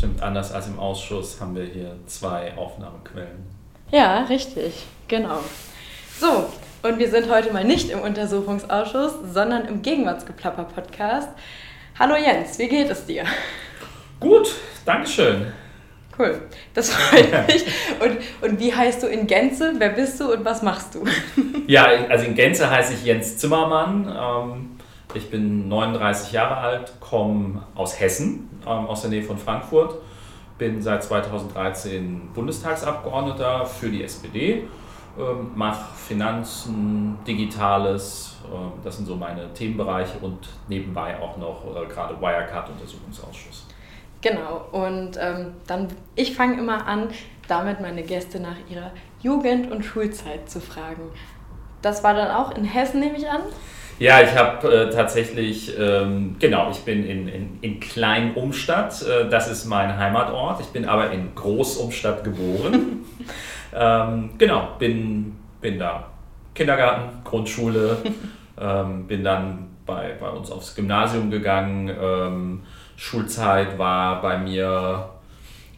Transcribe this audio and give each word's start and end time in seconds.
Stimmt, 0.00 0.22
anders 0.22 0.50
als 0.50 0.66
im 0.66 0.78
Ausschuss 0.78 1.38
haben 1.42 1.54
wir 1.54 1.64
hier 1.64 1.94
zwei 2.06 2.56
Aufnahmequellen. 2.56 3.44
Ja, 3.90 4.22
richtig, 4.22 4.86
genau. 5.08 5.40
So, 6.18 6.50
und 6.82 6.98
wir 6.98 7.10
sind 7.10 7.28
heute 7.28 7.52
mal 7.52 7.64
nicht 7.64 7.90
im 7.90 8.00
Untersuchungsausschuss, 8.00 9.12
sondern 9.30 9.66
im 9.66 9.82
Gegenwartsgeplapper-Podcast. 9.82 11.28
Hallo 11.98 12.14
Jens, 12.16 12.58
wie 12.58 12.68
geht 12.68 12.88
es 12.88 13.04
dir? 13.04 13.24
Gut, 14.20 14.54
Dankeschön. 14.86 15.52
Cool, 16.18 16.40
das 16.72 16.94
freut 16.94 17.46
mich. 17.48 17.66
Und, 18.00 18.20
und 18.40 18.58
wie 18.58 18.74
heißt 18.74 19.02
du 19.02 19.06
in 19.06 19.26
Gänze? 19.26 19.74
Wer 19.76 19.90
bist 19.90 20.18
du 20.18 20.32
und 20.32 20.42
was 20.46 20.62
machst 20.62 20.94
du? 20.94 21.04
Ja, 21.66 21.84
also 22.08 22.24
in 22.24 22.34
Gänze 22.34 22.70
heiße 22.70 22.94
ich 22.94 23.04
Jens 23.04 23.36
Zimmermann. 23.36 24.06
Ähm, 24.18 24.69
ich 25.14 25.30
bin 25.30 25.68
39 25.68 26.32
Jahre 26.32 26.56
alt, 26.56 26.92
komme 27.00 27.62
aus 27.74 27.98
Hessen, 27.98 28.48
ähm, 28.62 28.86
aus 28.86 29.02
der 29.02 29.10
Nähe 29.10 29.22
von 29.22 29.38
Frankfurt. 29.38 29.96
Bin 30.58 30.82
seit 30.82 31.02
2013 31.02 32.30
Bundestagsabgeordneter 32.34 33.64
für 33.66 33.88
die 33.88 34.04
SPD. 34.04 34.64
Ähm, 35.18 35.50
mache 35.54 35.94
Finanzen, 35.96 37.18
Digitales, 37.26 38.36
das 38.82 38.96
sind 38.96 39.06
so 39.06 39.16
meine 39.16 39.52
Themenbereiche 39.52 40.18
und 40.18 40.48
nebenbei 40.68 41.20
auch 41.20 41.36
noch 41.36 41.64
äh, 41.76 41.86
gerade 41.86 42.20
Wirecard-Untersuchungsausschuss. 42.20 43.66
Genau, 44.20 44.66
und 44.72 45.16
ähm, 45.18 45.54
dann, 45.66 45.88
ich 46.14 46.34
fange 46.34 46.58
immer 46.58 46.86
an, 46.86 47.08
damit 47.48 47.80
meine 47.80 48.02
Gäste 48.02 48.40
nach 48.40 48.56
ihrer 48.68 48.90
Jugend- 49.22 49.70
und 49.70 49.84
Schulzeit 49.84 50.48
zu 50.50 50.60
fragen. 50.60 51.10
Das 51.80 52.04
war 52.04 52.14
dann 52.14 52.30
auch 52.30 52.54
in 52.54 52.64
Hessen, 52.64 53.00
nehme 53.00 53.16
ich 53.16 53.28
an? 53.28 53.40
Ja, 54.00 54.22
ich 54.22 54.34
habe 54.34 54.66
äh, 54.66 54.90
tatsächlich, 54.90 55.78
ähm, 55.78 56.36
genau, 56.38 56.70
ich 56.70 56.78
bin 56.78 57.04
in, 57.04 57.28
in, 57.28 57.58
in 57.60 57.80
Klein-Umstadt, 57.80 59.02
äh, 59.02 59.28
das 59.28 59.50
ist 59.50 59.66
mein 59.66 59.98
Heimatort. 59.98 60.62
Ich 60.62 60.68
bin 60.68 60.86
aber 60.86 61.10
in 61.10 61.34
Groß-Umstadt 61.34 62.24
geboren. 62.24 63.04
ähm, 63.76 64.30
genau, 64.38 64.70
bin, 64.78 65.36
bin 65.60 65.78
da 65.78 66.08
Kindergarten, 66.54 67.22
Grundschule, 67.24 67.98
ähm, 68.58 69.06
bin 69.06 69.22
dann 69.22 69.68
bei, 69.84 70.16
bei 70.18 70.30
uns 70.30 70.50
aufs 70.50 70.74
Gymnasium 70.74 71.30
gegangen 71.30 71.90
ähm, 72.00 72.62
Schulzeit 72.96 73.78
war 73.78 74.22
bei 74.22 74.38
mir, 74.38 75.10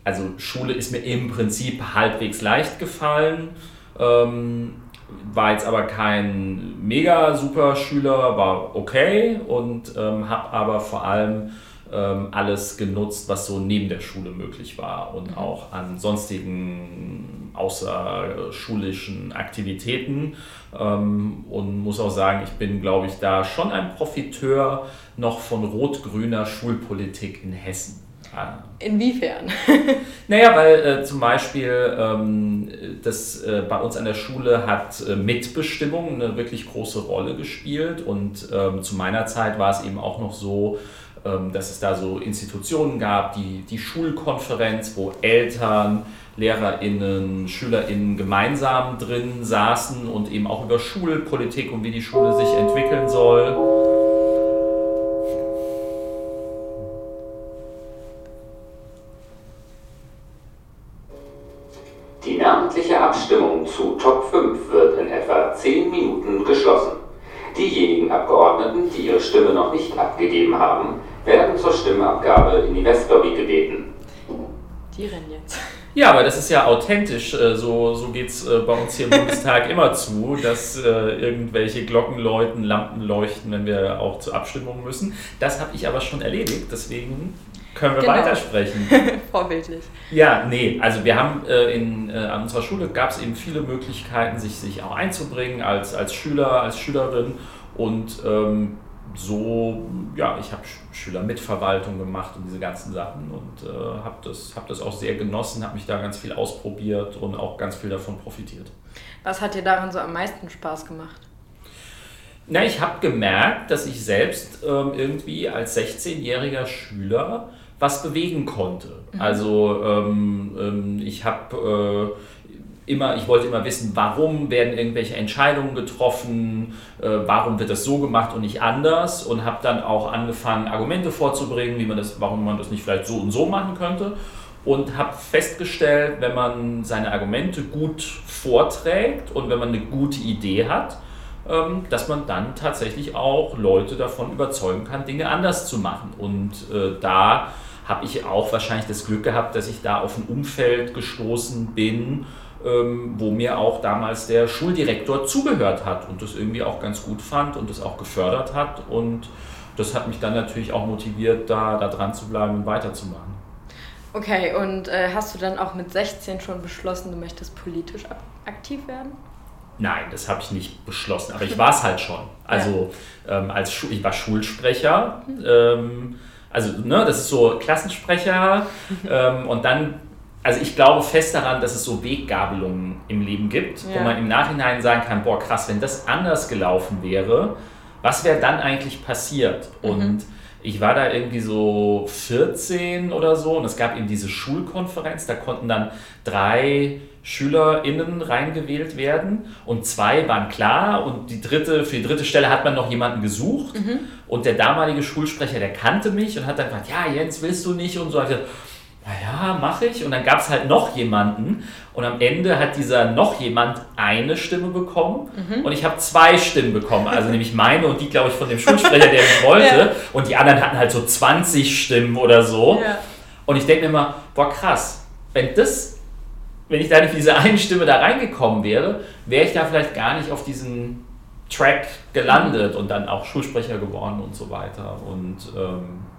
also 0.05 0.35
Schule 0.39 0.75
ist 0.75 0.93
mir 0.93 0.99
im 0.99 1.29
Prinzip 1.29 1.83
halbwegs 1.93 2.41
leicht 2.41 2.79
gefallen. 2.79 3.49
Ähm, 3.99 4.75
war 5.33 5.53
jetzt 5.53 5.67
aber 5.67 5.83
kein 5.83 6.87
mega 6.87 7.35
super 7.35 7.77
Schüler, 7.77 8.37
war 8.37 8.77
okay 8.77 9.41
und 9.47 9.95
ähm, 9.97 10.29
habe 10.29 10.51
aber 10.51 10.81
vor 10.81 11.05
allem 11.05 11.51
ähm, 11.93 12.29
alles 12.31 12.77
genutzt, 12.77 13.29
was 13.29 13.47
so 13.47 13.59
neben 13.59 13.89
der 13.89 14.01
Schule 14.01 14.31
möglich 14.31 14.79
war 14.79 15.15
und 15.15 15.33
mhm. 15.33 15.39
auch 15.39 15.73
an 15.73 15.99
sonstigen 15.99 17.51
außerschulischen 17.55 19.33
Aktivitäten. 19.33 20.35
Ähm, 20.79 21.45
und 21.51 21.79
muss 21.79 22.01
auch 22.01 22.11
sagen, 22.11 22.43
ich 22.45 22.53
bin, 22.53 22.81
glaube 22.81 23.07
ich, 23.07 23.19
da 23.19 23.45
schon 23.45 23.71
ein 23.71 23.95
Profiteur 23.95 24.87
noch 25.17 25.41
von 25.41 25.65
rot-grüner 25.65 26.47
Schulpolitik 26.47 27.45
in 27.45 27.53
Hessen. 27.53 28.02
Inwiefern? 28.79 29.51
naja, 30.29 30.57
weil 30.57 30.75
äh, 30.81 31.05
zum 31.05 31.21
Beispiel 31.21 31.97
ähm, 31.99 32.69
das 33.03 33.43
äh, 33.43 33.63
bei 33.69 33.79
uns 33.79 33.97
an 33.97 34.05
der 34.05 34.15
Schule 34.15 34.67
hat 34.67 35.03
äh, 35.07 35.17
Mitbestimmung 35.17 36.15
eine 36.15 36.37
wirklich 36.37 36.71
große 36.71 37.01
Rolle 37.01 37.37
gespielt 37.37 38.01
und 38.01 38.49
ähm, 38.53 38.83
zu 38.83 38.97
meiner 38.97 39.27
Zeit 39.27 39.59
war 39.59 39.71
es 39.71 39.85
eben 39.85 39.99
auch 39.99 40.19
noch 40.19 40.33
so, 40.33 40.79
ähm, 41.25 41.53
dass 41.53 41.71
es 41.71 41.79
da 41.79 41.95
so 41.95 42.19
Institutionen 42.19 42.99
gab, 42.99 43.35
die, 43.35 43.65
die 43.69 43.79
Schulkonferenz, 43.79 44.95
wo 44.97 45.13
Eltern, 45.21 46.05
LehrerInnen, 46.37 47.47
SchülerInnen 47.47 48.17
gemeinsam 48.17 48.99
drin 48.99 49.45
saßen 49.45 50.09
und 50.09 50.33
eben 50.33 50.47
auch 50.47 50.65
über 50.65 50.79
Schulpolitik 50.79 51.71
und 51.71 51.85
wie 51.85 51.91
die 51.91 52.03
Schule 52.03 52.35
sich 52.35 52.49
entwickeln 52.55 53.09
soll. 53.09 53.92
Die 62.43 62.47
namentliche 62.49 63.01
Abstimmung 63.01 63.65
zu 63.65 63.97
Top 64.03 64.29
5 64.29 64.73
wird 64.73 64.99
in 64.99 65.13
etwa 65.13 65.55
10 65.55 65.93
Minuten 65.93 66.45
geschlossen. 66.45 66.97
Diejenigen 67.57 68.11
Abgeordneten, 68.11 68.91
die 68.91 69.07
ihre 69.07 69.21
Stimme 69.21 69.51
noch 69.51 69.73
nicht 69.73 69.97
abgegeben 69.97 70.59
haben, 70.59 71.01
werden 71.25 71.57
zur 71.57 71.73
Stimmabgabe 71.73 72.67
in 72.67 72.75
die 72.75 72.85
Westlobby 72.85 73.37
gebeten. 73.37 73.95
Die 74.99 75.07
rennen 75.07 75.31
jetzt. 75.31 75.57
Ja, 75.95 76.11
aber 76.11 76.25
das 76.25 76.37
ist 76.37 76.51
ja 76.51 76.67
authentisch. 76.67 77.33
Äh, 77.33 77.55
so, 77.55 77.95
so 77.95 78.09
geht 78.09 78.31
es 78.31 78.45
äh, 78.45 78.59
bei 78.67 78.73
uns 78.73 78.97
hier 78.97 79.05
im 79.07 79.11
Bundestag 79.11 79.71
immer 79.71 79.93
zu, 79.93 80.37
dass 80.43 80.77
äh, 80.83 80.89
irgendwelche 80.89 81.85
Glocken 81.85 82.19
läuten, 82.19 82.65
Lampen 82.65 83.03
leuchten, 83.03 83.53
wenn 83.53 83.67
wir 83.67 84.01
auch 84.01 84.19
zur 84.19 84.35
Abstimmung 84.35 84.83
müssen. 84.83 85.17
Das 85.39 85.61
habe 85.61 85.77
ich 85.77 85.87
aber 85.87 86.01
schon 86.01 86.23
erledigt, 86.23 86.67
deswegen 86.73 87.35
können 87.75 87.95
wir 87.97 88.03
genau. 88.03 88.15
weitersprechen. 88.15 88.89
Vorbildlich. 89.31 89.83
Ja, 90.11 90.45
nee, 90.45 90.79
also 90.81 91.05
wir 91.05 91.17
haben 91.17 91.45
in, 91.47 92.11
an 92.11 92.43
unserer 92.43 92.63
Schule 92.63 92.89
gab 92.89 93.11
es 93.11 93.23
eben 93.23 93.35
viele 93.35 93.63
Möglichkeiten, 93.63 94.39
sich, 94.39 94.57
sich 94.57 94.83
auch 94.83 94.95
einzubringen 94.95 95.63
als, 95.63 95.95
als 95.95 96.13
Schüler, 96.13 96.63
als 96.63 96.79
Schülerin 96.79 97.35
und 97.77 98.23
ähm, 98.25 98.79
so, 99.15 99.83
ja, 100.17 100.39
ich 100.39 100.53
habe 100.53 100.63
Schülermitverwaltung 100.93 101.99
gemacht 101.99 102.37
und 102.37 102.45
diese 102.47 102.59
ganzen 102.59 102.93
Sachen 102.93 103.31
und 103.31 103.69
äh, 103.69 103.73
habe 103.73 104.17
das, 104.25 104.55
hab 104.57 104.67
das 104.69 104.81
auch 104.81 104.93
sehr 104.93 105.15
genossen, 105.17 105.65
habe 105.65 105.75
mich 105.75 105.87
da 105.87 106.01
ganz 106.01 106.19
viel 106.19 106.33
ausprobiert 106.33 107.17
und 107.17 107.35
auch 107.35 107.59
ganz 107.59 107.77
viel 107.77 107.91
davon 107.91 108.19
profitiert. 108.19 108.71
Was 109.23 109.41
hat 109.41 109.55
dir 109.55 109.63
daran 109.63 109.93
so 109.93 109.99
am 109.99 110.13
meisten 110.13 110.49
Spaß 110.49 110.87
gemacht? 110.87 111.21
Na, 112.47 112.65
ich 112.65 112.81
habe 112.81 113.01
gemerkt, 113.01 113.71
dass 113.71 113.87
ich 113.87 114.05
selbst 114.05 114.65
ähm, 114.65 114.93
irgendwie 114.95 115.49
als 115.49 115.77
16-jähriger 115.77 116.67
Schüler 116.67 117.51
was 117.83 118.03
bewegen 118.03 118.47
konnte. 118.47 118.89
Mhm. 119.13 119.21
Also 119.21 119.83
ähm, 119.85 120.57
ähm, 120.59 121.03
ich 121.05 121.25
habe... 121.25 122.15
Äh, 122.17 122.23
immer, 122.85 123.15
ich 123.15 123.29
wollte 123.29 123.47
immer 123.47 123.65
wissen, 123.65 123.93
warum 123.95 124.51
werden 124.51 124.77
irgendwelche 124.77 125.15
Entscheidungen 125.15 125.77
getroffen, 125.77 126.75
äh, 127.01 127.09
warum 127.27 127.61
wird 127.61 127.71
das 127.71 127.85
so 127.85 127.99
gemacht 127.99 128.35
und 128.35 128.41
nicht 128.41 128.61
anders 128.61 129.23
und 129.25 129.45
habe 129.45 129.59
dann 129.63 129.85
auch 129.85 130.13
angefangen, 130.13 130.67
Argumente 130.67 131.13
vorzubringen, 131.13 131.79
wie 131.79 131.87
man 131.87 131.97
das, 131.97 132.21
warum 132.21 132.45
man 132.45 132.59
das 132.59 132.73
nicht 132.73 132.83
vielleicht 132.83 133.07
so 133.07 133.19
und 133.19 133.31
so 133.31 133.47
machen 133.47 133.77
könnte 133.77 134.17
und 134.65 134.97
habe 134.97 135.15
festgestellt, 135.15 136.17
wenn 136.21 136.35
man 136.35 136.85
seine 136.85 137.13
Argumente 137.13 137.63
gut 137.63 138.03
vorträgt 138.03 139.35
und 139.35 139.49
wenn 139.51 139.59
man 139.59 139.69
eine 139.69 139.81
gute 139.81 140.21
Idee 140.21 140.69
hat, 140.69 140.99
ähm, 141.49 141.87
dass 141.91 142.09
man 142.09 142.27
dann 142.27 142.55
tatsächlich 142.55 143.17
auch 143.17 143.59
Leute 143.59 143.97
davon 143.97 144.33
überzeugen 144.33 144.85
kann, 144.85 145.05
Dinge 145.05 145.29
anders 145.29 145.67
zu 145.67 145.79
machen. 145.79 146.13
Und 146.17 146.53
äh, 146.73 146.93
da 147.01 147.49
habe 147.87 148.05
ich 148.05 148.25
auch 148.25 148.53
wahrscheinlich 148.53 148.87
das 148.87 149.07
Glück 149.07 149.23
gehabt, 149.23 149.55
dass 149.55 149.69
ich 149.69 149.83
da 149.83 150.01
auf 150.01 150.17
ein 150.19 150.25
Umfeld 150.29 150.95
gestoßen 150.95 151.75
bin, 151.75 152.27
ähm, 152.65 153.15
wo 153.19 153.31
mir 153.31 153.59
auch 153.59 153.81
damals 153.81 154.27
der 154.27 154.47
Schuldirektor 154.47 155.27
zugehört 155.27 155.85
hat 155.85 156.09
und 156.09 156.23
das 156.23 156.35
irgendwie 156.37 156.63
auch 156.63 156.81
ganz 156.81 157.03
gut 157.03 157.21
fand 157.21 157.57
und 157.57 157.69
das 157.69 157.81
auch 157.81 157.99
gefördert 157.99 158.55
hat. 158.55 158.83
Und 158.89 159.29
das 159.77 159.95
hat 159.95 160.09
mich 160.09 160.21
dann 160.21 160.35
natürlich 160.35 160.73
auch 160.73 160.87
motiviert, 160.87 161.51
da, 161.51 161.79
da 161.79 161.89
dran 161.89 162.15
zu 162.15 162.29
bleiben 162.29 162.55
und 162.55 162.67
weiterzumachen. 162.67 163.33
Okay, 164.15 164.55
und 164.55 164.89
äh, 164.89 165.09
hast 165.15 165.35
du 165.35 165.39
dann 165.39 165.59
auch 165.59 165.75
mit 165.75 165.91
16 165.91 166.41
schon 166.41 166.61
beschlossen, 166.61 167.13
du 167.13 167.17
möchtest 167.17 167.57
politisch 167.57 168.05
aktiv 168.45 168.87
werden? 168.87 169.13
Nein, 169.79 170.05
das 170.11 170.29
habe 170.29 170.41
ich 170.43 170.51
nicht 170.51 170.85
beschlossen, 170.85 171.33
aber 171.33 171.45
ich 171.45 171.57
war 171.57 171.71
es 171.71 171.83
halt 171.83 171.99
schon. 171.99 172.21
Also 172.45 172.91
ja. 173.27 173.39
ähm, 173.39 173.51
als 173.51 173.73
Schu 173.73 173.87
ich 173.91 174.05
war 174.05 174.13
Schulsprecher, 174.13 175.23
mhm. 175.27 175.45
ähm, 175.47 176.19
also 176.53 176.73
ne, 176.83 177.05
das 177.05 177.19
ist 177.19 177.29
so 177.29 177.59
Klassensprecher 177.59 178.67
ähm, 179.09 179.49
und 179.49 179.65
dann 179.65 179.95
also 180.43 180.61
ich 180.61 180.75
glaube 180.75 181.03
fest 181.03 181.35
daran, 181.35 181.61
dass 181.61 181.75
es 181.75 181.85
so 181.85 182.03
Weggabelungen 182.03 183.01
im 183.09 183.23
Leben 183.23 183.49
gibt, 183.49 183.83
ja. 183.83 184.01
wo 184.01 184.05
man 184.05 184.19
im 184.19 184.27
Nachhinein 184.27 184.83
sagen 184.83 185.03
kann, 185.07 185.23
boah 185.23 185.39
krass, 185.39 185.69
wenn 185.69 185.81
das 185.81 186.09
anders 186.09 186.49
gelaufen 186.49 186.99
wäre, 187.03 187.57
was 188.03 188.25
wäre 188.25 188.41
dann 188.41 188.59
eigentlich 188.59 189.05
passiert? 189.05 189.69
Mhm. 189.83 190.19
Und 190.63 190.69
ich 190.69 190.81
war 190.81 190.95
da 190.95 191.13
irgendwie 191.13 191.41
so 191.41 192.07
14 192.09 193.13
oder 193.13 193.37
so 193.37 193.59
und 193.59 193.65
es 193.65 193.77
gab 193.77 193.97
eben 193.97 194.07
diese 194.07 194.29
Schulkonferenz, 194.29 195.27
da 195.27 195.35
konnten 195.35 195.69
dann 195.69 195.91
drei 196.25 197.01
SchülerInnen 197.25 198.21
reingewählt 198.21 198.97
werden 198.97 199.45
und 199.65 199.87
zwei 199.87 200.27
waren 200.27 200.49
klar 200.49 201.07
und 201.07 201.31
die 201.31 201.41
dritte, 201.41 201.85
für 201.85 201.97
die 201.97 202.03
dritte 202.03 202.25
Stelle 202.25 202.51
hat 202.51 202.65
man 202.65 202.75
noch 202.75 202.91
jemanden 202.91 203.23
gesucht 203.23 203.77
mhm. 203.77 204.01
und 204.27 204.45
der 204.45 204.55
damalige 204.55 205.03
Schulsprecher, 205.03 205.61
der 205.61 205.73
kannte 205.73 206.11
mich 206.11 206.37
und 206.37 206.47
hat 206.47 206.59
dann 206.59 206.67
gesagt, 206.67 206.89
ja 206.89 207.13
Jens, 207.13 207.41
willst 207.43 207.65
du 207.65 207.75
nicht 207.75 207.97
und 207.99 208.11
so. 208.11 208.21
Ich 208.21 208.29
gesagt, 208.29 208.49
naja, 209.05 209.59
mache 209.61 209.87
ich. 209.87 210.05
Und 210.05 210.13
dann 210.13 210.25
gab 210.25 210.39
es 210.39 210.49
halt 210.49 210.69
noch 210.69 210.95
jemanden. 210.97 211.67
Und 211.93 212.05
am 212.05 212.21
Ende 212.21 212.59
hat 212.59 212.77
dieser 212.77 213.11
noch 213.11 213.41
jemand 213.41 213.81
eine 213.97 214.37
Stimme 214.37 214.69
bekommen. 214.69 215.29
Mhm. 215.37 215.65
Und 215.65 215.73
ich 215.73 215.85
habe 215.85 215.99
zwei 215.99 216.39
Stimmen 216.39 216.73
bekommen. 216.73 217.09
Also 217.09 217.29
nämlich 217.29 217.53
meine 217.53 217.87
und 217.87 218.01
die, 218.01 218.09
glaube 218.09 218.31
ich, 218.31 218.35
von 218.35 218.49
dem 218.49 218.59
Schulsprecher, 218.59 219.09
der 219.09 219.21
ich 219.21 219.45
wollte. 219.45 219.79
Ja. 219.79 219.91
Und 220.13 220.29
die 220.29 220.37
anderen 220.37 220.61
hatten 220.61 220.79
halt 220.79 220.93
so 220.93 221.05
20 221.05 221.85
Stimmen 221.85 222.17
oder 222.17 222.43
so. 222.43 222.81
Ja. 222.83 222.99
Und 223.45 223.57
ich 223.57 223.67
denke 223.67 223.83
mir 223.83 223.89
immer, 223.89 224.15
boah 224.35 224.51
krass, 224.51 225.07
wenn 225.33 225.55
das, 225.55 225.99
wenn 226.69 226.81
ich 226.81 226.89
da 226.89 227.01
nicht 227.01 227.15
diese 227.15 227.37
eine 227.37 227.59
Stimme 227.59 227.85
da 227.85 227.97
reingekommen 227.97 228.63
wäre, 228.63 229.01
wäre 229.27 229.45
ich 229.45 229.53
da 229.53 229.65
vielleicht 229.65 229.95
gar 229.95 230.17
nicht 230.17 230.31
auf 230.31 230.45
diesen 230.45 231.05
Track 231.51 231.87
gelandet 232.13 232.77
und 232.77 232.89
dann 232.89 233.09
auch 233.09 233.25
Schulsprecher 233.25 233.79
geworden 233.79 234.21
und 234.21 234.35
so 234.35 234.49
weiter. 234.49 234.97
Und 235.05 235.39
ähm. 235.57 236.12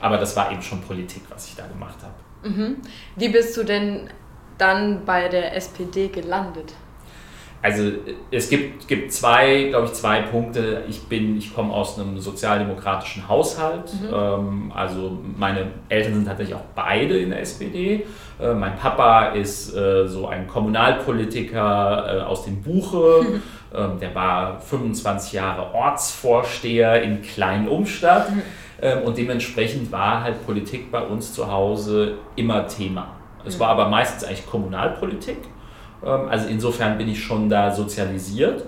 Aber 0.00 0.18
das 0.18 0.36
war 0.36 0.50
eben 0.52 0.62
schon 0.62 0.80
Politik, 0.80 1.22
was 1.28 1.48
ich 1.48 1.56
da 1.56 1.66
gemacht 1.66 1.98
habe. 2.02 2.54
Mhm. 2.54 2.76
Wie 3.16 3.28
bist 3.28 3.56
du 3.56 3.64
denn 3.64 4.10
dann 4.58 5.04
bei 5.04 5.28
der 5.28 5.56
SPD 5.56 6.08
gelandet? 6.08 6.74
Also 7.64 7.92
es 8.30 8.50
gibt, 8.50 8.86
gibt 8.88 9.10
zwei, 9.10 9.68
glaube 9.70 9.86
ich, 9.86 9.94
zwei 9.94 10.20
Punkte. 10.20 10.82
Ich 10.86 11.00
bin, 11.04 11.38
ich 11.38 11.54
komme 11.54 11.72
aus 11.72 11.98
einem 11.98 12.20
sozialdemokratischen 12.20 13.26
Haushalt. 13.26 13.90
Mhm. 14.02 14.14
Ähm, 14.14 14.72
also 14.74 15.18
meine 15.38 15.68
Eltern 15.88 16.12
sind 16.12 16.26
tatsächlich 16.26 16.54
auch 16.54 16.64
beide 16.74 17.16
in 17.16 17.30
der 17.30 17.40
SPD. 17.40 18.04
Äh, 18.38 18.52
mein 18.52 18.76
Papa 18.76 19.28
ist 19.28 19.74
äh, 19.74 20.06
so 20.06 20.26
ein 20.26 20.46
Kommunalpolitiker 20.46 22.18
äh, 22.18 22.20
aus 22.20 22.44
dem 22.44 22.62
Buche. 22.62 23.22
Mhm. 23.22 23.42
Ähm, 23.76 23.98
der 23.98 24.14
war 24.14 24.60
25 24.60 25.32
Jahre 25.32 25.74
Ortsvorsteher 25.74 27.02
in 27.02 27.22
Kleinen 27.22 27.66
Umstadt. 27.66 28.30
Mhm. 28.30 28.42
Ähm, 28.80 29.02
und 29.02 29.16
dementsprechend 29.16 29.90
war 29.92 30.22
halt 30.22 30.44
Politik 30.46 30.90
bei 30.90 31.02
uns 31.02 31.32
zu 31.32 31.50
Hause 31.50 32.14
immer 32.36 32.66
Thema. 32.66 33.08
Es 33.44 33.58
war 33.60 33.68
aber 33.68 33.88
meistens 33.88 34.24
eigentlich 34.24 34.46
Kommunalpolitik. 34.46 35.38
Ähm, 36.04 36.28
also 36.28 36.48
insofern 36.48 36.98
bin 36.98 37.08
ich 37.08 37.22
schon 37.22 37.48
da 37.48 37.72
sozialisiert. 37.72 38.64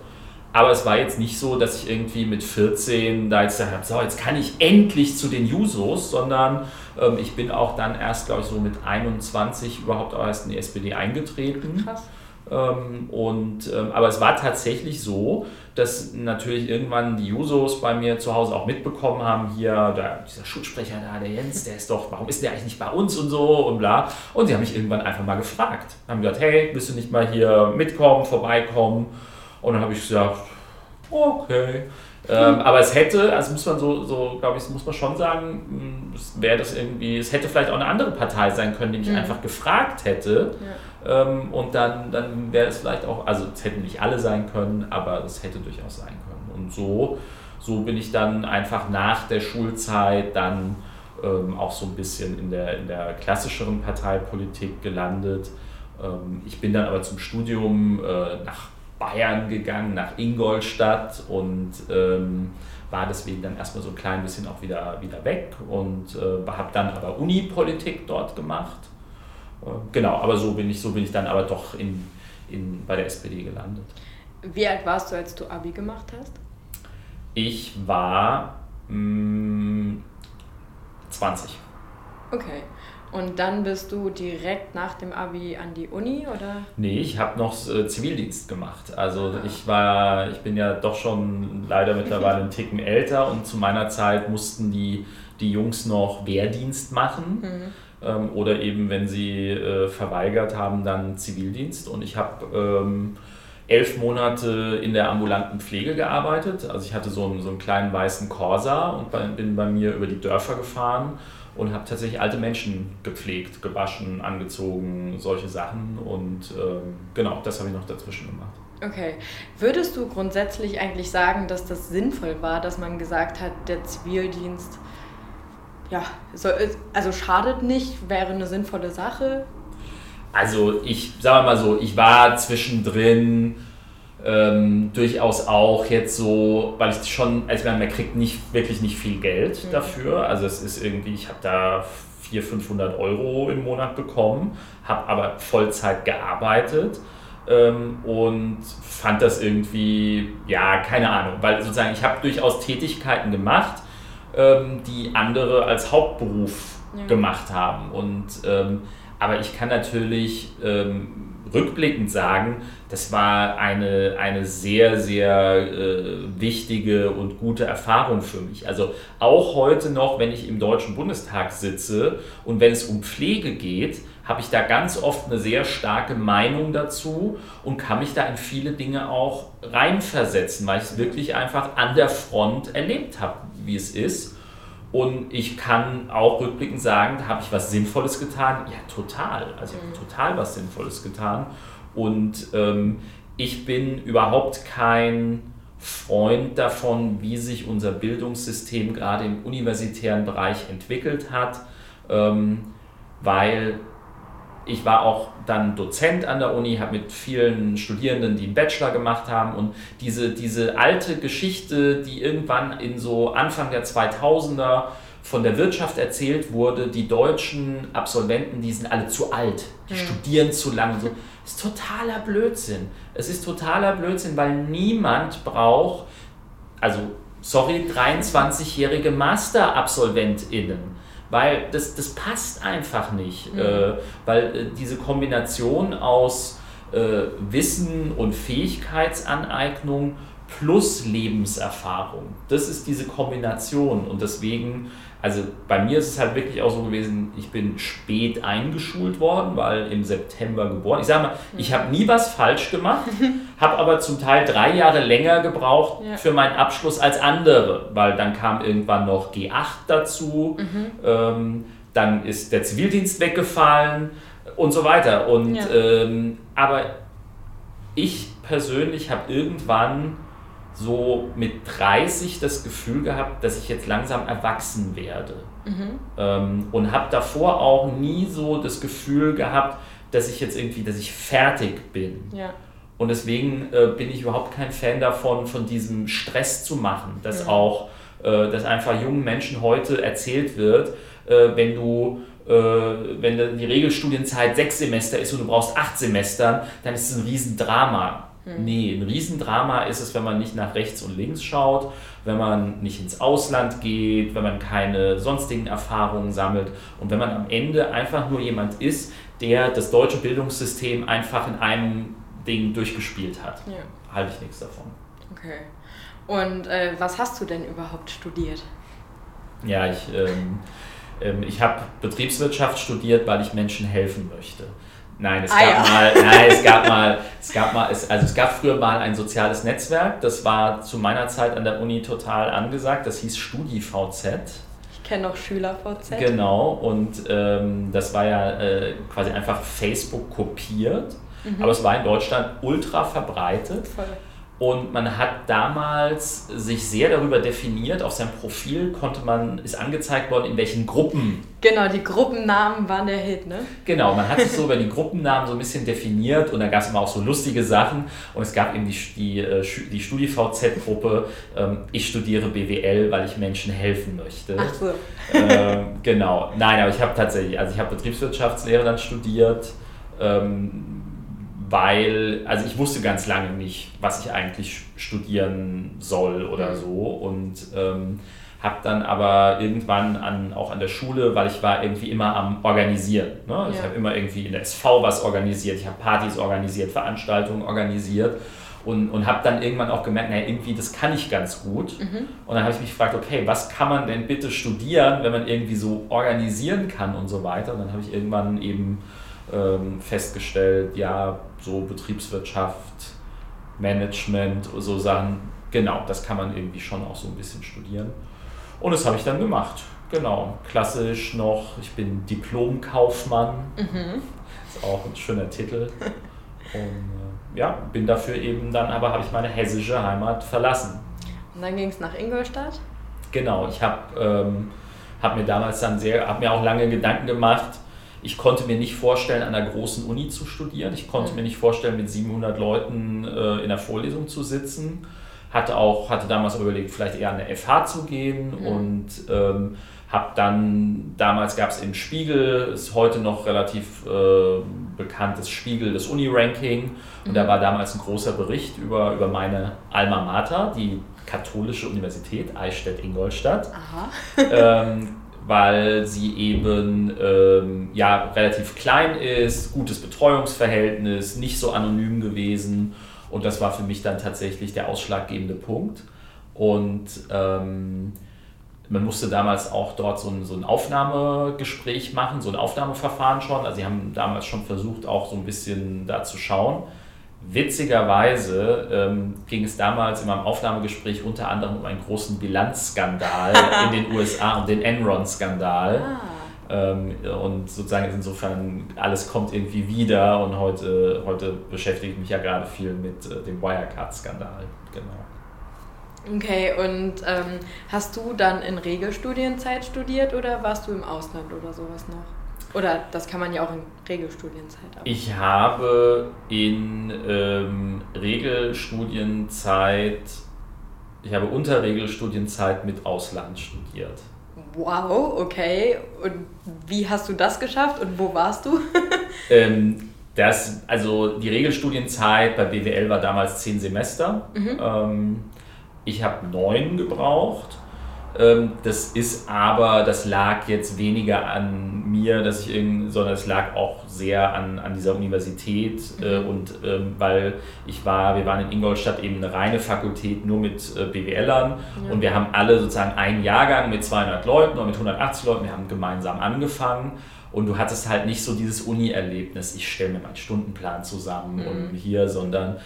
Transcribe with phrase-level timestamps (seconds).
[0.52, 3.84] Aber es war jetzt nicht so, dass ich irgendwie mit 14 da jetzt gesagt habe,
[3.84, 6.64] so, jetzt kann ich endlich zu den Jusos, sondern
[6.98, 10.58] ähm, ich bin auch dann erst, glaube ich, so mit 21 überhaupt erst in die
[10.58, 11.84] SPD eingetreten.
[11.84, 12.04] Krass.
[12.48, 18.18] Ähm, und, ähm, aber es war tatsächlich so, dass natürlich irgendwann die Jusos bei mir
[18.18, 22.10] zu Hause auch mitbekommen haben, hier, der, dieser Schulsprecher da, der Jens, der ist doch,
[22.10, 24.08] warum ist der eigentlich nicht bei uns und so und bla.
[24.32, 25.94] Und sie haben mich irgendwann einfach mal gefragt.
[26.08, 29.06] Haben gesagt, hey, willst du nicht mal hier mitkommen, vorbeikommen?
[29.60, 30.38] Und dann habe ich gesagt,
[31.10, 31.84] okay.
[32.28, 36.12] Ähm, aber es hätte, also muss man so, so glaube ich, muss man schon sagen,
[36.40, 39.16] wäre das irgendwie, es hätte vielleicht auch eine andere Partei sein können, die mich mhm.
[39.16, 40.56] einfach gefragt hätte.
[40.60, 40.66] Ja.
[41.06, 44.86] Ähm, und dann, dann wäre es vielleicht auch, also es hätten nicht alle sein können,
[44.90, 46.50] aber es hätte durchaus sein können.
[46.54, 47.18] Und so,
[47.60, 50.76] so bin ich dann einfach nach der Schulzeit dann
[51.22, 55.50] ähm, auch so ein bisschen in der, in der klassischeren Parteipolitik gelandet.
[56.02, 58.68] Ähm, ich bin dann aber zum Studium äh, nach
[58.98, 62.50] Bayern gegangen, nach Ingolstadt und ähm,
[62.90, 66.70] war deswegen dann erstmal so ein klein bisschen auch wieder, wieder weg und äh, habe
[66.72, 68.78] dann aber Unipolitik dort gemacht.
[69.62, 72.06] Äh, genau, aber so bin ich, so bin ich dann aber doch in,
[72.48, 73.84] in, bei der SPD gelandet.
[74.42, 76.32] Wie alt warst du, als du Abi gemacht hast?
[77.34, 80.04] Ich war mh, mm,
[81.10, 81.50] 20.
[82.30, 82.62] Okay.
[83.12, 86.62] Und dann bist du direkt nach dem Abi an die Uni oder?
[86.76, 88.96] Nee, ich habe noch äh, Zivildienst gemacht.
[88.96, 89.40] Also ah.
[89.44, 93.88] ich war, ich bin ja doch schon leider mittlerweile einen Ticken älter und zu meiner
[93.88, 95.06] Zeit mussten die,
[95.40, 97.38] die Jungs noch Wehrdienst machen.
[97.40, 97.72] Mhm.
[98.06, 101.88] Ähm, oder eben, wenn sie äh, verweigert haben, dann Zivildienst.
[101.88, 103.16] Und ich habe ähm,
[103.68, 106.68] elf Monate in der ambulanten Pflege gearbeitet.
[106.68, 109.94] Also ich hatte so einen, so einen kleinen weißen Corsa und bei, bin bei mir
[109.94, 111.18] über die Dörfer gefahren
[111.56, 115.98] und habe tatsächlich alte Menschen gepflegt, gewaschen, angezogen, solche Sachen.
[116.04, 118.52] Und ähm, genau, das habe ich noch dazwischen gemacht.
[118.84, 119.14] Okay.
[119.58, 124.78] Würdest du grundsätzlich eigentlich sagen, dass das sinnvoll war, dass man gesagt hat, der Zivildienst,
[125.90, 126.02] ja,
[126.34, 126.54] soll,
[126.92, 129.44] also schadet nicht, wäre eine sinnvolle Sache?
[130.32, 133.56] Also ich sage mal so, ich war zwischendrin
[134.24, 139.20] ähm, durchaus auch jetzt so, weil ich schon, also man kriegt nicht wirklich nicht viel
[139.20, 139.72] Geld mhm.
[139.72, 140.28] dafür.
[140.28, 141.84] Also es ist irgendwie, ich habe da
[142.30, 146.98] 400, 500 Euro im Monat bekommen, habe aber Vollzeit gearbeitet
[147.48, 153.82] ähm, und fand das irgendwie, ja, keine Ahnung, weil sozusagen ich habe durchaus Tätigkeiten gemacht,
[154.36, 157.06] ähm, die andere als Hauptberuf ja.
[157.06, 157.90] gemacht haben.
[157.92, 158.82] Und ähm,
[159.18, 161.08] aber ich kann natürlich ähm,
[161.52, 162.56] rückblickend sagen,
[162.88, 168.68] das war eine, eine sehr, sehr äh, wichtige und gute Erfahrung für mich.
[168.68, 173.54] Also auch heute noch, wenn ich im Deutschen Bundestag sitze und wenn es um Pflege
[173.54, 178.24] geht, habe ich da ganz oft eine sehr starke Meinung dazu und kann mich da
[178.24, 183.38] in viele Dinge auch reinversetzen, weil ich es wirklich einfach an der Front erlebt habe,
[183.64, 184.36] wie es ist.
[184.90, 188.66] Und ich kann auch rückblickend sagen, habe ich was Sinnvolles getan.
[188.66, 189.54] Ja, total.
[189.60, 189.94] Also ich habe mhm.
[189.94, 191.46] total was Sinnvolles getan.
[191.94, 192.98] Und ähm,
[193.36, 195.42] ich bin überhaupt kein
[195.78, 201.60] Freund davon, wie sich unser Bildungssystem gerade im universitären Bereich entwickelt hat,
[202.08, 202.72] ähm,
[203.20, 203.80] weil
[204.66, 208.90] ich war auch dann Dozent an der Uni, habe mit vielen Studierenden, die einen Bachelor
[208.90, 214.88] gemacht haben und diese, diese alte Geschichte, die irgendwann in so Anfang der 2000er
[215.22, 219.98] von der Wirtschaft erzählt wurde, die deutschen Absolventen, die sind alle zu alt, die mhm.
[219.98, 221.00] studieren zu lang.
[221.00, 221.10] So,
[221.44, 222.88] ist totaler Blödsinn.
[223.14, 226.06] Es ist totaler Blödsinn, weil niemand braucht,
[226.80, 226.98] also
[227.40, 230.95] sorry, 23-jährige Master-AbsolventInnen
[231.30, 233.58] weil das, das passt einfach nicht, mhm.
[233.58, 233.92] äh,
[234.24, 236.58] weil äh, diese Kombination aus
[236.92, 236.98] äh,
[237.50, 240.16] Wissen und Fähigkeitsaneignung
[240.58, 244.90] plus Lebenserfahrung, das ist diese Kombination und deswegen
[245.22, 249.56] also bei mir ist es halt wirklich auch so gewesen, ich bin spät eingeschult worden,
[249.56, 251.00] weil im September geboren.
[251.00, 253.06] Ich sage mal, ich habe nie was falsch gemacht,
[253.60, 256.16] habe aber zum Teil drei Jahre länger gebraucht Ja.
[256.16, 259.50] für meinen Abschluss als andere, weil dann kam irgendwann noch G8
[259.88, 260.58] dazu,
[261.04, 264.10] ähm, dann ist der Zivildienst weggefallen
[264.56, 265.28] und so weiter.
[265.28, 265.64] Und Ja.
[265.74, 266.82] ähm, aber
[267.94, 270.18] ich persönlich habe irgendwann
[270.76, 275.34] so mit 30 das Gefühl gehabt, dass ich jetzt langsam erwachsen werde.
[276.18, 279.78] Ähm, und habe davor auch nie so das Gefühl gehabt,
[280.10, 282.24] dass ich jetzt irgendwie, dass ich fertig bin.
[282.32, 282.54] Ja.
[282.98, 287.46] Und deswegen äh, bin ich überhaupt kein Fan davon, von diesem Stress zu machen, dass
[287.46, 287.88] auch,
[288.22, 290.94] äh, dass einfach jungen Menschen heute erzählt wird,
[291.26, 296.62] äh, wenn du, äh, wenn die Regelstudienzeit sechs Semester ist und du brauchst acht Semestern,
[296.84, 298.25] dann ist es ein Riesendrama.
[298.46, 301.92] Nee, ein Riesendrama ist es, wenn man nicht nach rechts und links schaut,
[302.24, 307.30] wenn man nicht ins Ausland geht, wenn man keine sonstigen Erfahrungen sammelt und wenn man
[307.30, 312.14] am Ende einfach nur jemand ist, der das deutsche Bildungssystem einfach in einem
[312.46, 313.62] Ding durchgespielt hat.
[313.66, 313.78] Ja.
[314.14, 314.84] Halte ich nichts davon.
[315.32, 315.62] Okay.
[316.28, 318.62] Und äh, was hast du denn überhaupt studiert?
[319.64, 320.60] Ja, ich, ähm,
[321.20, 324.64] ähm, ich habe Betriebswirtschaft studiert, weil ich Menschen helfen möchte.
[325.18, 325.92] Nein, es Ah, gab ja.
[325.92, 329.14] mal, nein, es gab mal, es gab mal, es, also es gab früher mal ein
[329.14, 334.26] soziales Netzwerk, das war zu meiner Zeit an der Uni total angesagt, das hieß StudiVZ.
[334.92, 336.18] Ich kenne noch SchülerVZ.
[336.18, 341.62] Genau, und ähm, das war ja äh, quasi einfach Facebook kopiert, Mhm.
[341.62, 343.86] aber es war in Deutschland ultra verbreitet.
[343.86, 344.04] Voll.
[344.58, 350.30] Und man hat damals sich sehr darüber definiert, auf seinem Profil konnte man, ist angezeigt
[350.30, 351.42] worden, in welchen Gruppen.
[351.60, 353.58] Genau, die Gruppennamen waren der Hit, ne?
[353.84, 356.80] Genau, man hat sich so über die Gruppennamen so ein bisschen definiert und da gab
[356.80, 358.04] es immer auch so lustige Sachen.
[358.32, 363.36] Und es gab eben die, die, äh, die StudiVZ-Gruppe, ähm, ich studiere BWL, weil ich
[363.36, 364.56] Menschen helfen möchte.
[364.58, 364.90] Ach so.
[365.34, 366.52] ähm, genau.
[366.56, 369.70] Nein, aber ich habe tatsächlich, also ich habe Betriebswirtschaftslehre dann studiert,
[370.18, 370.95] ähm,
[371.68, 376.76] weil, also ich wusste ganz lange nicht, was ich eigentlich studieren soll oder Mhm.
[376.76, 378.20] so und ähm,
[378.62, 382.64] habe dann aber irgendwann an, auch an der Schule, weil ich war irgendwie immer am
[382.64, 383.28] Organisieren.
[383.46, 383.68] Ne?
[383.70, 383.84] Ich Ja.
[383.84, 388.40] habe immer irgendwie in der SV was organisiert, ich habe Partys organisiert, Veranstaltungen organisiert
[388.84, 391.96] und, und habe dann irgendwann auch gemerkt, naja, irgendwie das kann ich ganz gut.
[392.46, 395.46] Und dann habe ich mich gefragt, okay, was kann man denn bitte studieren, wenn man
[395.48, 397.72] irgendwie so organisieren kann und so weiter.
[397.74, 398.98] Und dann habe ich irgendwann eben
[399.52, 403.12] ähm, festgestellt, ja, so Betriebswirtschaft,
[403.78, 408.10] Management, so Sachen, genau, das kann man irgendwie schon auch so ein bisschen studieren.
[408.80, 409.82] Und das habe ich dann gemacht.
[410.10, 413.54] Genau, klassisch noch, ich bin Diplomkaufmann.
[413.76, 415.90] Ist auch ein schöner Titel.
[416.72, 421.00] Und äh, ja, bin dafür eben dann, aber habe ich meine hessische Heimat verlassen.
[421.54, 422.78] Und dann ging es nach Ingolstadt.
[423.32, 424.70] Genau, ich habe ähm,
[425.22, 427.78] hab mir damals dann sehr, habe mir auch lange Gedanken gemacht.
[428.26, 430.92] Ich konnte mir nicht vorstellen, an einer großen Uni zu studieren.
[430.92, 435.06] Ich konnte mir nicht vorstellen, mit 700 Leuten äh, in der Vorlesung zu sitzen.
[435.52, 439.76] Hatte auch, hatte damals überlegt, vielleicht eher an eine FH zu gehen und ähm,
[440.10, 444.60] habe dann, damals gab es im Spiegel, ist heute noch relativ äh,
[444.96, 446.96] bekannt, das Spiegel, das Uni-Ranking.
[447.26, 452.56] Und da war damals ein großer Bericht über, über meine Alma Mater, die Katholische Universität
[452.56, 453.70] Eichstätt-Ingolstadt,
[454.50, 455.16] ähm,
[455.46, 462.94] weil sie eben ähm, ja, relativ klein ist, gutes Betreuungsverhältnis, nicht so anonym gewesen.
[463.30, 466.02] Und das war für mich dann tatsächlich der ausschlaggebende Punkt.
[466.54, 468.12] Und ähm,
[468.88, 473.64] man musste damals auch dort so ein, so ein Aufnahmegespräch machen, so ein Aufnahmeverfahren schon.
[473.64, 476.84] Also sie haben damals schon versucht, auch so ein bisschen da zu schauen.
[477.48, 483.52] Witzigerweise ähm, ging es damals in meinem Aufnahmegespräch unter anderem um einen großen Bilanzskandal
[483.86, 486.00] in den USA, um den Enron-Skandal.
[486.02, 486.20] Ah.
[486.68, 492.38] Ähm, und sozusagen insofern, alles kommt irgendwie wieder und heute, heute beschäftige ich mich ja
[492.38, 494.64] gerade viel mit äh, dem Wirecard-Skandal.
[494.92, 496.36] Genau.
[496.36, 501.72] Okay, und ähm, hast du dann in Regelstudienzeit studiert oder warst du im Ausland oder
[501.72, 502.35] sowas noch?
[502.76, 505.04] Oder das kann man ja auch in Regelstudienzeit auch.
[505.04, 510.20] Ich habe in ähm, Regelstudienzeit,
[511.22, 514.20] ich habe unter Regelstudienzeit mit Ausland studiert.
[514.74, 515.96] Wow, okay.
[516.22, 516.44] Und
[516.86, 518.78] wie hast du das geschafft und wo warst du?
[519.48, 524.48] Ähm, das, also die Regelstudienzeit bei BWL war damals zehn Semester.
[524.56, 525.44] Ähm,
[526.04, 527.78] ich habe neun gebraucht.
[528.38, 533.46] Ähm, das ist aber, das lag jetzt weniger an mir dass ich irgendwie, sondern es
[533.46, 536.48] lag auch sehr an, an dieser Universität äh, Mhm.
[536.48, 537.54] und ähm, weil
[537.86, 541.70] ich war, wir waren in Ingolstadt eben eine reine Fakultät nur mit äh, BWLern
[542.06, 542.12] Ja.
[542.12, 545.72] und wir haben alle sozusagen einen Jahrgang mit 200 Leuten oder mit 180 Leuten, wir
[545.72, 547.12] haben gemeinsam angefangen
[547.52, 551.66] und du hattest halt nicht so dieses Uni-Erlebnis, ich stelle mir meinen Stundenplan zusammen Mhm.
[551.90, 552.76] und hier, sondern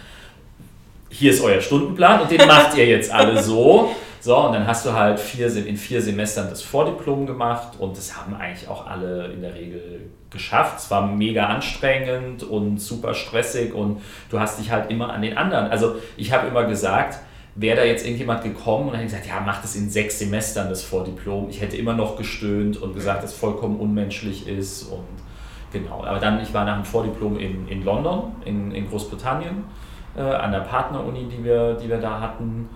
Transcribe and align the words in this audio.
hier 1.08 1.30
ist 1.32 1.42
euer 1.42 1.60
Stundenplan 1.60 2.20
und 2.22 2.30
den 2.30 2.46
macht 2.46 2.76
ihr 2.76 2.86
jetzt 2.86 3.12
alle 3.12 3.42
so. 3.42 3.90
So, 4.22 4.36
und 4.36 4.52
dann 4.52 4.66
hast 4.66 4.84
du 4.84 4.92
halt 4.92 5.18
vier, 5.18 5.54
in 5.66 5.78
vier 5.78 6.02
Semestern 6.02 6.50
das 6.50 6.60
Vordiplom 6.60 7.26
gemacht 7.26 7.78
und 7.78 7.96
das 7.96 8.18
haben 8.18 8.34
eigentlich 8.34 8.68
auch 8.68 8.86
alle 8.86 9.28
in 9.32 9.40
der 9.40 9.54
Regel 9.54 10.10
geschafft. 10.28 10.78
Es 10.78 10.90
war 10.90 11.06
mega 11.06 11.46
anstrengend 11.46 12.42
und 12.42 12.78
super 12.78 13.14
stressig 13.14 13.72
und 13.72 14.02
du 14.28 14.38
hast 14.38 14.60
dich 14.60 14.70
halt 14.70 14.90
immer 14.90 15.10
an 15.10 15.22
den 15.22 15.38
anderen. 15.38 15.70
Also 15.70 15.96
ich 16.18 16.32
habe 16.32 16.48
immer 16.48 16.64
gesagt, 16.64 17.18
wäre 17.54 17.78
da 17.78 17.84
jetzt 17.84 18.04
irgendjemand 18.04 18.42
gekommen 18.42 18.88
und 18.88 18.94
hätte 18.94 19.06
gesagt, 19.06 19.26
ja, 19.26 19.40
mach 19.44 19.62
das 19.62 19.74
in 19.74 19.88
sechs 19.88 20.18
Semestern, 20.18 20.68
das 20.68 20.82
Vordiplom. 20.82 21.48
Ich 21.48 21.62
hätte 21.62 21.78
immer 21.78 21.94
noch 21.94 22.16
gestöhnt 22.16 22.76
und 22.76 22.94
gesagt, 22.94 23.22
dass 23.22 23.32
es 23.32 23.38
vollkommen 23.38 23.80
unmenschlich 23.80 24.46
ist 24.46 24.82
und 24.84 25.06
genau. 25.72 26.04
Aber 26.04 26.18
dann, 26.18 26.42
ich 26.42 26.52
war 26.52 26.66
nach 26.66 26.76
dem 26.76 26.84
Vordiplom 26.84 27.38
in, 27.38 27.66
in 27.68 27.84
London, 27.86 28.36
in, 28.44 28.70
in 28.72 28.86
Großbritannien, 28.88 29.64
äh, 30.14 30.20
an 30.20 30.52
der 30.52 30.60
Partneruni, 30.60 31.26
die 31.26 31.42
wir, 31.42 31.74
die 31.74 31.88
wir 31.88 31.98
da 31.98 32.20
hatten, 32.20 32.68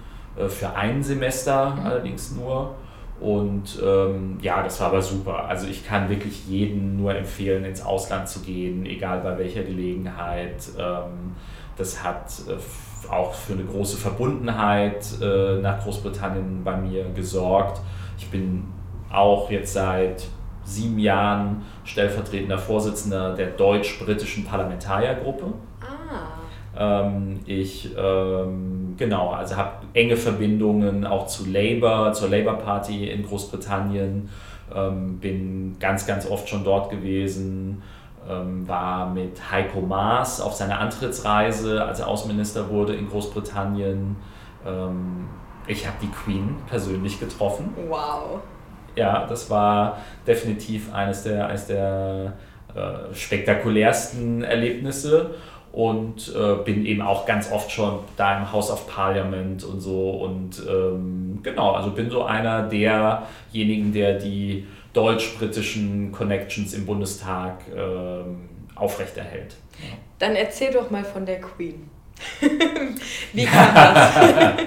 für 0.48 0.74
ein 0.74 1.02
Semester 1.02 1.78
allerdings 1.82 2.32
nur. 2.32 2.74
Und 3.20 3.80
ähm, 3.82 4.38
ja, 4.42 4.62
das 4.62 4.80
war 4.80 4.88
aber 4.88 5.00
super. 5.00 5.46
Also 5.46 5.66
ich 5.68 5.86
kann 5.86 6.08
wirklich 6.08 6.46
jedem 6.48 6.96
nur 6.96 7.14
empfehlen, 7.14 7.64
ins 7.64 7.80
Ausland 7.82 8.28
zu 8.28 8.40
gehen, 8.40 8.84
egal 8.86 9.20
bei 9.20 9.38
welcher 9.38 9.62
Gelegenheit. 9.62 10.68
Ähm, 10.78 11.34
das 11.76 12.02
hat 12.02 12.32
äh, 12.48 13.10
auch 13.10 13.32
für 13.32 13.54
eine 13.54 13.64
große 13.64 13.96
Verbundenheit 13.96 15.06
äh, 15.22 15.58
nach 15.60 15.82
Großbritannien 15.82 16.64
bei 16.64 16.76
mir 16.76 17.04
gesorgt. 17.14 17.80
Ich 18.18 18.28
bin 18.30 18.64
auch 19.10 19.50
jetzt 19.50 19.72
seit 19.72 20.26
sieben 20.64 20.98
Jahren 20.98 21.62
stellvertretender 21.84 22.58
Vorsitzender 22.58 23.34
der 23.34 23.48
deutsch-britischen 23.48 24.44
Parlamentariergruppe. 24.44 25.52
Ah. 25.80 27.04
Ähm, 27.06 27.40
ich, 27.46 27.94
ähm, 27.96 28.94
genau, 28.96 29.30
also 29.30 29.56
habe 29.56 29.83
enge 29.94 30.16
Verbindungen 30.16 31.06
auch 31.06 31.26
zu 31.26 31.48
Labour, 31.48 32.12
zur 32.12 32.28
Labour 32.28 32.54
Party 32.54 33.08
in 33.08 33.22
Großbritannien, 33.24 34.28
ähm, 34.74 35.18
bin 35.18 35.76
ganz, 35.78 36.06
ganz 36.06 36.28
oft 36.28 36.48
schon 36.48 36.64
dort 36.64 36.90
gewesen, 36.90 37.82
ähm, 38.28 38.66
war 38.66 39.10
mit 39.10 39.50
Heiko 39.50 39.80
Maas 39.80 40.40
auf 40.40 40.54
seiner 40.54 40.80
Antrittsreise, 40.80 41.84
als 41.84 42.00
er 42.00 42.08
Außenminister 42.08 42.68
wurde 42.70 42.94
in 42.94 43.08
Großbritannien. 43.08 44.16
Ähm, 44.66 45.28
ich 45.66 45.86
habe 45.86 45.96
die 46.02 46.10
Queen 46.10 46.56
persönlich 46.68 47.20
getroffen. 47.20 47.72
Wow. 47.88 48.40
Ja, 48.96 49.26
das 49.26 49.48
war 49.48 49.98
definitiv 50.26 50.92
eines 50.92 51.22
der, 51.22 51.48
eines 51.48 51.66
der 51.66 52.34
äh, 52.74 53.14
spektakulärsten 53.14 54.42
Erlebnisse 54.42 55.34
und 55.74 56.32
äh, 56.36 56.54
bin 56.64 56.86
eben 56.86 57.02
auch 57.02 57.26
ganz 57.26 57.50
oft 57.50 57.70
schon 57.70 57.98
da 58.16 58.38
im 58.38 58.52
House 58.52 58.70
of 58.70 58.86
Parliament 58.86 59.64
und 59.64 59.80
so 59.80 60.10
und 60.10 60.62
ähm, 60.68 61.40
genau, 61.42 61.72
also 61.72 61.90
bin 61.90 62.10
so 62.10 62.22
einer 62.22 62.62
derjenigen, 62.62 63.92
der 63.92 64.18
die 64.18 64.66
deutsch-britischen 64.92 66.12
Connections 66.12 66.74
im 66.74 66.86
Bundestag 66.86 67.62
ähm, 67.76 68.48
aufrechterhält. 68.76 69.56
Dann 70.20 70.36
erzähl 70.36 70.72
doch 70.72 70.90
mal 70.90 71.02
von 71.02 71.26
der 71.26 71.40
Queen. 71.40 71.90
Wie 73.32 73.44
kam 73.44 73.74
das? 73.74 74.52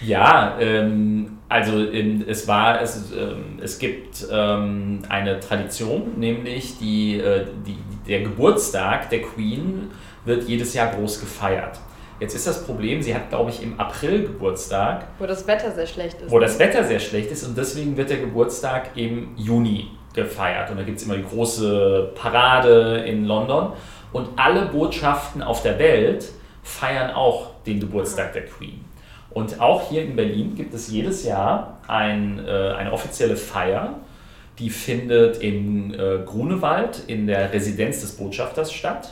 Ja, 0.00 0.56
ähm, 0.60 1.38
also 1.48 1.90
ähm, 1.90 2.24
es 2.28 2.46
war, 2.46 2.80
es, 2.80 3.12
ähm, 3.12 3.58
es 3.60 3.78
gibt 3.78 4.26
ähm, 4.30 5.00
eine 5.08 5.40
Tradition, 5.40 6.18
nämlich 6.18 6.78
die, 6.78 7.18
äh, 7.18 7.46
die, 7.66 7.76
der 8.06 8.20
Geburtstag 8.20 9.10
der 9.10 9.22
Queen 9.22 9.90
wird 10.28 10.44
jedes 10.44 10.74
Jahr 10.74 10.92
groß 10.94 11.18
gefeiert. 11.20 11.78
Jetzt 12.20 12.34
ist 12.34 12.46
das 12.46 12.64
Problem, 12.64 13.00
sie 13.02 13.14
hat, 13.14 13.28
glaube 13.28 13.50
ich, 13.50 13.62
im 13.62 13.78
April 13.78 14.22
Geburtstag, 14.22 15.06
Wo 15.18 15.26
das 15.26 15.46
Wetter 15.46 15.72
sehr 15.72 15.86
schlecht 15.86 16.20
ist. 16.20 16.30
wo 16.30 16.38
das 16.38 16.58
Wetter 16.58 16.84
sehr 16.84 16.98
schlecht 17.00 17.30
ist 17.30 17.44
und 17.44 17.56
deswegen 17.56 17.96
wird 17.96 18.10
der 18.10 18.18
Geburtstag 18.18 18.90
im 18.96 19.28
Juni 19.36 19.88
gefeiert. 20.14 20.70
Und 20.70 20.78
da 20.78 20.82
gibt 20.82 20.98
es 20.98 21.04
immer 21.04 21.16
die 21.16 21.24
große 21.24 22.10
Parade 22.16 23.04
in 23.06 23.24
London 23.24 23.72
und 24.12 24.28
alle 24.36 24.66
Botschaften 24.66 25.42
auf 25.42 25.62
der 25.62 25.78
Welt 25.78 26.26
feiern 26.64 27.12
auch 27.12 27.50
den 27.66 27.78
Geburtstag 27.80 28.32
der 28.32 28.46
Queen. 28.46 28.84
Und 29.30 29.60
auch 29.60 29.88
hier 29.88 30.02
in 30.02 30.16
Berlin 30.16 30.54
gibt 30.56 30.74
es 30.74 30.90
jedes 30.90 31.24
Jahr 31.24 31.78
ein, 31.86 32.44
äh, 32.44 32.50
eine 32.72 32.92
offizielle 32.92 33.36
Feier, 33.36 33.94
die 34.58 34.70
findet 34.70 35.40
im 35.40 35.94
äh, 35.94 36.18
Grunewald 36.26 37.02
in 37.06 37.28
der 37.28 37.52
Residenz 37.52 38.00
des 38.00 38.16
Botschafters 38.16 38.72
statt. 38.72 39.10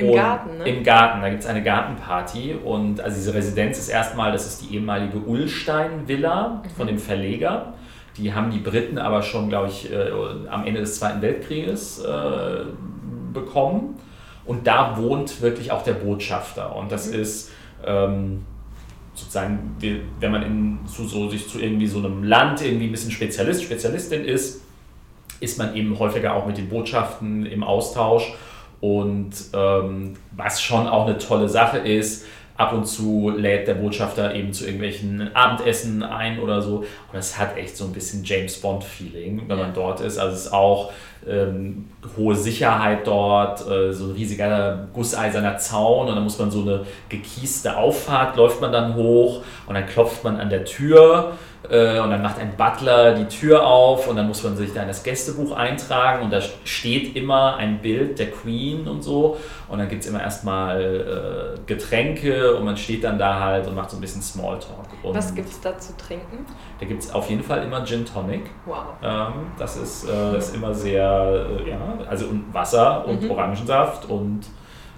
Im 0.00 0.14
Garten, 0.14 0.58
ne? 0.58 0.64
Im 0.68 0.84
Garten, 0.84 1.20
da 1.20 1.28
gibt 1.28 1.42
es 1.42 1.48
eine 1.48 1.62
Gartenparty 1.62 2.56
und 2.64 3.00
also 3.00 3.16
diese 3.16 3.34
Residenz 3.34 3.78
ist 3.78 3.88
erstmal, 3.88 4.32
das 4.32 4.46
ist 4.46 4.62
die 4.62 4.74
ehemalige 4.74 5.18
Ullstein-Villa 5.18 6.62
von 6.76 6.86
dem 6.86 6.98
Verleger. 6.98 7.74
Die 8.16 8.34
haben 8.34 8.50
die 8.50 8.58
Briten 8.58 8.98
aber 8.98 9.22
schon, 9.22 9.48
glaube 9.48 9.68
ich, 9.68 9.90
äh, 9.92 10.10
am 10.50 10.66
Ende 10.66 10.80
des 10.80 10.98
Zweiten 10.98 11.22
Weltkrieges 11.22 12.04
äh, 12.04 12.64
bekommen. 13.32 13.98
Und 14.44 14.66
da 14.66 14.96
wohnt 14.96 15.40
wirklich 15.42 15.70
auch 15.70 15.82
der 15.82 15.92
Botschafter. 15.92 16.74
Und 16.74 16.90
das 16.90 17.06
ist 17.06 17.50
ähm, 17.86 18.44
sozusagen, 19.14 19.76
wenn 20.18 20.32
man 20.32 20.42
in, 20.42 20.78
zu, 20.86 21.06
so, 21.06 21.28
sich 21.28 21.48
zu 21.48 21.60
irgendwie 21.60 21.86
so 21.86 21.98
einem 21.98 22.24
Land 22.24 22.64
irgendwie 22.64 22.86
ein 22.86 22.90
bisschen 22.90 23.10
Spezialist, 23.10 23.62
Spezialistin 23.62 24.24
ist, 24.24 24.62
ist 25.40 25.58
man 25.58 25.74
eben 25.74 25.98
häufiger 25.98 26.34
auch 26.34 26.46
mit 26.46 26.58
den 26.58 26.68
Botschaften 26.68 27.46
im 27.46 27.62
Austausch. 27.62 28.34
Und 28.80 29.32
ähm, 29.52 30.14
was 30.32 30.62
schon 30.62 30.88
auch 30.88 31.06
eine 31.06 31.18
tolle 31.18 31.48
Sache 31.48 31.78
ist, 31.78 32.24
ab 32.56 32.72
und 32.74 32.84
zu 32.86 33.30
lädt 33.30 33.68
der 33.68 33.74
Botschafter 33.74 34.34
eben 34.34 34.52
zu 34.52 34.64
irgendwelchen 34.64 35.34
Abendessen 35.34 36.02
ein 36.02 36.38
oder 36.40 36.60
so. 36.60 36.78
Und 36.78 36.86
das 37.14 37.38
hat 37.38 37.56
echt 37.56 37.76
so 37.76 37.84
ein 37.84 37.92
bisschen 37.92 38.22
James 38.24 38.60
Bond-Feeling, 38.60 39.48
wenn 39.48 39.58
man 39.58 39.72
dort 39.72 40.00
ist. 40.00 40.18
Also 40.18 40.34
es 40.34 40.46
ist 40.46 40.52
auch 40.52 40.92
ähm, 41.28 41.90
hohe 42.16 42.34
Sicherheit 42.34 43.06
dort, 43.06 43.68
äh, 43.68 43.92
so 43.92 44.06
ein 44.06 44.10
riesiger 44.12 44.88
gusseiserner 44.92 45.58
Zaun 45.58 46.08
und 46.08 46.14
dann 46.14 46.24
muss 46.24 46.38
man 46.38 46.50
so 46.50 46.62
eine 46.62 46.86
gekieste 47.08 47.76
Auffahrt, 47.76 48.36
läuft 48.36 48.60
man 48.60 48.72
dann 48.72 48.94
hoch 48.94 49.42
und 49.66 49.74
dann 49.74 49.86
klopft 49.86 50.24
man 50.24 50.38
an 50.38 50.48
der 50.48 50.64
Tür 50.64 51.32
äh, 51.68 52.00
und 52.00 52.10
dann 52.10 52.22
macht 52.22 52.38
ein 52.38 52.56
Butler 52.56 53.14
die 53.14 53.26
Tür 53.26 53.66
auf 53.66 54.08
und 54.08 54.16
dann 54.16 54.26
muss 54.26 54.42
man 54.42 54.56
sich 54.56 54.72
da 54.72 54.82
in 54.82 54.88
das 54.88 55.02
Gästebuch 55.02 55.52
eintragen 55.52 56.24
und 56.24 56.32
da 56.32 56.40
steht 56.64 57.16
immer 57.16 57.56
ein 57.56 57.80
Bild 57.80 58.18
der 58.18 58.30
Queen 58.30 58.88
und 58.88 59.02
so 59.02 59.36
und 59.68 59.78
dann 59.78 59.88
gibt 59.88 60.02
es 60.02 60.08
immer 60.08 60.22
erstmal 60.22 61.56
äh, 61.56 61.60
Getränke 61.66 62.56
und 62.56 62.64
man 62.64 62.76
steht 62.76 63.04
dann 63.04 63.18
da 63.18 63.40
halt 63.40 63.66
und 63.66 63.74
macht 63.74 63.90
so 63.90 63.98
ein 63.98 64.00
bisschen 64.00 64.22
Smalltalk. 64.22 64.86
Und 65.02 65.14
Was 65.14 65.34
gibt's 65.34 65.60
da 65.60 65.78
zu 65.78 65.96
trinken? 65.96 66.46
Da 66.78 66.86
gibt 66.86 67.02
es 67.02 67.12
auf 67.12 67.28
jeden 67.28 67.42
Fall 67.42 67.62
immer 67.62 67.84
Gin 67.84 68.04
Tonic. 68.06 68.50
Wow. 68.64 68.76
Ähm, 69.02 69.32
das 69.58 69.76
ist, 69.76 70.08
äh, 70.08 70.38
ist 70.38 70.54
immer 70.54 70.74
sehr, 70.74 71.09
äh, 71.10 71.70
ja, 71.70 71.98
also 72.08 72.26
und 72.26 72.52
Wasser 72.52 73.06
und 73.06 73.22
Mhm. 73.22 73.30
Orangensaft 73.30 74.08
und 74.08 74.42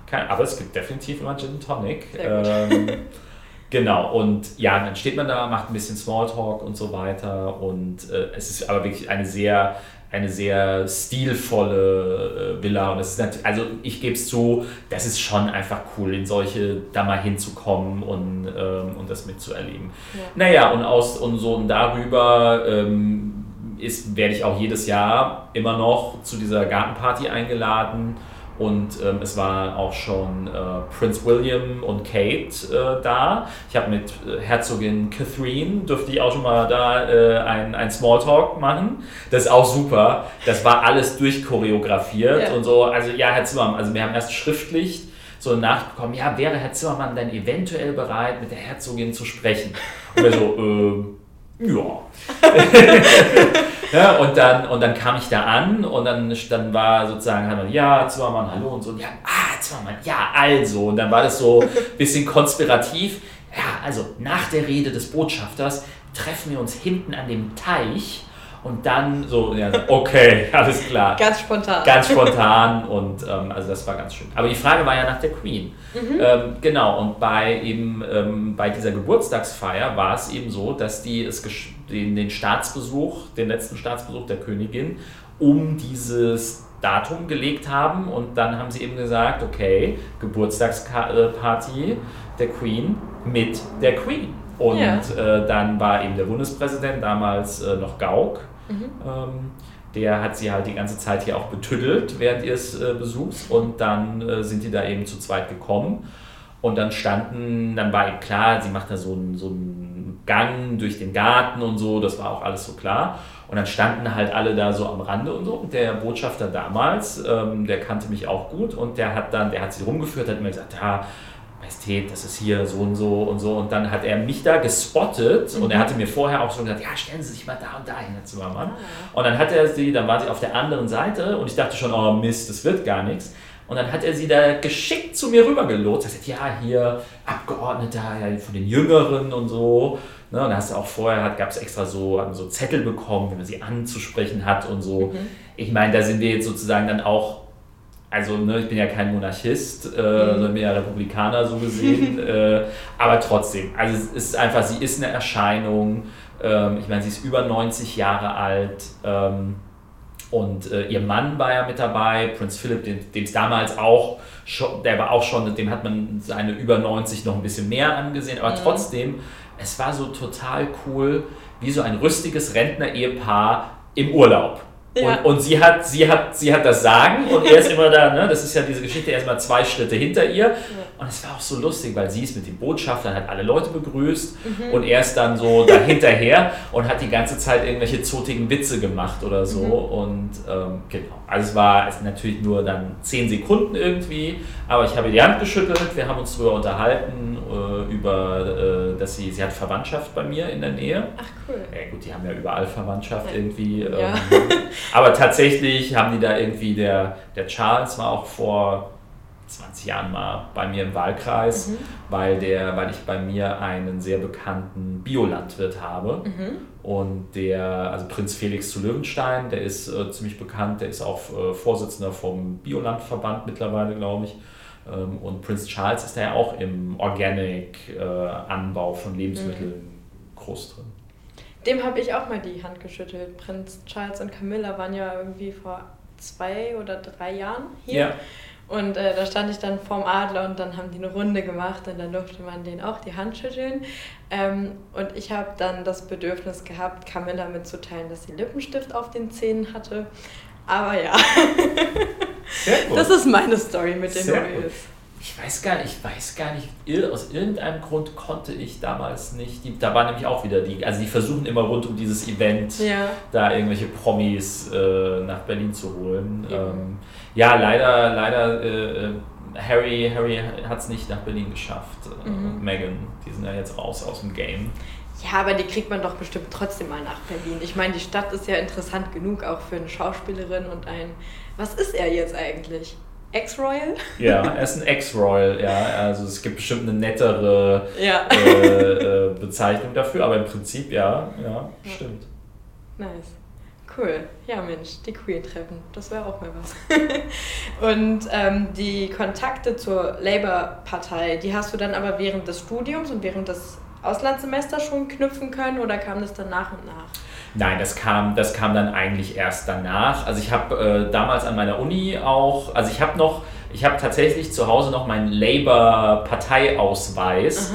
kein, 0.07 0.29
aber 0.29 0.45
es 0.45 0.59
gibt 0.59 0.77
definitiv 0.77 1.21
immer 1.23 1.37
Gin 1.37 1.59
Tonic. 1.59 2.07
Ähm, 2.19 2.87
genau, 3.71 4.13
und 4.13 4.59
ja, 4.59 4.85
dann 4.85 4.95
steht 4.95 5.17
man 5.17 5.27
da, 5.27 5.47
macht 5.47 5.71
ein 5.71 5.73
bisschen 5.73 5.97
Smalltalk 5.97 6.63
und 6.63 6.77
so 6.77 6.93
weiter 6.93 7.61
und 7.61 8.11
äh, 8.11 8.29
es 8.37 8.51
ist 8.51 8.69
aber 8.69 8.85
wirklich 8.85 9.09
eine 9.09 9.25
sehr, 9.25 9.77
eine 10.11 10.29
sehr 10.29 10.87
stilvolle 10.87 12.59
äh, 12.59 12.63
Villa 12.63 12.93
und 12.93 12.99
es 12.99 13.13
ist 13.13 13.19
natürlich, 13.21 13.47
also 13.47 13.63
ich 13.83 14.03
gebe 14.03 14.13
es 14.13 14.29
zu, 14.29 14.67
das 14.91 15.07
ist 15.07 15.19
schon 15.19 15.49
einfach 15.49 15.81
cool, 15.97 16.15
in 16.15 16.27
solche 16.27 16.83
da 16.93 17.05
mal 17.05 17.23
hinzukommen 17.23 18.03
und, 18.03 18.47
ähm, 18.55 18.97
und 18.99 19.09
das 19.09 19.25
mitzuerleben. 19.25 19.91
Ja. 20.13 20.21
Naja, 20.35 20.71
und 20.73 20.85
aus 20.85 21.17
und 21.17 21.39
so 21.39 21.55
und 21.55 21.69
darüber 21.69 22.65
ähm, 22.69 23.47
ist, 23.83 24.17
werde 24.17 24.35
ich 24.35 24.45
auch 24.45 24.59
jedes 24.61 24.87
Jahr 24.87 25.49
immer 25.53 25.77
noch 25.77 26.23
zu 26.23 26.37
dieser 26.37 26.65
Gartenparty 26.67 27.29
eingeladen. 27.29 28.17
Und 28.59 28.99
ähm, 29.03 29.19
es 29.23 29.37
waren 29.37 29.75
auch 29.75 29.93
schon 29.95 30.47
äh, 30.47 30.51
Prince 30.97 31.25
William 31.25 31.83
und 31.83 32.05
Kate 32.05 32.49
äh, 32.71 33.03
da. 33.03 33.49
Ich 33.71 33.75
habe 33.77 33.91
mit 33.91 34.13
äh, 34.27 34.41
Herzogin 34.41 35.09
Catherine, 35.11 35.81
durfte 35.87 36.13
ich 36.13 36.21
auch 36.21 36.31
schon 36.33 36.43
mal 36.43 36.69
da 36.69 37.09
äh, 37.09 37.39
ein, 37.39 37.75
ein 37.75 37.91
Smalltalk 37.91 38.61
machen. 38.61 39.03
Das 39.31 39.45
ist 39.45 39.51
auch 39.51 39.65
super. 39.65 40.27
Das 40.45 40.65
war 40.65 40.85
alles 40.85 41.17
durchchoreografiert 41.17 42.49
Ja. 42.51 42.55
und 42.55 42.63
so. 42.65 42.85
Also 42.85 43.11
ja, 43.13 43.29
Herr 43.31 43.45
Zimmermann, 43.45 43.77
also 43.77 43.95
wir 43.95 44.03
haben 44.03 44.15
erst 44.15 44.33
schriftlich 44.33 45.09
so 45.39 45.53
eine 45.53 45.61
Nachricht 45.61 45.97
bekommen, 45.97 46.15
ja, 46.15 46.37
wäre 46.39 46.57
Herr 46.57 46.73
Zimmermann 46.73 47.17
denn 47.17 47.31
eventuell 47.33 47.95
bereit, 47.95 48.41
mit 48.41 48.51
der 48.53 48.59
Herzogin 48.59 49.13
zu 49.13 49.25
sprechen? 49.25 49.73
Und 50.15 50.23
wir 50.23 50.33
so, 50.33 50.39
äh, 50.59 51.22
ja. 51.63 52.01
ja 53.93 54.17
und, 54.19 54.37
dann, 54.37 54.69
und 54.69 54.81
dann 54.81 54.95
kam 54.95 55.17
ich 55.17 55.29
da 55.29 55.43
an 55.45 55.85
und 55.85 56.05
dann, 56.05 56.35
dann 56.49 56.73
war 56.73 57.07
sozusagen, 57.07 57.71
ja, 57.71 58.07
Zimmermann, 58.09 58.51
hallo 58.55 58.69
und 58.75 58.83
so. 58.83 58.97
Ja, 58.97 59.09
ah, 59.25 59.61
Zimmermann, 59.61 59.97
ja, 60.05 60.31
also. 60.35 60.89
Und 60.89 60.97
dann 60.97 61.11
war 61.11 61.23
das 61.23 61.39
so 61.39 61.61
ein 61.61 61.69
bisschen 61.99 62.27
konspirativ. 62.27 63.21
Ja, 63.55 63.85
also 63.85 64.15
nach 64.19 64.49
der 64.51 64.67
Rede 64.67 64.91
des 64.91 65.11
Botschafters 65.11 65.85
treffen 66.15 66.53
wir 66.53 66.61
uns 66.61 66.75
hinten 66.75 67.15
an 67.15 67.29
dem 67.29 67.55
Teich 67.55 68.25
und 68.65 68.87
dann 68.87 69.27
so, 69.27 69.55
ja, 69.55 69.71
okay, 69.89 70.47
alles 70.53 70.87
klar. 70.87 71.17
Ganz 71.17 71.41
spontan. 71.41 71.85
Ganz 71.85 72.09
spontan 72.09 72.85
und 72.85 73.23
ähm, 73.23 73.51
also 73.51 73.71
das 73.71 73.87
war 73.87 73.97
ganz 73.97 74.15
schön. 74.15 74.29
Aber 74.35 74.49
die 74.49 74.55
Frage 74.55 74.87
war 74.87 74.95
ja 74.95 75.05
nach 75.05 75.19
der 75.19 75.33
Queen. 75.33 75.73
Mhm. 75.95 76.21
Ähm, 76.21 76.57
genau, 76.61 77.01
und 77.01 77.19
bei 77.19 77.61
eben 77.61 78.05
ähm, 78.11 78.55
bei 78.57 78.71
dieser 78.71 78.93
Geburtstagsfeier 78.93 79.97
war 79.97 80.15
es 80.15 80.33
eben 80.33 80.51
so, 80.51 80.73
dass 80.73 81.03
die 81.03 81.25
es 81.25 81.43
den, 81.91 82.15
den 82.15 82.31
Staatsbesuch, 82.31 83.31
den 83.37 83.49
letzten 83.49 83.77
Staatsbesuch 83.77 84.27
der 84.27 84.37
Königin, 84.37 84.99
um 85.41 85.77
dieses 85.77 86.69
Datum 86.81 87.27
gelegt 87.27 87.69
haben 87.69 88.09
und 88.09 88.37
dann 88.37 88.59
haben 88.59 88.71
sie 88.71 88.83
eben 88.83 88.97
gesagt, 88.97 89.43
okay, 89.43 89.99
Geburtstagsparty 90.21 91.97
der 92.39 92.49
Queen 92.49 92.97
mit 93.25 93.61
der 93.81 93.97
Queen. 93.97 94.35
Und 94.59 94.79
ja. 94.79 94.99
äh, 94.99 95.47
dann 95.47 95.81
war 95.81 96.05
eben 96.05 96.17
der 96.17 96.25
Bundespräsident 96.25 97.03
damals 97.03 97.63
äh, 97.63 97.77
noch 97.77 97.99
Gauck 97.99 98.41
Mhm. 98.73 98.85
Ähm, 99.07 99.51
der 99.95 100.23
hat 100.23 100.37
sie 100.37 100.51
halt 100.51 100.67
die 100.67 100.75
ganze 100.75 100.99
Zeit 100.99 101.25
hier 101.25 101.37
auch 101.37 101.47
betüddelt 101.47 102.19
während 102.19 102.45
ihres 102.45 102.81
äh, 102.81 102.95
Besuchs 102.95 103.47
und 103.49 103.81
dann 103.81 104.23
äh, 104.27 104.43
sind 104.43 104.63
die 104.63 104.71
da 104.71 104.85
eben 104.87 105.07
zu 105.07 105.19
zweit 105.19 105.49
gekommen. 105.49 106.09
Und 106.63 106.77
dann 106.79 106.93
standen, 106.93 107.75
dann 107.75 107.93
war 107.93 108.21
klar, 108.21 108.61
sie 108.61 108.71
macht 108.71 108.89
da 108.91 108.97
so 108.97 109.13
einen, 109.15 109.37
so 109.37 109.53
Gang 110.25 110.79
durch 110.79 110.99
den 111.01 111.13
Garten 111.13 111.63
und 111.63 111.79
so, 111.79 112.01
das 112.01 112.19
war 112.19 112.31
auch 112.31 112.43
alles 112.43 112.65
so 112.65 112.75
klar. 112.75 113.19
Und 113.49 113.57
dann 113.57 113.67
standen 113.67 114.15
halt 114.15 114.33
alle 114.33 114.55
da 114.55 114.73
so 114.73 114.87
am 114.87 115.01
Rande 115.01 115.33
und 115.33 115.45
so. 115.45 115.55
Und 115.55 115.73
der 115.73 115.95
Botschafter 115.95 116.47
damals, 116.47 117.23
ähm, 117.29 117.67
der 117.67 117.81
kannte 117.81 118.09
mich 118.09 118.29
auch 118.29 118.49
gut 118.49 118.75
und 118.75 118.97
der 118.97 119.15
hat 119.15 119.35
dann, 119.35 119.51
der 119.51 119.63
hat 119.63 119.73
sie 119.73 119.83
rumgeführt, 119.83 120.29
hat 120.29 120.39
immer 120.39 120.51
gesagt, 120.51 120.75
ja, 120.81 121.05
Majestät, 121.63 122.11
das 122.11 122.25
ist 122.25 122.39
hier 122.39 122.67
so 122.67 122.79
und 122.79 122.95
so 122.95 123.23
und 123.23 123.39
so. 123.39 123.57
Und 123.57 123.73
dann 123.73 123.91
hat 123.91 124.05
er 124.05 124.17
mich 124.17 124.43
da 124.43 124.59
gespottet 124.59 125.57
mhm. 125.57 125.65
und 125.65 125.71
er 125.71 125.79
hatte 125.79 125.95
mir 125.95 126.07
vorher 126.07 126.43
auch 126.43 126.55
schon 126.55 126.65
gesagt, 126.65 126.83
ja, 126.83 126.97
stellen 126.97 127.23
Sie 127.23 127.33
sich 127.33 127.47
mal 127.47 127.59
da 127.61 127.79
und 127.79 127.89
da 127.89 127.99
hin, 127.99 128.15
Herr 128.15 128.25
Zimmermann. 128.25 128.71
Ah. 128.71 129.19
Und 129.19 129.25
dann 129.25 129.39
hat 129.39 129.53
er 129.53 129.69
sie, 129.69 129.93
dann 129.93 130.07
war 130.07 130.21
sie 130.21 130.29
auf 130.29 130.41
der 130.41 130.55
anderen 130.55 130.89
Seite 130.89 131.39
und 131.39 131.47
ich 131.47 131.57
dachte 131.57 131.77
schon, 131.77 131.93
oh 131.93 132.13
Mist, 132.15 132.51
das 132.51 132.65
wird 132.65 132.85
gar 132.85 133.03
nichts. 133.03 133.33
Und 133.69 133.77
dann 133.77 133.91
hat 133.91 134.05
er 134.05 134.13
sie 134.13 134.27
da 134.29 134.59
geschickt 134.59 135.17
zu 135.17 135.29
mir 135.29 135.47
rübergelotst. 135.47 136.07
Er 136.07 136.13
hat 136.13 136.25
gesagt, 136.25 136.41
ja, 136.41 136.59
hier 136.61 137.03
Abgeordneter 137.25 138.03
ja, 138.21 138.37
von 138.37 138.55
den 138.55 138.67
Jüngeren 138.67 139.33
und 139.33 139.49
so. 139.49 139.99
Ne, 140.31 140.43
und 140.43 140.51
da 140.51 140.57
hast 140.57 140.73
du 140.73 140.77
auch 140.77 140.87
vorher, 140.87 141.31
gab 141.31 141.51
es 141.51 141.59
extra 141.59 141.87
so, 141.87 142.23
so 142.33 142.49
Zettel 142.49 142.83
bekommen, 142.83 143.31
wie 143.31 143.37
man 143.37 143.45
sie 143.45 143.63
anzusprechen 143.63 144.45
hat 144.45 144.69
und 144.69 144.83
so. 144.83 145.07
Mhm. 145.07 145.29
Ich 145.57 145.73
meine, 145.73 145.93
da 145.93 146.03
sind 146.03 146.21
wir 146.21 146.31
jetzt 146.31 146.47
sozusagen 146.47 146.89
dann 146.89 147.01
auch 147.01 147.42
also 148.13 148.37
ne, 148.37 148.59
ich 148.59 148.69
bin 148.69 148.77
ja 148.77 148.87
kein 148.87 149.15
Monarchist, 149.15 149.87
äh, 149.87 149.89
mhm. 149.89 150.33
sondern 150.35 150.55
bin 150.55 150.63
ja 150.63 150.73
Republikaner 150.73 151.47
so 151.47 151.57
gesehen, 151.57 152.19
äh, 152.27 152.65
aber 152.99 153.19
trotzdem, 153.21 153.71
also 153.77 153.97
es 153.97 154.13
ist 154.13 154.37
einfach, 154.37 154.63
sie 154.63 154.85
ist 154.85 155.03
eine 155.03 155.11
Erscheinung, 155.11 156.05
ähm, 156.43 156.77
ich 156.79 156.89
meine, 156.89 157.03
sie 157.03 157.09
ist 157.09 157.25
über 157.25 157.47
90 157.47 157.97
Jahre 157.97 158.35
alt 158.35 158.85
ähm, 159.03 159.57
und 160.31 160.71
äh, 160.71 160.89
ihr 160.89 161.01
Mann 161.01 161.39
war 161.39 161.55
ja 161.55 161.67
mit 161.67 161.79
dabei, 161.79 162.29
Prinz 162.37 162.59
Philipp, 162.59 162.85
dem 162.85 163.25
es 163.25 163.33
damals 163.33 163.79
auch 163.79 164.19
schon, 164.45 164.83
der 164.83 164.99
war 164.99 165.11
auch 165.11 165.23
schon, 165.23 165.55
dem 165.55 165.71
hat 165.71 165.83
man 165.83 166.21
seine 166.21 166.53
über 166.53 166.79
90 166.79 167.25
noch 167.25 167.37
ein 167.37 167.43
bisschen 167.43 167.71
mehr 167.71 167.97
angesehen, 167.97 168.39
aber 168.41 168.51
mhm. 168.51 168.61
trotzdem, 168.63 169.21
es 169.57 169.79
war 169.79 169.93
so 169.93 170.07
total 170.07 170.69
cool, 170.87 171.25
wie 171.61 171.71
so 171.71 171.81
ein 171.81 171.97
rüstiges 171.97 172.55
Rentner-Ehepaar 172.55 173.71
im 173.95 174.11
Urlaub. 174.11 174.61
Ja. 174.95 175.17
Und, 175.17 175.25
und 175.25 175.41
sie, 175.41 175.59
hat, 175.59 175.87
sie, 175.87 176.07
hat, 176.07 176.37
sie 176.37 176.53
hat 176.53 176.65
das 176.65 176.83
Sagen 176.83 177.27
und 177.29 177.47
er 177.47 177.59
ist 177.59 177.71
immer 177.71 177.89
da, 177.89 178.13
ne? 178.13 178.29
das 178.29 178.45
ist 178.45 178.55
ja 178.55 178.63
diese 178.63 178.83
Geschichte, 178.83 179.11
er 179.11 179.19
ist 179.19 179.27
mal 179.27 179.41
zwei 179.41 179.65
Schritte 179.65 179.97
hinter 179.97 180.25
ihr. 180.25 180.49
Ja. 180.49 180.55
Und 180.99 181.09
es 181.09 181.25
war 181.25 181.37
auch 181.37 181.41
so 181.41 181.59
lustig, 181.59 181.97
weil 181.97 182.11
sie 182.11 182.25
ist 182.25 182.37
mit 182.37 182.47
dem 182.47 182.59
Botschafter, 182.59 183.15
hat 183.15 183.29
alle 183.29 183.43
Leute 183.43 183.71
begrüßt 183.71 184.37
mhm. 184.45 184.71
und 184.73 184.83
er 184.85 185.01
ist 185.01 185.15
dann 185.15 185.37
so 185.37 185.65
da 185.65 185.79
hinterher 185.79 186.53
und 186.73 186.87
hat 186.87 187.01
die 187.01 187.09
ganze 187.09 187.39
Zeit 187.39 187.65
irgendwelche 187.65 188.03
zotigen 188.03 188.51
Witze 188.51 188.81
gemacht 188.81 189.25
oder 189.25 189.47
so. 189.47 189.65
Mhm. 189.65 189.73
Und 189.73 190.31
ähm, 190.49 190.83
genau. 190.91 191.22
Also 191.33 191.49
es 191.49 191.55
war 191.55 191.89
es 191.89 192.03
natürlich 192.03 192.43
nur 192.43 192.63
dann 192.63 192.97
zehn 193.01 193.27
Sekunden 193.27 193.75
irgendwie, 193.75 194.41
aber 194.69 194.85
ich 194.85 194.95
habe 194.95 195.09
ihr 195.09 195.13
die 195.15 195.23
Hand 195.23 195.41
geschüttelt, 195.41 195.97
wir 195.97 196.07
haben 196.07 196.21
uns 196.21 196.37
darüber 196.37 196.57
unterhalten, 196.57 197.39
äh, 197.51 197.93
über, 197.93 198.95
äh, 198.95 198.99
dass 198.99 199.17
sie, 199.17 199.31
sie 199.31 199.43
hat 199.43 199.51
Verwandtschaft 199.51 200.15
bei 200.15 200.23
mir 200.23 200.51
in 200.51 200.61
der 200.61 200.73
Nähe. 200.73 201.09
Ach 201.17 201.25
cool. 201.49 201.63
Ja 201.73 201.91
gut, 201.91 202.05
die 202.05 202.13
haben 202.13 202.27
ja 202.27 202.33
überall 202.33 202.67
Verwandtschaft 202.67 203.31
ja. 203.31 203.37
irgendwie. 203.37 203.83
Ähm, 203.83 203.99
ja. 203.99 204.15
aber 204.93 205.15
tatsächlich 205.15 205.97
haben 205.97 206.13
die 206.13 206.21
da 206.21 206.37
irgendwie, 206.37 206.75
der, 206.75 207.17
der 207.35 207.47
Charles 207.47 207.99
war 207.99 208.11
auch 208.11 208.27
vor 208.27 208.91
20 209.47 209.87
Jahren 209.87 210.13
mal 210.13 210.49
bei 210.55 210.67
mir 210.67 210.85
im 210.85 210.95
Wahlkreis, 210.95 211.69
mhm. 211.69 211.79
weil, 212.09 212.39
der, 212.39 212.77
weil 212.77 212.91
ich 212.91 212.99
bei 212.99 213.19
mir 213.19 213.61
einen 213.61 214.01
sehr 214.01 214.19
bekannten 214.19 215.03
Biolandwirt 215.03 215.81
habe. 215.81 216.23
Mhm. 216.25 216.59
Und 216.83 217.35
der, 217.35 217.65
also 217.93 218.07
Prinz 218.09 218.35
Felix 218.35 218.71
zu 218.71 218.81
Löwenstein, 218.81 219.51
der 219.51 219.63
ist 219.63 219.89
äh, 219.89 220.11
ziemlich 220.11 220.39
bekannt, 220.39 220.81
der 220.81 220.89
ist 220.89 221.01
auch 221.01 221.21
äh, 221.31 221.55
Vorsitzender 221.55 222.13
vom 222.13 222.59
Biolandverband 222.59 223.47
mittlerweile, 223.47 223.95
glaube 223.95 224.25
ich. 224.25 224.37
Ähm, 224.91 225.19
und 225.19 225.43
Prinz 225.43 225.67
Charles 225.67 226.05
ist 226.05 226.17
da 226.17 226.23
ja 226.23 226.33
auch 226.33 226.59
im 226.59 226.99
Organic-Anbau 226.99 228.93
äh, 228.93 228.97
von 228.97 229.15
Lebensmitteln 229.15 229.71
mhm. 229.71 230.37
groß 230.37 230.77
drin. 230.77 230.85
Dem 231.67 231.85
habe 231.85 232.01
ich 232.01 232.13
auch 232.13 232.29
mal 232.29 232.41
die 232.41 232.63
Hand 232.63 232.81
geschüttelt. 232.81 233.37
Prinz 233.37 233.85
Charles 233.87 234.21
und 234.21 234.33
Camilla 234.33 234.77
waren 234.79 234.95
ja 234.95 235.15
irgendwie 235.15 235.53
vor 235.53 235.85
zwei 236.17 236.77
oder 236.77 236.97
drei 236.97 237.35
Jahren 237.35 237.65
hier. 237.85 238.01
Ja. 238.01 238.15
Und 238.73 238.97
äh, 238.97 239.15
da 239.15 239.27
stand 239.27 239.51
ich 239.51 239.59
dann 239.59 239.79
vorm 239.79 240.03
Adler 240.05 240.49
und 240.49 240.59
dann 240.59 240.79
haben 240.79 240.91
die 240.91 240.97
eine 240.97 241.13
Runde 241.13 241.43
gemacht 241.43 241.87
und 241.89 241.99
dann 241.99 242.11
durfte 242.11 242.43
man 242.43 242.65
denen 242.65 242.81
auch 242.81 243.01
die 243.01 243.15
Hand 243.15 243.37
schütteln. 243.37 243.83
Ähm, 244.31 244.73
und 244.95 245.15
ich 245.15 245.31
habe 245.31 245.49
dann 245.59 245.85
das 245.85 246.09
Bedürfnis 246.09 246.65
gehabt, 246.65 247.05
Camilla 247.05 247.51
mitzuteilen, 247.51 248.09
dass 248.09 248.25
sie 248.25 248.33
Lippenstift 248.33 248.95
auf 248.95 249.11
den 249.11 249.31
Zähnen 249.31 249.75
hatte. 249.75 250.07
Aber 250.67 250.95
ja, 250.99 251.15
das 252.95 253.11
ist 253.11 253.27
meine 253.27 253.59
Story 253.59 253.95
mit 253.95 254.15
den 254.15 254.31
Royals. 254.31 254.73
Ich 255.21 255.39
weiß 255.39 255.61
gar 255.61 255.77
nicht, 255.77 255.99
ich 255.99 256.03
weiß 256.03 256.35
gar 256.35 256.55
nicht, 256.55 256.69
aus 257.13 257.31
irgendeinem 257.31 257.83
Grund 257.83 258.17
konnte 258.17 258.55
ich 258.55 258.81
damals 258.81 259.35
nicht, 259.35 259.65
die, 259.65 259.79
da 259.79 259.95
war 259.95 260.07
nämlich 260.07 260.25
auch 260.25 260.45
wieder 260.45 260.63
die, 260.63 260.85
also 260.85 260.99
die 260.99 261.07
versuchen 261.07 261.45
immer 261.45 261.61
rund 261.61 261.85
um 261.85 261.95
dieses 261.95 262.27
Event 262.27 262.79
ja. 262.79 263.11
da 263.31 263.55
irgendwelche 263.55 263.87
Promis 263.87 264.71
äh, 264.73 265.21
nach 265.21 265.41
Berlin 265.41 265.75
zu 265.75 265.95
holen. 265.95 266.47
Ähm, 266.51 266.99
ja, 267.35 267.57
leider, 267.57 268.15
leider, 268.15 268.63
äh, 268.63 269.11
Harry, 269.57 270.11
Harry 270.15 270.41
hat 270.69 270.79
es 270.79 270.89
nicht 270.89 271.11
nach 271.11 271.19
Berlin 271.19 271.51
geschafft. 271.51 271.99
Äh, 272.07 272.29
mhm. 272.29 272.63
Meghan, 272.63 272.99
die 273.27 273.33
sind 273.33 273.45
ja 273.45 273.55
jetzt 273.55 273.77
raus 273.77 274.05
aus 274.07 274.21
dem 274.21 274.33
Game. 274.33 274.71
Ja, 275.23 275.41
aber 275.41 275.55
die 275.55 275.65
kriegt 275.65 275.89
man 275.89 276.03
doch 276.03 276.15
bestimmt 276.15 276.47
trotzdem 276.51 276.89
mal 276.89 277.03
nach 277.03 277.21
Berlin. 277.21 277.59
Ich 277.63 277.77
meine, 277.77 277.93
die 277.93 278.01
Stadt 278.01 278.33
ist 278.33 278.49
ja 278.49 278.57
interessant 278.57 279.13
genug 279.13 279.45
auch 279.45 279.61
für 279.61 279.77
eine 279.77 279.89
Schauspielerin 279.89 280.67
und 280.67 280.87
ein. 280.87 281.11
Was 281.57 281.75
ist 281.75 281.95
er 281.95 282.13
jetzt 282.13 282.35
eigentlich? 282.35 282.97
Ex-Royal? 283.31 283.95
Ja, 284.19 284.43
er 284.57 284.63
ist 284.63 284.77
ein 284.77 284.87
Ex-Royal, 284.87 285.61
ja. 285.61 285.87
Also 285.99 286.25
es 286.25 286.43
gibt 286.43 286.57
bestimmt 286.57 286.83
eine 286.83 286.99
nettere 286.99 287.89
ja. 288.01 288.27
äh, 288.31 289.29
äh, 289.31 289.35
Bezeichnung 289.39 289.95
dafür, 289.95 290.25
aber 290.25 290.37
im 290.37 290.45
Prinzip 290.45 290.91
ja, 290.91 291.33
ja, 291.43 291.71
ja. 291.85 291.91
stimmt. 291.95 292.27
Nice. 292.99 293.37
Cool. 293.97 294.25
Ja, 294.47 294.61
Mensch, 294.63 295.03
die 295.05 295.13
Queen 295.13 295.43
treffen. 295.43 295.83
Das 295.93 296.11
wäre 296.11 296.25
auch 296.25 296.41
mal 296.41 296.51
was. 296.61 296.75
und 297.93 298.27
ähm, 298.33 298.69
die 298.75 299.11
Kontakte 299.11 299.77
zur 299.77 300.17
Labour-Partei, 300.21 301.37
die 301.37 301.55
hast 301.55 301.75
du 301.75 301.77
dann 301.77 301.93
aber 301.95 302.19
während 302.19 302.49
des 302.49 302.61
Studiums 302.61 303.11
und 303.11 303.23
während 303.23 303.49
des 303.49 303.77
Auslandssemesters 304.03 304.87
schon 304.87 305.09
knüpfen 305.09 305.51
können 305.51 305.79
oder 305.79 305.99
kam 305.99 306.21
das 306.21 306.33
dann 306.33 306.49
nach 306.49 306.73
und 306.73 306.87
nach? 306.87 307.05
Nein, 307.55 307.79
das 307.79 307.95
kam, 307.95 308.35
das 308.35 308.55
kam 308.55 308.73
dann 308.75 308.95
eigentlich 308.95 309.37
erst 309.37 309.69
danach. 309.69 310.27
Also 310.27 310.41
ich 310.41 310.51
habe 310.51 311.09
äh, 311.09 311.11
damals 311.11 311.45
an 311.45 311.55
meiner 311.55 311.79
Uni 311.79 312.17
auch, 312.19 312.75
also 312.75 312.91
ich 312.91 313.03
habe 313.03 313.19
noch, 313.19 313.43
ich 313.73 313.85
habe 313.85 313.99
tatsächlich 313.99 314.53
zu 314.53 314.67
Hause 314.67 314.91
noch 314.91 315.07
meinen 315.07 315.31
Labour-Parteiausweis 315.31 317.75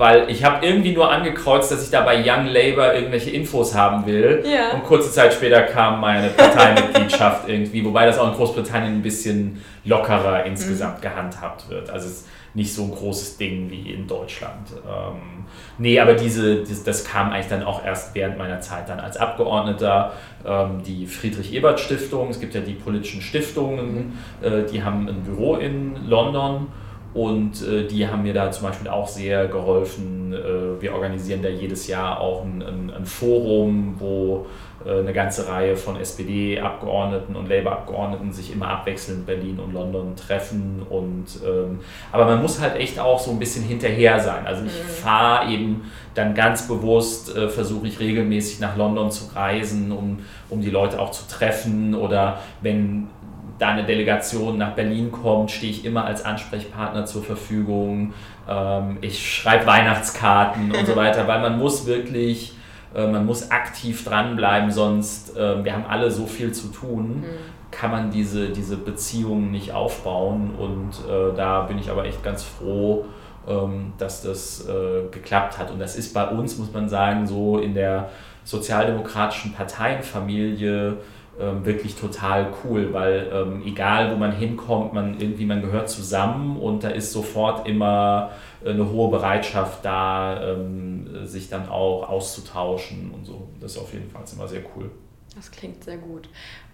weil 0.00 0.30
ich 0.30 0.42
habe 0.42 0.64
irgendwie 0.64 0.92
nur 0.92 1.12
angekreuzt, 1.12 1.70
dass 1.70 1.84
ich 1.84 1.90
da 1.90 2.00
bei 2.00 2.24
Young 2.24 2.46
Labour 2.46 2.94
irgendwelche 2.94 3.28
Infos 3.28 3.74
haben 3.74 4.06
will. 4.06 4.42
Ja. 4.50 4.72
Und 4.72 4.82
kurze 4.82 5.12
Zeit 5.12 5.34
später 5.34 5.60
kam 5.60 6.00
meine 6.00 6.28
Parteimitgliedschaft 6.28 7.46
irgendwie, 7.50 7.84
wobei 7.84 8.06
das 8.06 8.18
auch 8.18 8.28
in 8.28 8.34
Großbritannien 8.34 8.94
ein 8.94 9.02
bisschen 9.02 9.62
lockerer 9.84 10.46
insgesamt 10.46 10.96
mhm. 10.96 11.02
gehandhabt 11.02 11.68
wird. 11.68 11.90
Also 11.90 12.06
es 12.06 12.12
ist 12.12 12.28
nicht 12.54 12.72
so 12.72 12.84
ein 12.84 12.92
großes 12.92 13.36
Ding 13.36 13.70
wie 13.70 13.92
in 13.92 14.06
Deutschland. 14.06 14.70
Ähm, 14.72 15.44
nee, 15.76 16.00
aber 16.00 16.14
diese, 16.14 16.64
das, 16.64 16.82
das, 16.82 17.04
kam 17.04 17.30
eigentlich 17.30 17.48
dann 17.48 17.62
auch 17.62 17.84
erst 17.84 18.14
während 18.14 18.38
meiner 18.38 18.62
Zeit 18.62 18.88
dann 18.88 19.00
als 19.00 19.18
Abgeordneter. 19.18 20.12
Ähm, 20.46 20.82
die 20.82 21.06
Friedrich-Ebert-Stiftung, 21.06 22.30
es 22.30 22.40
gibt 22.40 22.54
ja 22.54 22.62
die 22.62 22.72
politischen 22.72 23.20
Stiftungen, 23.20 24.14
mhm. 24.40 24.46
äh, 24.46 24.62
die 24.64 24.82
haben 24.82 25.06
ein 25.08 25.24
Büro 25.24 25.56
in 25.56 26.08
London 26.08 26.68
Und 27.12 27.66
äh, 27.66 27.86
die 27.86 28.06
haben 28.06 28.22
mir 28.22 28.34
da 28.34 28.50
zum 28.52 28.68
Beispiel 28.68 28.88
auch 28.88 29.08
sehr 29.08 29.48
geholfen. 29.48 30.32
Äh, 30.32 30.80
wir 30.80 30.94
organisieren 30.94 31.42
da 31.42 31.48
jedes 31.48 31.88
Jahr 31.88 32.20
auch 32.20 32.44
ein, 32.44 32.62
ein, 32.62 32.90
ein 32.90 33.04
Forum, 33.04 33.96
wo 33.98 34.46
äh, 34.84 35.00
eine 35.00 35.12
ganze 35.12 35.48
Reihe 35.48 35.76
von 35.76 36.00
SPD-Abgeordneten 36.00 37.36
und 37.36 37.48
Labour-Abgeordneten 37.48 38.32
sich 38.32 38.52
immer 38.52 38.68
abwechselnd 38.68 39.20
in 39.20 39.26
Berlin 39.26 39.58
und 39.58 39.74
London 39.74 40.14
treffen. 40.16 40.82
Und, 40.88 41.26
ähm, 41.44 41.80
aber 42.12 42.24
man 42.24 42.40
muss 42.40 42.60
halt 42.60 42.76
echt 42.76 42.98
auch 42.98 43.18
so 43.18 43.30
ein 43.32 43.38
bisschen 43.38 43.64
hinterher 43.64 44.20
sein. 44.20 44.46
Also 44.46 44.64
ich 44.64 44.72
mhm. 44.72 44.88
fahre 44.88 45.50
eben 45.50 45.90
dann 46.14 46.34
ganz 46.34 46.66
bewusst, 46.66 47.36
äh, 47.36 47.48
versuche 47.48 47.88
ich 47.88 48.00
regelmäßig 48.00 48.60
nach 48.60 48.76
London 48.76 49.10
zu 49.10 49.34
reisen, 49.34 49.92
um, 49.92 50.20
um 50.48 50.60
die 50.60 50.70
Leute 50.70 51.00
auch 51.00 51.10
zu 51.10 51.28
treffen. 51.28 51.94
Oder 51.94 52.40
wenn 52.62 53.08
da 53.60 53.68
eine 53.68 53.84
Delegation 53.84 54.56
nach 54.56 54.72
Berlin 54.72 55.12
kommt, 55.12 55.50
stehe 55.50 55.70
ich 55.70 55.84
immer 55.84 56.04
als 56.06 56.24
Ansprechpartner 56.24 57.04
zur 57.04 57.22
Verfügung. 57.22 58.14
Ähm, 58.48 58.96
ich 59.02 59.34
schreibe 59.34 59.66
Weihnachtskarten 59.66 60.72
und 60.72 60.86
so 60.86 60.96
weiter, 60.96 61.28
weil 61.28 61.40
man 61.40 61.58
muss 61.58 61.86
wirklich, 61.86 62.54
äh, 62.94 63.06
man 63.06 63.26
muss 63.26 63.50
aktiv 63.50 64.02
dranbleiben, 64.02 64.70
sonst, 64.70 65.36
äh, 65.36 65.62
wir 65.62 65.74
haben 65.74 65.84
alle 65.86 66.10
so 66.10 66.26
viel 66.26 66.52
zu 66.52 66.68
tun, 66.68 67.20
mhm. 67.20 67.24
kann 67.70 67.90
man 67.90 68.10
diese, 68.10 68.48
diese 68.48 68.78
Beziehungen 68.78 69.50
nicht 69.50 69.72
aufbauen. 69.72 70.54
Und 70.58 70.92
äh, 71.06 71.36
da 71.36 71.60
bin 71.62 71.78
ich 71.78 71.90
aber 71.90 72.06
echt 72.06 72.24
ganz 72.24 72.42
froh, 72.42 73.04
ähm, 73.46 73.92
dass 73.98 74.22
das 74.22 74.66
äh, 74.66 75.06
geklappt 75.10 75.58
hat. 75.58 75.70
Und 75.70 75.80
das 75.80 75.96
ist 75.96 76.14
bei 76.14 76.26
uns, 76.26 76.56
muss 76.56 76.72
man 76.72 76.88
sagen, 76.88 77.26
so 77.26 77.58
in 77.58 77.74
der 77.74 78.08
sozialdemokratischen 78.44 79.52
Parteienfamilie 79.52 80.96
ähm, 81.40 81.64
wirklich 81.64 81.94
total 81.96 82.52
cool, 82.62 82.92
weil 82.92 83.30
ähm, 83.32 83.62
egal 83.64 84.12
wo 84.12 84.16
man 84.16 84.32
hinkommt, 84.32 84.92
man 84.92 85.18
irgendwie 85.18 85.46
man 85.46 85.62
gehört 85.62 85.88
zusammen 85.88 86.56
und 86.58 86.84
da 86.84 86.88
ist 86.90 87.12
sofort 87.12 87.66
immer 87.66 88.30
eine 88.64 88.90
hohe 88.90 89.10
Bereitschaft 89.10 89.84
da, 89.84 90.52
ähm, 90.52 91.26
sich 91.26 91.48
dann 91.48 91.68
auch 91.68 92.08
auszutauschen 92.08 93.10
und 93.14 93.24
so. 93.24 93.48
Das 93.60 93.72
ist 93.72 93.78
auf 93.78 93.92
jeden 93.92 94.10
Fall 94.10 94.22
immer 94.32 94.48
sehr 94.48 94.62
cool. 94.76 94.90
Das 95.34 95.50
klingt 95.50 95.84
sehr 95.84 95.96
gut. 95.96 96.28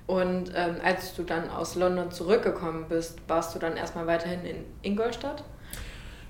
Und 0.07 0.52
ähm, 0.55 0.76
als 0.85 1.14
du 1.14 1.22
dann 1.24 1.50
aus 1.50 1.74
London 1.74 2.11
zurückgekommen 2.11 2.87
bist, 2.88 3.18
warst 3.29 3.55
du 3.55 3.59
dann 3.59 3.76
erstmal 3.76 4.07
weiterhin 4.07 4.44
in 4.44 4.57
Ingolstadt? 4.83 5.42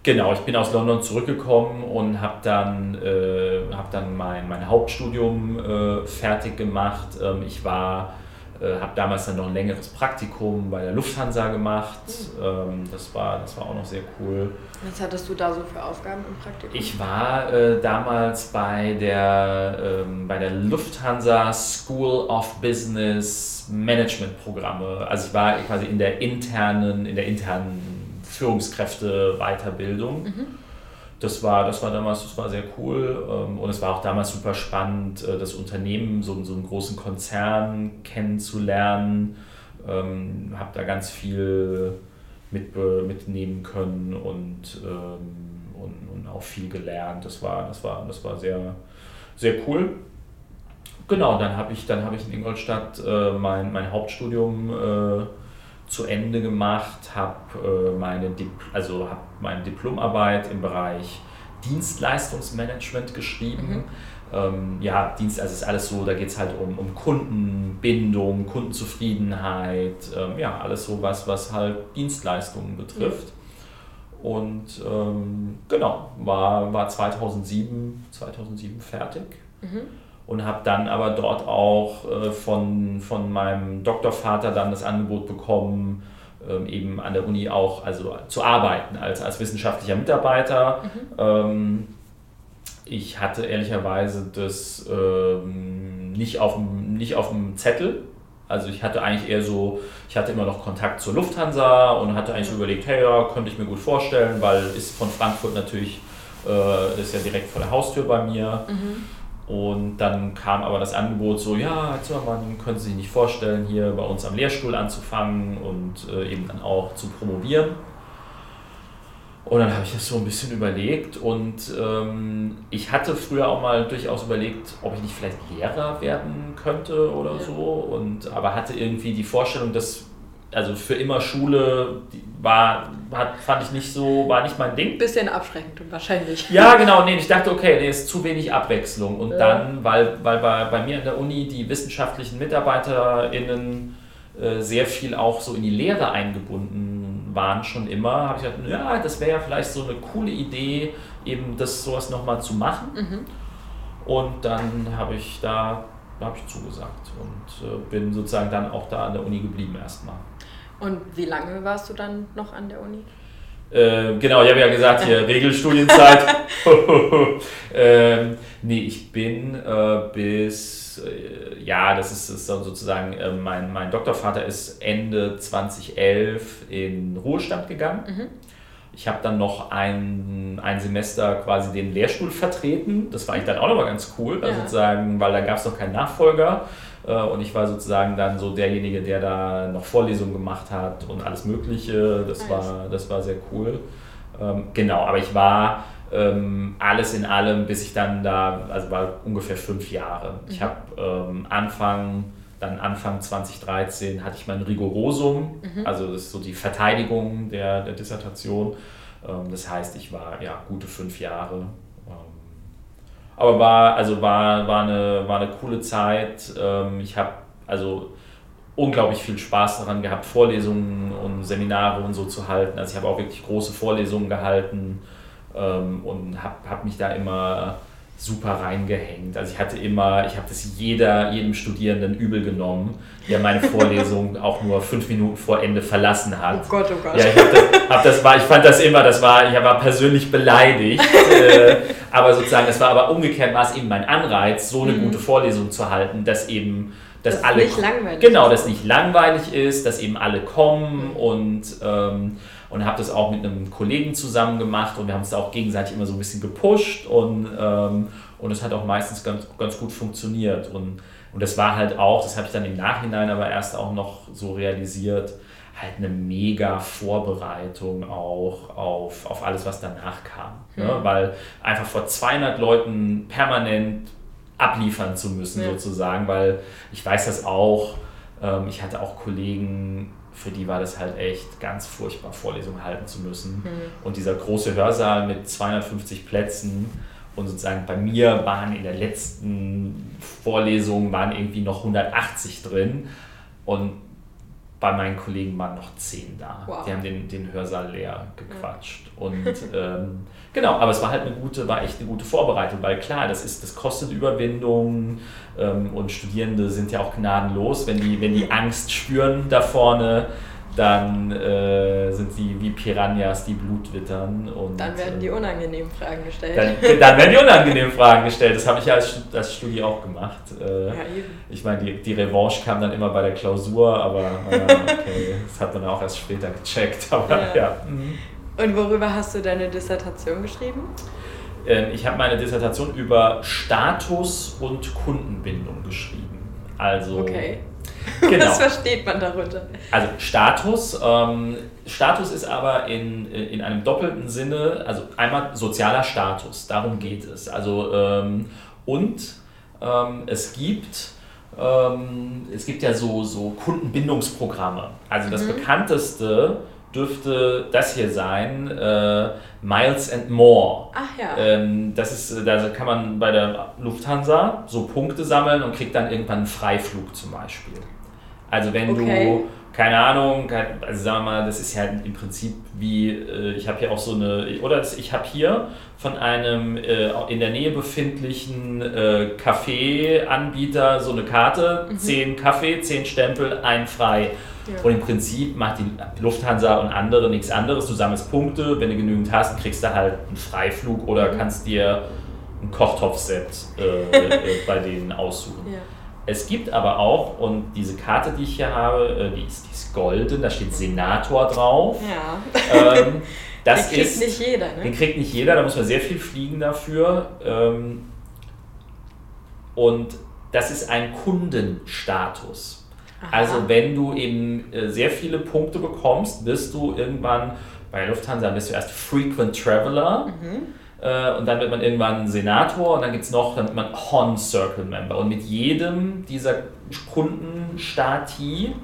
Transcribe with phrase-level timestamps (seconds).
[0.03, 5.59] Genau, ich bin aus London zurückgekommen und habe dann, äh, hab dann mein, mein Hauptstudium
[5.59, 7.09] äh, fertig gemacht.
[7.21, 8.15] Ähm, ich war
[8.61, 12.01] äh, habe damals dann noch ein längeres Praktikum bei der Lufthansa gemacht.
[12.43, 14.53] Ähm, das, war, das war auch noch sehr cool.
[14.83, 16.75] Was hattest du da so für Aufgaben im Praktikum?
[16.75, 25.07] Ich war äh, damals bei der, ähm, bei der Lufthansa School of Business Management Programme.
[25.09, 30.25] Also ich war quasi in der internen, in der internen Führungskräfte Weiterbildung.
[30.25, 30.66] Mhm
[31.27, 34.33] das war, das war damals, das war sehr cool ähm, und es war auch damals
[34.33, 39.37] super spannend, äh, das Unternehmen, so, so einen großen Konzern kennenzulernen.
[39.89, 41.95] Ähm, habe da ganz viel
[42.51, 47.25] mit, mitnehmen können und, ähm, und, und auch viel gelernt.
[47.25, 48.75] Das war, das war, das war sehr,
[49.37, 49.97] sehr cool.
[51.09, 55.27] Genau, dann habe ich, hab ich in Ingolstadt äh, mein, mein Hauptstudium äh,
[55.87, 58.31] zu Ende gemacht, habe äh, meine,
[58.73, 61.21] also hab meine Diplomarbeit im Bereich
[61.65, 63.69] Dienstleistungsmanagement geschrieben.
[63.69, 63.85] Mhm.
[64.33, 70.11] Ähm, ja, Dienst, also ist alles so, da geht es halt um, um Kundenbindung, Kundenzufriedenheit,
[70.17, 73.29] ähm, ja, alles so was, was halt Dienstleistungen betrifft.
[73.29, 74.27] Mhm.
[74.27, 79.23] Und ähm, genau, war, war 2007, 2007 fertig.
[79.61, 85.27] Mhm und habe dann aber dort auch äh, von, von meinem Doktorvater dann das Angebot
[85.27, 86.03] bekommen,
[86.49, 90.83] ähm, eben an der Uni auch also zu arbeiten als, als wissenschaftlicher Mitarbeiter.
[90.83, 91.19] Mhm.
[91.19, 91.89] Ähm,
[92.85, 98.03] ich hatte ehrlicherweise das ähm, nicht, auf dem, nicht auf dem Zettel.
[98.49, 102.33] Also ich hatte eigentlich eher so, ich hatte immer noch Kontakt zur Lufthansa und hatte
[102.33, 106.01] eigentlich so überlegt, hey ja, könnte ich mir gut vorstellen, weil ist von Frankfurt natürlich,
[106.49, 108.65] äh, ist ja direkt vor der Haustür bei mir.
[108.69, 109.05] Mhm.
[109.47, 113.67] Und dann kam aber das Angebot so, ja, Herr Zimmermann, können Sie sich nicht vorstellen,
[113.67, 117.71] hier bei uns am Lehrstuhl anzufangen und äh, eben dann auch zu promovieren.
[119.45, 123.63] Und dann habe ich das so ein bisschen überlegt und ähm, ich hatte früher auch
[123.63, 127.39] mal durchaus überlegt, ob ich nicht vielleicht Lehrer werden könnte oder ja.
[127.39, 127.53] so.
[127.53, 130.07] Und, aber hatte irgendwie die Vorstellung, dass
[130.53, 132.03] also für immer Schule
[132.41, 134.99] war, hat, fand ich nicht so, war nicht mein Ding.
[134.99, 136.49] Bisschen abschreckend wahrscheinlich.
[136.51, 139.19] Ja, genau, nee, ich dachte, okay, nee, ist zu wenig Abwechslung.
[139.19, 139.39] Und ja.
[139.39, 143.97] dann, weil, weil bei, bei mir in der Uni die wissenschaftlichen MitarbeiterInnen
[144.41, 148.69] äh, sehr viel auch so in die Lehre eingebunden waren schon immer, habe ich gedacht,
[148.69, 152.89] ja, das wäre ja vielleicht so eine coole Idee, eben das sowas nochmal zu machen.
[152.95, 153.25] Mhm.
[154.07, 155.85] Und dann habe ich da,
[156.19, 159.77] da habe ich zugesagt und äh, bin sozusagen dann auch da an der Uni geblieben
[159.81, 160.17] erstmal.
[160.81, 163.03] Und wie lange warst du dann noch an der Uni?
[163.71, 166.27] Äh, genau, ich habe ja gesagt, hier Regelstudienzeit.
[167.75, 173.91] ähm, nee, ich bin äh, bis, äh, ja, das ist, ist sozusagen, äh, mein, mein
[173.91, 178.05] Doktorvater ist Ende 2011 in Ruhestand gegangen.
[178.07, 178.27] Mhm.
[178.95, 183.09] Ich habe dann noch ein, ein Semester quasi den Lehrstuhl vertreten.
[183.11, 184.55] Das war eigentlich dann auch nochmal ganz cool, ja.
[184.55, 186.67] sozusagen, weil da gab es noch keinen Nachfolger.
[187.07, 191.25] Äh, und ich war sozusagen dann so derjenige, der da noch Vorlesungen gemacht hat und
[191.25, 192.25] alles Mögliche.
[192.27, 193.81] Das, war, das war sehr cool.
[194.41, 199.21] Ähm, genau, aber ich war ähm, alles in allem, bis ich dann da, also war
[199.25, 200.41] ungefähr fünf Jahre.
[200.49, 200.65] Ich mhm.
[200.65, 202.25] habe ähm, Anfang,
[202.61, 205.87] dann Anfang 2013 hatte ich mein Rigorosum, mhm.
[205.87, 208.77] also das ist so die Verteidigung der, der Dissertation.
[209.51, 211.67] das heißt, ich war ja gute fünf Jahre
[213.37, 216.53] aber war, also war, war, eine, war eine coole Zeit.
[216.59, 217.33] Ähm, ich habe
[217.67, 218.13] also
[218.77, 222.79] unglaublich viel Spaß daran gehabt, Vorlesungen und, Seminare und so zu halten.
[222.79, 225.01] Also ich habe auch wirklich große Vorlesungen gehalten
[225.55, 227.77] ähm, und habe hab mich da immer
[228.17, 229.37] super reingehängt.
[229.37, 232.99] Also ich hatte immer, ich habe das jeder, jedem Studierenden übel genommen,
[233.29, 236.63] der meine Vorlesung auch nur fünf Minuten vor Ende verlassen hat.
[236.65, 237.19] Oh Gott, oh Gott.
[237.19, 239.79] Ja, ich, hab das, hab das war, ich fand das immer, das war, ich war
[239.79, 241.05] persönlich beleidigt.
[241.31, 241.77] äh,
[242.11, 245.05] aber sozusagen, es war aber umgekehrt, war es eben mein Anreiz, so eine mhm.
[245.05, 249.53] gute Vorlesung zu halten, dass eben dass das alle nicht langweilig genau, dass nicht langweilig
[249.53, 251.17] ist, dass eben alle kommen mhm.
[251.17, 252.37] und ähm,
[252.77, 255.95] und habe das auch mit einem Kollegen zusammen gemacht und wir haben es auch gegenseitig
[255.95, 258.09] immer so ein bisschen gepusht und ähm,
[258.39, 261.01] und es hat auch meistens ganz, ganz gut funktioniert und
[261.33, 264.21] und das war halt auch, das habe ich dann im Nachhinein aber erst auch noch
[264.33, 265.35] so realisiert,
[265.79, 270.53] halt eine mega Vorbereitung auch auf, auf alles, was danach kam.
[270.77, 270.85] Mhm.
[270.85, 270.99] Ne?
[271.03, 274.09] Weil einfach vor 200 Leuten permanent
[274.57, 275.69] abliefern zu müssen, ja.
[275.73, 276.61] sozusagen, weil
[276.93, 277.99] ich weiß das auch,
[278.43, 283.07] ähm, ich hatte auch Kollegen, für die war das halt echt ganz furchtbar, Vorlesungen halten
[283.07, 283.63] zu müssen.
[283.65, 284.05] Mhm.
[284.05, 286.91] Und dieser große Hörsaal mit 250 Plätzen
[287.35, 293.09] und sozusagen bei mir waren in der letzten Vorlesung waren irgendwie noch 180 drin
[293.65, 293.93] und
[294.79, 296.65] bei meinen Kollegen waren noch 10 da.
[296.67, 296.85] Wow.
[296.85, 299.07] Die haben den, den Hörsaal leer gequatscht.
[299.17, 299.27] Ja.
[299.27, 302.99] Und ähm, Genau, aber es war halt eine gute, war echt eine gute Vorbereitung, weil
[302.99, 305.19] klar, das ist, das kostet Überwindung
[305.59, 310.29] ähm, und Studierende sind ja auch gnadenlos, wenn die, wenn die Angst spüren da vorne,
[310.77, 314.49] dann äh, sind sie wie Piranhas, die Blut wittern.
[314.49, 316.57] Und, dann werden die äh, unangenehmen Fragen gestellt.
[316.57, 318.57] Dann, dann werden die unangenehmen Fragen gestellt.
[318.57, 320.43] Das habe ich ja als, als Studie auch gemacht.
[320.61, 320.95] Äh, ja,
[321.49, 325.61] ich meine, die, die Revanche kam dann immer bei der Klausur, aber äh, okay, das
[325.61, 327.07] hat man auch erst später gecheckt.
[327.11, 327.55] Aber ja.
[327.55, 327.77] ja.
[327.89, 328.19] Mhm.
[328.59, 330.81] Und worüber hast du deine Dissertation geschrieben?
[331.67, 336.27] Ähm, ich habe meine Dissertation über Status und Kundenbindung geschrieben.
[336.79, 337.59] Also, okay.
[338.21, 338.47] Genau.
[338.47, 339.67] Was versteht man darunter?
[339.91, 346.67] Also Status, ähm, Status ist aber in, in einem doppelten Sinne, also einmal sozialer Status,
[346.67, 347.49] darum geht es.
[347.49, 348.47] Also ähm,
[348.85, 349.21] und
[349.81, 351.11] ähm, es gibt
[351.59, 354.91] ähm, es gibt ja so, so Kundenbindungsprogramme.
[355.09, 355.55] Also das mhm.
[355.55, 356.59] bekannteste
[356.95, 359.31] dürfte das hier sein, äh,
[359.63, 360.91] Miles and More.
[360.95, 361.37] Ach ja.
[361.37, 366.11] Ähm, das ist, da kann man bei der Lufthansa so Punkte sammeln und kriegt dann
[366.11, 367.75] irgendwann einen Freiflug zum Beispiel.
[368.51, 369.25] Also wenn okay.
[369.25, 373.69] du, keine Ahnung, also sagen wir mal, das ist ja im Prinzip wie, äh, ich
[373.69, 377.71] habe hier auch so eine, oder ich habe hier von einem äh, in der Nähe
[377.73, 381.99] befindlichen äh, Kaffeeanbieter so eine Karte, mhm.
[381.99, 384.31] 10 Kaffee, 10 Stempel, ein frei.
[384.67, 384.83] Ja.
[384.83, 387.87] Und im Prinzip macht die Lufthansa und andere nichts anderes.
[387.87, 391.39] Du sammelst Punkte, wenn du genügend hast, kriegst du halt einen Freiflug oder mhm.
[391.39, 392.03] kannst dir
[392.63, 393.47] ein Kochtopfset
[393.79, 395.73] äh, äh, bei denen aussuchen.
[395.73, 395.79] Ja.
[396.27, 399.73] Es gibt aber auch, und diese Karte, die ich hier habe, äh, die ist, die
[399.73, 401.99] ist golden, da steht Senator drauf.
[402.03, 402.97] Ja.
[402.97, 403.23] Ähm,
[403.65, 404.83] das den kriegt ist, nicht jeder, ne?
[404.83, 407.31] Den kriegt nicht jeder, da muss man sehr viel fliegen dafür.
[407.45, 408.07] Ähm,
[409.77, 410.17] und
[410.51, 412.89] das ist ein Kundenstatus.
[413.21, 413.29] Aha.
[413.31, 417.53] Also wenn du eben äh, sehr viele Punkte bekommst, wirst du irgendwann,
[417.93, 420.75] bei Lufthansa bist du erst Frequent Traveler mhm.
[421.01, 423.89] Äh, und dann wird man irgendwann Senator und dann gibt es noch, dann wird man
[423.93, 425.19] Hon Circle Member.
[425.19, 426.55] Und mit jedem dieser
[427.13, 428.75] Kundenstati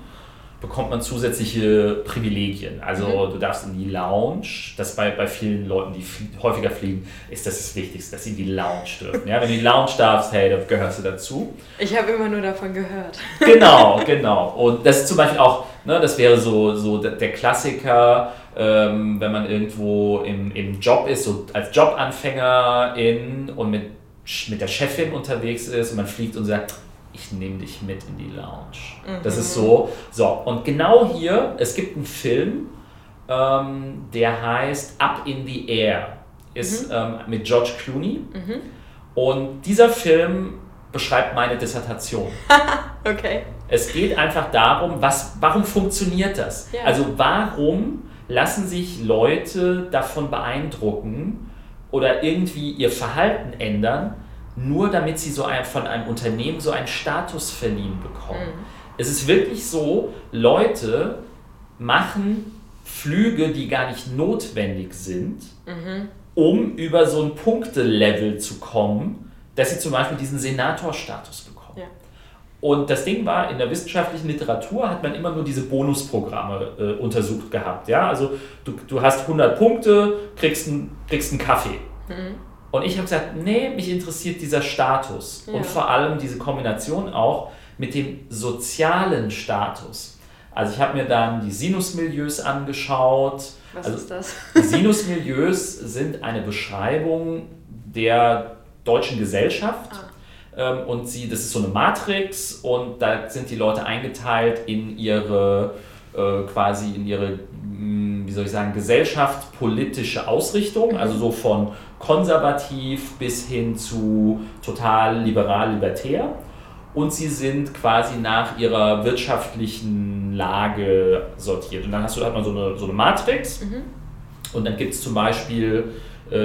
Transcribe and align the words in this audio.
bekommt 0.62 0.90
man 0.90 1.03
zusätzliche 1.03 2.03
Privilegien. 2.05 2.81
Also 2.81 3.07
mhm. 3.07 3.33
du 3.33 3.38
darfst 3.38 3.66
in 3.66 3.77
die 3.77 3.90
Lounge, 3.90 4.46
das 4.77 4.94
bei, 4.94 5.11
bei 5.11 5.27
vielen 5.27 5.66
Leuten, 5.66 5.92
die 5.92 6.03
flie 6.03 6.29
häufiger 6.40 6.70
fliegen, 6.70 7.07
ist 7.29 7.46
das 7.46 7.59
das 7.59 7.77
Wichtigste, 7.77 8.12
dass 8.12 8.25
sie 8.25 8.31
in 8.31 8.37
die 8.37 8.53
Lounge 8.53 8.88
dürfen. 9.01 9.27
Ja, 9.27 9.40
wenn 9.40 9.48
du 9.48 9.55
in 9.55 9.61
die 9.61 9.64
Lounge 9.64 9.90
darfst, 9.98 10.33
hey, 10.33 10.48
dann 10.48 10.66
gehörst 10.66 11.01
du 11.01 11.03
dazu. 11.03 11.53
Ich 11.79 11.96
habe 11.98 12.12
immer 12.12 12.29
nur 12.29 12.40
davon 12.40 12.72
gehört. 12.72 13.18
Genau, 13.40 14.01
genau. 14.07 14.51
Und 14.51 14.87
das 14.87 15.01
ist 15.01 15.09
zum 15.09 15.16
Beispiel 15.16 15.40
auch, 15.40 15.66
ne, 15.85 15.98
das 16.01 16.16
wäre 16.16 16.38
so, 16.38 16.77
so 16.77 16.98
der 16.98 17.33
Klassiker, 17.33 18.33
ähm, 18.56 19.20
wenn 19.20 19.32
man 19.32 19.48
irgendwo 19.48 20.20
im, 20.20 20.52
im 20.52 20.80
Job 20.80 21.08
ist, 21.08 21.24
so 21.24 21.46
als 21.52 21.74
Jobanfängerin 21.74 23.50
und 23.56 23.70
mit, 23.70 23.90
mit 24.48 24.60
der 24.60 24.68
Chefin 24.68 25.12
unterwegs 25.12 25.68
ist 25.68 25.92
und 25.92 25.96
man 25.96 26.06
fliegt 26.06 26.36
und 26.36 26.44
sagt, 26.44 26.74
ich 27.14 27.32
nehme 27.32 27.58
dich 27.58 27.82
mit 27.82 28.04
in 28.04 28.18
die 28.18 28.34
Lounge. 28.34 28.78
Mhm. 29.06 29.22
Das 29.22 29.36
ist 29.36 29.54
so. 29.54 29.90
So, 30.10 30.26
und 30.44 30.64
genau 30.64 31.12
hier, 31.14 31.54
es 31.58 31.74
gibt 31.74 31.96
einen 31.96 32.06
Film, 32.06 32.68
ähm, 33.28 34.04
der 34.12 34.42
heißt 34.42 35.00
Up 35.00 35.22
in 35.26 35.46
the 35.46 35.68
Air. 35.68 36.18
Ist 36.54 36.88
mhm. 36.88 36.94
ähm, 36.94 37.14
mit 37.28 37.44
George 37.44 37.70
Clooney. 37.78 38.20
Mhm. 38.32 38.60
Und 39.14 39.62
dieser 39.62 39.88
Film 39.88 40.54
beschreibt 40.90 41.34
meine 41.34 41.56
Dissertation. 41.56 42.30
okay. 43.04 43.42
Es 43.68 43.92
geht 43.92 44.16
einfach 44.16 44.50
darum, 44.50 45.00
was, 45.00 45.36
warum 45.40 45.64
funktioniert 45.64 46.36
das? 46.36 46.70
Ja. 46.72 46.82
Also 46.84 47.06
warum 47.16 48.02
lassen 48.33 48.66
sich 48.66 49.03
Leute 49.05 49.88
davon 49.90 50.31
beeindrucken 50.31 51.51
oder 51.90 52.23
irgendwie 52.23 52.73
ihr 52.73 52.90
Verhalten 52.90 53.61
ändern, 53.61 54.14
nur 54.57 54.90
damit 54.90 55.18
sie 55.18 55.31
so 55.31 55.45
ein, 55.45 55.64
von 55.64 55.87
einem 55.87 56.09
Unternehmen 56.09 56.61
so 56.61 56.71
einen 56.71 56.87
Status 56.87 57.51
verliehen 57.51 57.99
bekommen. 58.03 58.40
Mhm. 58.40 58.64
Es 58.99 59.09
ist 59.09 59.27
wirklich 59.27 59.66
so, 59.66 60.12
Leute 60.31 61.18
machen 61.79 62.59
Flüge, 62.85 63.49
die 63.49 63.68
gar 63.68 63.90
nicht 63.90 64.14
notwendig 64.16 64.95
sind, 64.95 65.42
mhm. 65.66 66.09
um 66.35 66.77
über 66.77 67.07
so 67.07 67.23
ein 67.23 67.35
Punktelevel 67.35 68.38
zu 68.38 68.59
kommen, 68.59 69.31
dass 69.55 69.71
sie 69.71 69.79
zum 69.79 69.93
Beispiel 69.93 70.16
diesen 70.16 70.39
Senatorstatus 70.39 71.43
bekommen. 71.43 71.51
Und 72.62 72.88
das 72.88 73.04
Ding 73.04 73.26
war, 73.26 73.50
in 73.50 73.58
der 73.58 73.68
wissenschaftlichen 73.68 74.28
Literatur 74.28 74.88
hat 74.88 75.02
man 75.02 75.16
immer 75.16 75.32
nur 75.32 75.42
diese 75.42 75.62
Bonusprogramme 75.62 76.68
äh, 76.78 76.92
untersucht 76.92 77.50
gehabt. 77.50 77.88
Ja? 77.88 78.08
Also 78.08 78.30
du, 78.64 78.74
du 78.86 79.02
hast 79.02 79.22
100 79.22 79.58
Punkte, 79.58 80.30
kriegst, 80.36 80.68
ein, 80.68 80.92
kriegst 81.08 81.32
einen 81.32 81.40
Kaffee. 81.40 81.80
Mhm. 82.08 82.36
Und 82.70 82.84
ich 82.84 82.92
habe 82.92 83.02
gesagt, 83.02 83.34
nee, 83.34 83.68
mich 83.68 83.90
interessiert 83.90 84.40
dieser 84.40 84.62
Status 84.62 85.42
ja. 85.48 85.54
und 85.54 85.66
vor 85.66 85.90
allem 85.90 86.18
diese 86.18 86.38
Kombination 86.38 87.12
auch 87.12 87.50
mit 87.78 87.96
dem 87.96 88.20
sozialen 88.28 89.32
Status. 89.32 90.20
Also 90.54 90.74
ich 90.74 90.80
habe 90.80 90.96
mir 90.96 91.04
dann 91.06 91.44
die 91.44 91.50
Sinusmilieus 91.50 92.38
angeschaut. 92.38 93.42
Was 93.72 93.86
also 93.86 93.98
ist 93.98 94.08
das? 94.08 94.36
Sinusmilieus 94.54 95.80
sind 95.80 96.22
eine 96.22 96.42
Beschreibung 96.42 97.48
der 97.68 98.58
deutschen 98.84 99.18
Gesellschaft. 99.18 99.90
Ah. 99.92 100.11
Ähm, 100.57 100.86
und 100.86 101.09
sie, 101.09 101.28
das 101.28 101.40
ist 101.40 101.53
so 101.53 101.61
eine 101.61 101.68
Matrix 101.68 102.55
und 102.62 103.00
da 103.00 103.28
sind 103.28 103.50
die 103.50 103.57
Leute 103.57 103.84
eingeteilt 103.84 104.62
in 104.66 104.98
ihre 104.98 105.74
äh, 106.14 106.42
quasi 106.42 106.94
in 106.94 107.07
ihre, 107.07 107.38
hm, 107.62 108.24
wie 108.26 108.32
soll 108.32 108.44
ich 108.44 108.50
sagen, 108.50 108.74
gesellschaftspolitische 108.74 110.28
Ausrichtung, 110.28 110.96
also 110.96 111.16
so 111.16 111.30
von 111.30 111.68
konservativ 111.98 113.12
bis 113.18 113.46
hin 113.46 113.76
zu 113.76 114.40
total 114.64 115.22
liberal-libertär. 115.22 116.34
Und 116.94 117.14
sie 117.14 117.28
sind 117.28 117.72
quasi 117.72 118.18
nach 118.18 118.59
ihrer 118.59 119.03
wirtschaftlichen 119.03 120.34
Lage 120.34 121.28
sortiert. 121.38 121.86
Und 121.86 121.92
dann 121.92 122.03
hast 122.03 122.18
du, 122.18 122.24
hat 122.24 122.34
man 122.34 122.44
so 122.44 122.50
eine, 122.50 122.76
so 122.76 122.84
eine 122.84 122.92
Matrix. 122.92 123.64
Mhm. 123.64 123.84
Und 124.53 124.66
dann 124.66 124.76
gibt 124.76 124.92
es 124.92 125.00
zum 125.00 125.14
Beispiel 125.14 125.92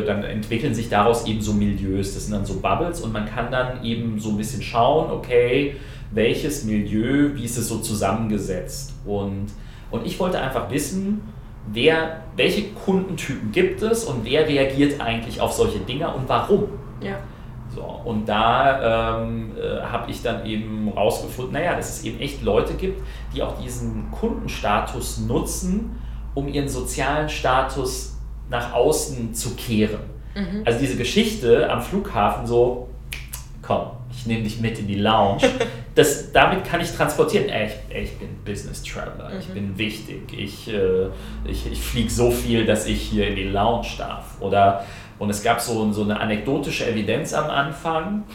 dann 0.06 0.24
entwickeln 0.24 0.74
sich 0.74 0.90
daraus 0.90 1.26
eben 1.26 1.42
so 1.42 1.54
Milieus, 1.54 2.14
das 2.14 2.26
sind 2.26 2.34
dann 2.34 2.46
so 2.46 2.60
Bubbles 2.60 3.02
und 3.02 3.14
man 3.14 3.26
kann 3.26 3.52
dann 3.52 3.84
eben 3.84 4.20
so 4.20 4.30
ein 4.32 4.38
bisschen 4.38 4.62
schauen, 4.62 5.12
okay, 5.12 5.76
welches 6.12 6.64
Milieu, 6.64 7.36
wie 7.36 7.44
ist 7.46 7.58
es 7.58 7.68
so 7.68 7.80
zusammengesetzt 7.80 8.94
und, 9.06 9.48
und 9.92 10.06
ich 10.06 10.20
wollte 10.20 10.40
einfach 10.40 10.70
wissen, 10.70 11.22
wer, 11.72 12.22
welche 12.36 12.70
Kundentypen 12.70 13.52
gibt 13.52 13.82
es 13.82 14.06
und 14.06 14.24
wer 14.24 14.48
reagiert 14.48 15.02
eigentlich 15.02 15.42
auf 15.42 15.54
solche 15.54 15.80
Dinge 15.80 16.10
und 16.14 16.28
warum. 16.28 16.66
Ja. 17.02 17.18
So, 17.74 17.84
und 17.84 18.28
da 18.28 19.20
ähm, 19.22 19.52
äh, 19.56 19.82
habe 19.82 20.10
ich 20.10 20.24
dann 20.24 20.46
eben 20.46 20.90
rausgefunden, 20.90 21.54
naja, 21.54 21.76
dass 21.76 21.98
es 21.98 22.06
eben 22.06 22.20
echt 22.20 22.42
Leute 22.42 22.74
gibt, 22.74 23.02
die 23.36 23.44
auch 23.44 23.62
diesen 23.62 24.10
Kundenstatus 24.12 25.20
nutzen, 25.20 26.00
um 26.34 26.48
ihren 26.48 26.68
sozialen 26.68 27.30
Status 27.30 28.17
nach 28.50 28.74
außen 28.74 29.34
zu 29.34 29.56
kehren. 29.56 30.00
Mhm. 30.36 30.62
Also 30.66 30.80
diese 30.80 30.96
Geschichte 30.98 31.70
am 31.70 31.82
Flughafen 31.82 32.46
so, 32.48 32.90
komm, 33.62 33.88
ich 34.12 34.26
nehme 34.26 34.44
dich 34.44 34.60
mit 34.60 34.80
in 34.80 34.88
die 34.88 34.96
Lounge. 34.96 35.42
Das, 35.96 36.32
damit 36.32 36.64
kann 36.64 36.80
ich 36.80 36.92
transportieren, 36.92 37.50
ey, 37.50 37.66
ich, 37.66 37.96
ey, 37.96 38.04
ich 38.04 38.18
bin 38.20 38.30
Business 38.46 38.84
Traveler, 38.84 39.32
ich 39.40 39.50
Mhm. 39.50 39.54
bin 39.56 39.78
wichtig, 39.80 40.32
ich, 40.32 40.72
äh, 40.72 41.08
ich, 41.44 41.72
ich 41.72 41.82
fliege 41.82 42.12
so 42.12 42.30
viel, 42.30 42.68
dass 42.68 42.86
ich 42.86 43.02
hier 43.02 43.28
in 43.28 43.36
die 43.36 43.46
Lounge 43.46 43.88
darf. 43.98 44.40
Oder, 44.40 44.86
und 45.18 45.32
es 45.32 45.42
gab 45.42 45.60
so, 45.60 45.92
so 45.94 46.04
eine 46.04 46.20
anekdotische 46.20 46.86
Evidenz 46.88 47.34
am 47.34 47.50
Anfang, 47.50 48.26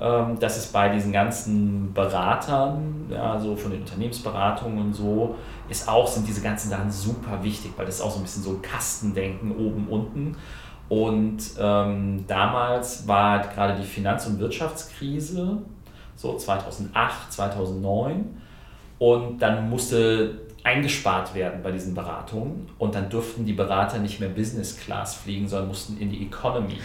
ähm, 0.00 0.38
dass 0.38 0.56
es 0.56 0.66
bei 0.66 0.88
diesen 0.88 1.12
ganzen 1.12 1.92
Beratern, 1.92 3.06
ja, 3.08 3.38
so 3.38 3.54
von 3.54 3.70
den 3.70 3.80
Unternehmensberatungen 3.80 4.78
und 4.78 4.92
so, 4.92 5.36
ist 5.68 5.88
auch, 5.88 6.06
sind 6.06 6.26
diese 6.26 6.42
ganzen 6.42 6.70
Sachen 6.70 6.90
super 6.90 7.42
wichtig, 7.42 7.72
weil 7.76 7.86
das 7.86 7.96
ist 7.96 8.00
auch 8.00 8.10
so 8.10 8.18
ein 8.18 8.22
bisschen 8.22 8.42
so 8.42 8.50
ein 8.50 8.62
Kastendenken 8.62 9.52
oben, 9.52 9.86
unten. 9.88 10.36
Und 10.88 11.38
ähm, 11.58 12.24
damals 12.26 13.06
war 13.08 13.40
gerade 13.40 13.80
die 13.80 13.86
Finanz- 13.86 14.26
und 14.26 14.38
Wirtschaftskrise, 14.38 15.58
so 16.16 16.36
2008, 16.36 17.32
2009. 17.32 18.24
Und 18.98 19.38
dann 19.40 19.68
musste 19.70 20.40
eingespart 20.62 21.34
werden 21.34 21.62
bei 21.62 21.70
diesen 21.70 21.94
Beratungen. 21.94 22.68
Und 22.78 22.94
dann 22.94 23.08
durften 23.08 23.44
die 23.44 23.52
Berater 23.52 23.98
nicht 23.98 24.20
mehr 24.20 24.28
Business 24.28 24.78
Class 24.78 25.14
fliegen, 25.14 25.48
sondern 25.48 25.68
mussten 25.68 25.98
in 25.98 26.10
die 26.10 26.26
Economy. 26.26 26.78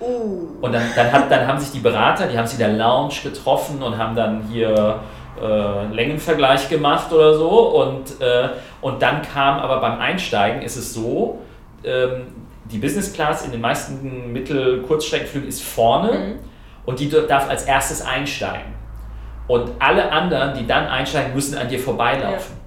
Uh. 0.00 0.48
Und 0.60 0.72
dann, 0.72 0.82
dann, 0.96 1.12
hat, 1.12 1.30
dann 1.30 1.46
haben 1.46 1.58
sich 1.58 1.70
die 1.70 1.78
Berater, 1.78 2.26
die 2.26 2.36
haben 2.36 2.46
sich 2.46 2.58
in 2.58 2.66
der 2.66 2.76
Lounge 2.76 3.14
getroffen 3.22 3.82
und 3.82 3.96
haben 3.96 4.14
dann 4.14 4.42
hier 4.50 5.00
äh, 5.40 5.94
Längenvergleich 5.94 6.68
gemacht 6.68 7.12
oder 7.12 7.34
so. 7.34 7.48
Und, 7.48 8.20
äh, 8.20 8.48
und 8.80 9.00
dann 9.00 9.22
kam 9.22 9.58
aber 9.58 9.80
beim 9.80 9.98
Einsteigen 10.00 10.62
ist 10.62 10.76
es 10.76 10.92
so, 10.92 11.38
ähm, 11.84 12.26
die 12.64 12.78
Business 12.78 13.12
Class 13.12 13.44
in 13.44 13.52
den 13.52 13.60
meisten 13.60 14.32
Mittel-Kurzstreckenflügen 14.32 15.48
ist 15.48 15.62
vorne 15.62 16.12
Mhm. 16.12 16.38
und 16.86 16.98
die 16.98 17.08
darf 17.08 17.48
als 17.48 17.64
erstes 17.64 18.02
einsteigen. 18.02 18.74
Und 19.46 19.72
alle 19.78 20.10
anderen, 20.10 20.54
die 20.54 20.66
dann 20.66 20.86
einsteigen, 20.86 21.34
müssen 21.34 21.58
an 21.58 21.68
dir 21.68 21.78
vorbeilaufen. 21.78 22.63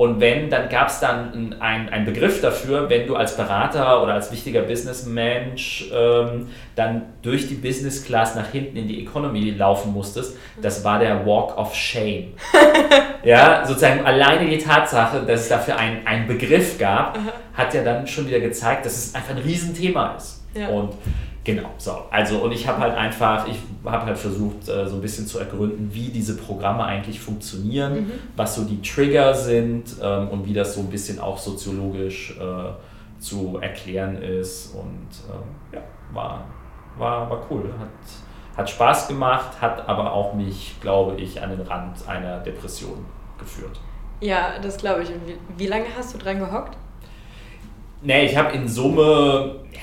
Und 0.00 0.18
wenn, 0.18 0.48
dann 0.48 0.70
gab 0.70 0.88
es 0.88 0.98
dann 0.98 1.54
einen 1.60 1.90
ein 1.90 2.06
Begriff 2.06 2.40
dafür, 2.40 2.88
wenn 2.88 3.06
du 3.06 3.16
als 3.16 3.36
Berater 3.36 4.02
oder 4.02 4.14
als 4.14 4.32
wichtiger 4.32 4.62
Businessmensch 4.62 5.90
ähm, 5.92 6.48
dann 6.74 7.02
durch 7.20 7.48
die 7.48 7.54
Business 7.56 8.02
Class 8.02 8.34
nach 8.34 8.48
hinten 8.48 8.78
in 8.78 8.88
die 8.88 9.02
Economy 9.02 9.50
laufen 9.50 9.92
musstest, 9.92 10.38
das 10.62 10.84
war 10.84 11.00
der 11.00 11.26
Walk 11.26 11.58
of 11.58 11.74
Shame. 11.74 12.28
ja, 13.24 13.62
sozusagen 13.66 14.06
alleine 14.06 14.48
die 14.48 14.56
Tatsache, 14.56 15.20
dass 15.26 15.42
es 15.42 15.48
dafür 15.50 15.76
einen, 15.76 16.06
einen 16.06 16.26
Begriff 16.26 16.78
gab, 16.78 17.18
hat 17.52 17.74
ja 17.74 17.84
dann 17.84 18.06
schon 18.06 18.26
wieder 18.26 18.40
gezeigt, 18.40 18.86
dass 18.86 18.96
es 18.96 19.14
einfach 19.14 19.36
ein 19.36 19.42
Riesenthema 19.42 20.14
ist. 20.16 20.42
Ja. 20.54 20.68
Und 20.68 20.94
Genau, 21.42 21.70
so. 21.78 21.92
Also, 22.10 22.38
und 22.40 22.52
ich 22.52 22.68
habe 22.68 22.80
halt 22.80 22.94
einfach, 22.94 23.48
ich 23.48 23.56
habe 23.84 24.04
halt 24.06 24.18
versucht, 24.18 24.68
äh, 24.68 24.86
so 24.86 24.96
ein 24.96 25.00
bisschen 25.00 25.26
zu 25.26 25.38
ergründen, 25.38 25.88
wie 25.92 26.08
diese 26.08 26.36
Programme 26.36 26.84
eigentlich 26.84 27.18
funktionieren, 27.18 27.94
Mhm. 27.94 28.12
was 28.36 28.54
so 28.56 28.64
die 28.64 28.80
Trigger 28.82 29.32
sind 29.34 29.96
ähm, 30.02 30.28
und 30.28 30.44
wie 30.46 30.52
das 30.52 30.74
so 30.74 30.80
ein 30.80 30.90
bisschen 30.90 31.18
auch 31.18 31.38
soziologisch 31.38 32.36
äh, 32.38 33.20
zu 33.20 33.58
erklären 33.60 34.16
ist. 34.22 34.74
Und 34.74 35.08
ähm, 35.32 35.42
ja, 35.72 35.80
war, 36.12 36.44
war, 36.98 37.30
war 37.30 37.46
cool. 37.50 37.70
Hat, 37.78 38.58
hat 38.58 38.68
Spaß 38.68 39.08
gemacht, 39.08 39.62
hat 39.62 39.88
aber 39.88 40.12
auch 40.12 40.34
mich, 40.34 40.74
glaube 40.82 41.18
ich, 41.18 41.40
an 41.42 41.50
den 41.50 41.62
Rand 41.62 42.06
einer 42.06 42.40
Depression 42.40 43.04
geführt. 43.38 43.80
Ja, 44.20 44.58
das 44.60 44.76
glaube 44.76 45.04
ich. 45.04 45.08
Und 45.08 45.26
wie, 45.26 45.36
wie 45.56 45.66
lange 45.68 45.86
hast 45.96 46.12
du 46.12 46.18
dran 46.18 46.38
gehockt? 46.38 46.76
Nee, 48.02 48.26
ich 48.26 48.36
habe 48.36 48.52
in 48.52 48.68
Summe, 48.68 49.56
ja, 49.72 49.78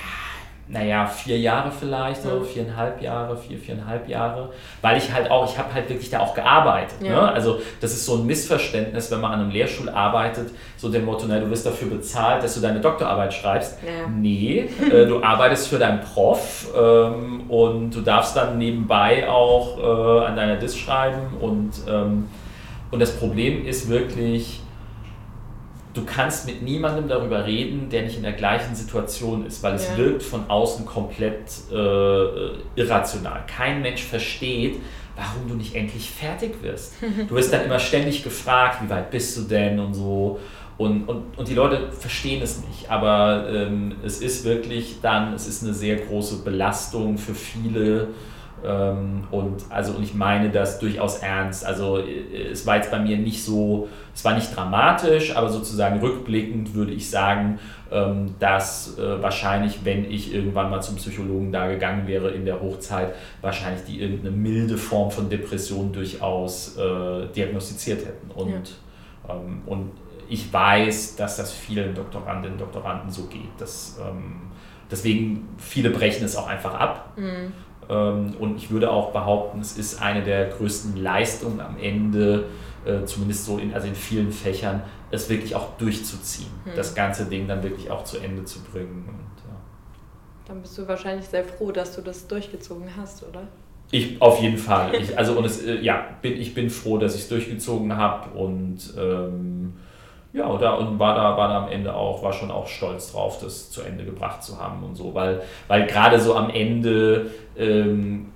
naja, 0.69 1.05
vier 1.05 1.39
Jahre 1.39 1.71
vielleicht, 1.71 2.23
so 2.23 2.29
Mhm. 2.29 2.45
viereinhalb 2.45 3.01
Jahre, 3.01 3.37
vier, 3.37 3.57
viereinhalb 3.57 4.09
Jahre, 4.09 4.49
weil 4.81 4.97
ich 4.97 5.13
halt 5.13 5.31
auch, 5.31 5.49
ich 5.49 5.57
habe 5.57 5.73
halt 5.73 5.87
wirklich 5.89 6.09
da 6.09 6.19
auch 6.19 6.33
gearbeitet. 6.33 6.97
Ja. 7.01 7.09
Ne? 7.09 7.31
Also 7.31 7.59
das 7.79 7.93
ist 7.93 8.05
so 8.05 8.15
ein 8.15 8.25
Missverständnis, 8.25 9.09
wenn 9.09 9.21
man 9.21 9.31
an 9.31 9.39
einem 9.41 9.51
Lehrstuhl 9.51 9.87
arbeitet, 9.87 10.49
so 10.75 10.89
dem 10.89 11.05
Motto, 11.05 11.25
na, 11.27 11.39
du 11.39 11.49
wirst 11.49 11.65
dafür 11.65 11.89
bezahlt, 11.89 12.43
dass 12.43 12.55
du 12.55 12.59
deine 12.61 12.81
Doktorarbeit 12.81 13.33
schreibst. 13.33 13.77
Ja. 13.81 14.09
Nee, 14.13 14.69
äh, 14.91 15.05
du 15.05 15.23
arbeitest 15.23 15.69
für 15.69 15.79
deinen 15.79 16.01
Prof 16.01 16.67
ähm, 16.77 17.49
und 17.49 17.91
du 17.91 18.01
darfst 18.01 18.35
dann 18.35 18.57
nebenbei 18.57 19.29
auch 19.29 19.77
äh, 19.77 20.25
an 20.25 20.35
deiner 20.35 20.57
Dis 20.57 20.77
schreiben 20.77 21.37
und, 21.39 21.71
ähm, 21.89 22.27
und 22.91 22.99
das 22.99 23.15
Problem 23.17 23.65
ist 23.65 23.87
wirklich, 23.89 24.61
du 25.97 26.05
kannst 26.05 26.45
mit 26.45 26.61
niemandem 26.61 27.07
darüber 27.07 27.45
reden, 27.45 27.89
der 27.89 28.03
nicht 28.03 28.17
in 28.17 28.23
der 28.23 28.33
gleichen 28.33 28.75
Situation 28.75 29.45
ist, 29.45 29.63
weil 29.63 29.75
es 29.75 29.87
Ja. 29.89 29.97
wirkt 29.97 30.23
von 30.23 30.49
außen 30.49 30.85
komplett 30.85 31.49
äh, 31.71 31.75
irrational. 32.75 33.43
Kein 33.47 33.81
Mensch 33.81 34.03
versteht, 34.03 34.75
warum 35.15 35.47
du 35.49 35.55
nicht 35.55 35.75
endlich 35.75 36.09
fertig 36.11 36.61
wirst. 36.61 36.93
Du 37.27 37.35
wirst 37.35 37.51
dann 37.51 37.65
immer 37.65 37.79
ständig 37.79 38.23
gefragt, 38.23 38.83
wie 38.83 38.89
weit 38.89 39.09
bist 39.09 39.35
du 39.37 39.41
denn 39.41 39.79
und 39.79 39.93
so. 39.93 40.39
Und, 40.77 41.09
und, 41.09 41.35
und 41.37 41.47
die 41.47 41.55
Leute 41.55 41.91
verstehen 41.91 42.39
es 42.43 42.61
nicht, 42.67 42.87
aber 42.91 43.47
ähm, 43.51 43.95
es 44.05 44.19
ist 44.21 44.45
wirklich 44.45 44.97
dann, 45.01 45.33
es 45.33 45.47
ist 45.47 45.63
eine 45.63 45.73
sehr 45.73 45.95
große 45.95 46.43
Belastung 46.43 47.17
für 47.17 47.33
viele. 47.33 48.09
Ähm, 48.65 49.23
und 49.29 49.65
also 49.69 49.93
und 49.93 50.03
ich 50.03 50.13
meine 50.13 50.49
das 50.49 50.79
durchaus 50.79 51.19
ernst. 51.19 51.65
Also 51.65 51.99
es 51.99 52.65
war 52.65 52.77
jetzt 52.77 52.89
bei 52.89 52.99
mir 52.99 53.17
nicht 53.17 53.43
so, 53.43 53.87
es 54.15 54.25
war 54.25 54.33
nicht 54.33 54.55
dramatisch, 54.55 55.35
aber 55.35 55.49
sozusagen 55.49 55.99
rückblickend 55.99 56.73
würde 56.73 56.91
ich 56.91 57.09
sagen, 57.09 57.59
ähm, 57.91 58.35
dass 58.39 58.97
äh, 58.97 59.21
wahrscheinlich, 59.21 59.85
wenn 59.85 60.09
ich 60.09 60.33
irgendwann 60.33 60.69
mal 60.69 60.81
zum 60.81 60.95
Psychologen 60.95 61.51
da 61.51 61.67
gegangen 61.67 62.07
wäre 62.07 62.31
in 62.31 62.45
der 62.45 62.59
Hochzeit, 62.59 63.13
wahrscheinlich 63.41 63.83
die 63.85 64.01
irgendeine 64.01 64.35
milde 64.35 64.77
Form 64.77 65.11
von 65.11 65.29
Depression 65.29 65.93
durchaus 65.93 66.77
äh, 66.77 67.27
diagnostiziert 67.27 68.05
hätten. 68.05 68.31
Und, 68.31 68.75
ähm, 69.29 69.61
und 69.65 69.91
ich 70.29 70.51
weiß, 70.51 71.15
dass 71.15 71.37
das 71.37 71.53
vielen 71.53 71.93
Doktorandinnen 71.95 72.53
und 72.53 72.61
Doktoranden 72.61 73.09
so 73.09 73.23
geht. 73.27 73.49
Dass, 73.57 73.97
deswegen 74.91 75.47
viele 75.57 75.89
brechen 75.89 76.25
es 76.25 76.35
auch 76.35 76.47
einfach 76.47 76.73
ab. 76.73 77.13
Mhm. 77.15 77.53
Ähm, 77.89 78.35
Und 78.39 78.57
ich 78.57 78.69
würde 78.69 78.91
auch 78.91 79.11
behaupten, 79.11 79.59
es 79.59 79.77
ist 79.77 80.01
eine 80.01 80.23
der 80.23 80.49
größten 80.49 80.97
Leistungen 80.97 81.59
am 81.59 81.77
Ende, 81.77 82.45
äh, 82.85 83.05
zumindest 83.05 83.45
so 83.45 83.57
in, 83.57 83.73
also 83.73 83.87
in 83.87 83.95
vielen 83.95 84.31
Fächern, 84.31 84.81
es 85.11 85.29
wirklich 85.29 85.55
auch 85.55 85.77
durchzuziehen. 85.77 86.51
Hm. 86.65 86.73
Das 86.75 86.95
ganze 86.95 87.25
Ding 87.25 87.47
dann 87.47 87.63
wirklich 87.63 87.89
auch 87.89 88.03
zu 88.03 88.17
Ende 88.17 88.43
zu 88.43 88.59
bringen. 88.61 89.05
Und, 89.07 89.49
ja. 89.49 89.55
Dann 90.47 90.61
bist 90.61 90.77
du 90.77 90.87
wahrscheinlich 90.87 91.27
sehr 91.27 91.43
froh, 91.43 91.71
dass 91.71 91.95
du 91.95 92.01
das 92.01 92.27
durchgezogen 92.27 92.89
hast, 92.97 93.23
oder? 93.23 93.47
Ich 93.91 94.21
auf 94.21 94.41
jeden 94.41 94.57
Fall. 94.57 94.95
Ich, 94.95 95.17
also 95.17 95.37
und 95.37 95.45
es, 95.45 95.63
äh, 95.63 95.79
ja, 95.79 96.05
bin, 96.21 96.33
ich 96.33 96.53
bin 96.53 96.69
froh, 96.69 96.97
dass 96.97 97.15
ich 97.15 97.21
es 97.21 97.29
durchgezogen 97.29 97.95
habe 97.95 98.37
und 98.37 98.79
ähm, 98.97 99.73
ja, 100.33 100.47
oder, 100.47 100.77
und 100.77 100.99
war 100.99 101.15
da, 101.15 101.37
war 101.37 101.47
da 101.47 101.63
am 101.63 101.69
Ende 101.69 101.93
auch, 101.93 102.21
war 102.21 102.33
schon 102.33 102.51
auch 102.51 102.67
stolz 102.67 103.11
drauf, 103.11 103.39
das 103.41 103.71
zu 103.71 103.81
Ende 103.81 104.05
gebracht 104.05 104.43
zu 104.43 104.59
haben 104.59 104.83
und 104.83 104.95
so, 104.95 105.13
weil, 105.13 105.41
weil 105.67 105.87
gerade 105.87 106.19
so 106.19 106.35
am 106.35 106.49
Ende 106.49 107.31
ähm, 107.57 108.31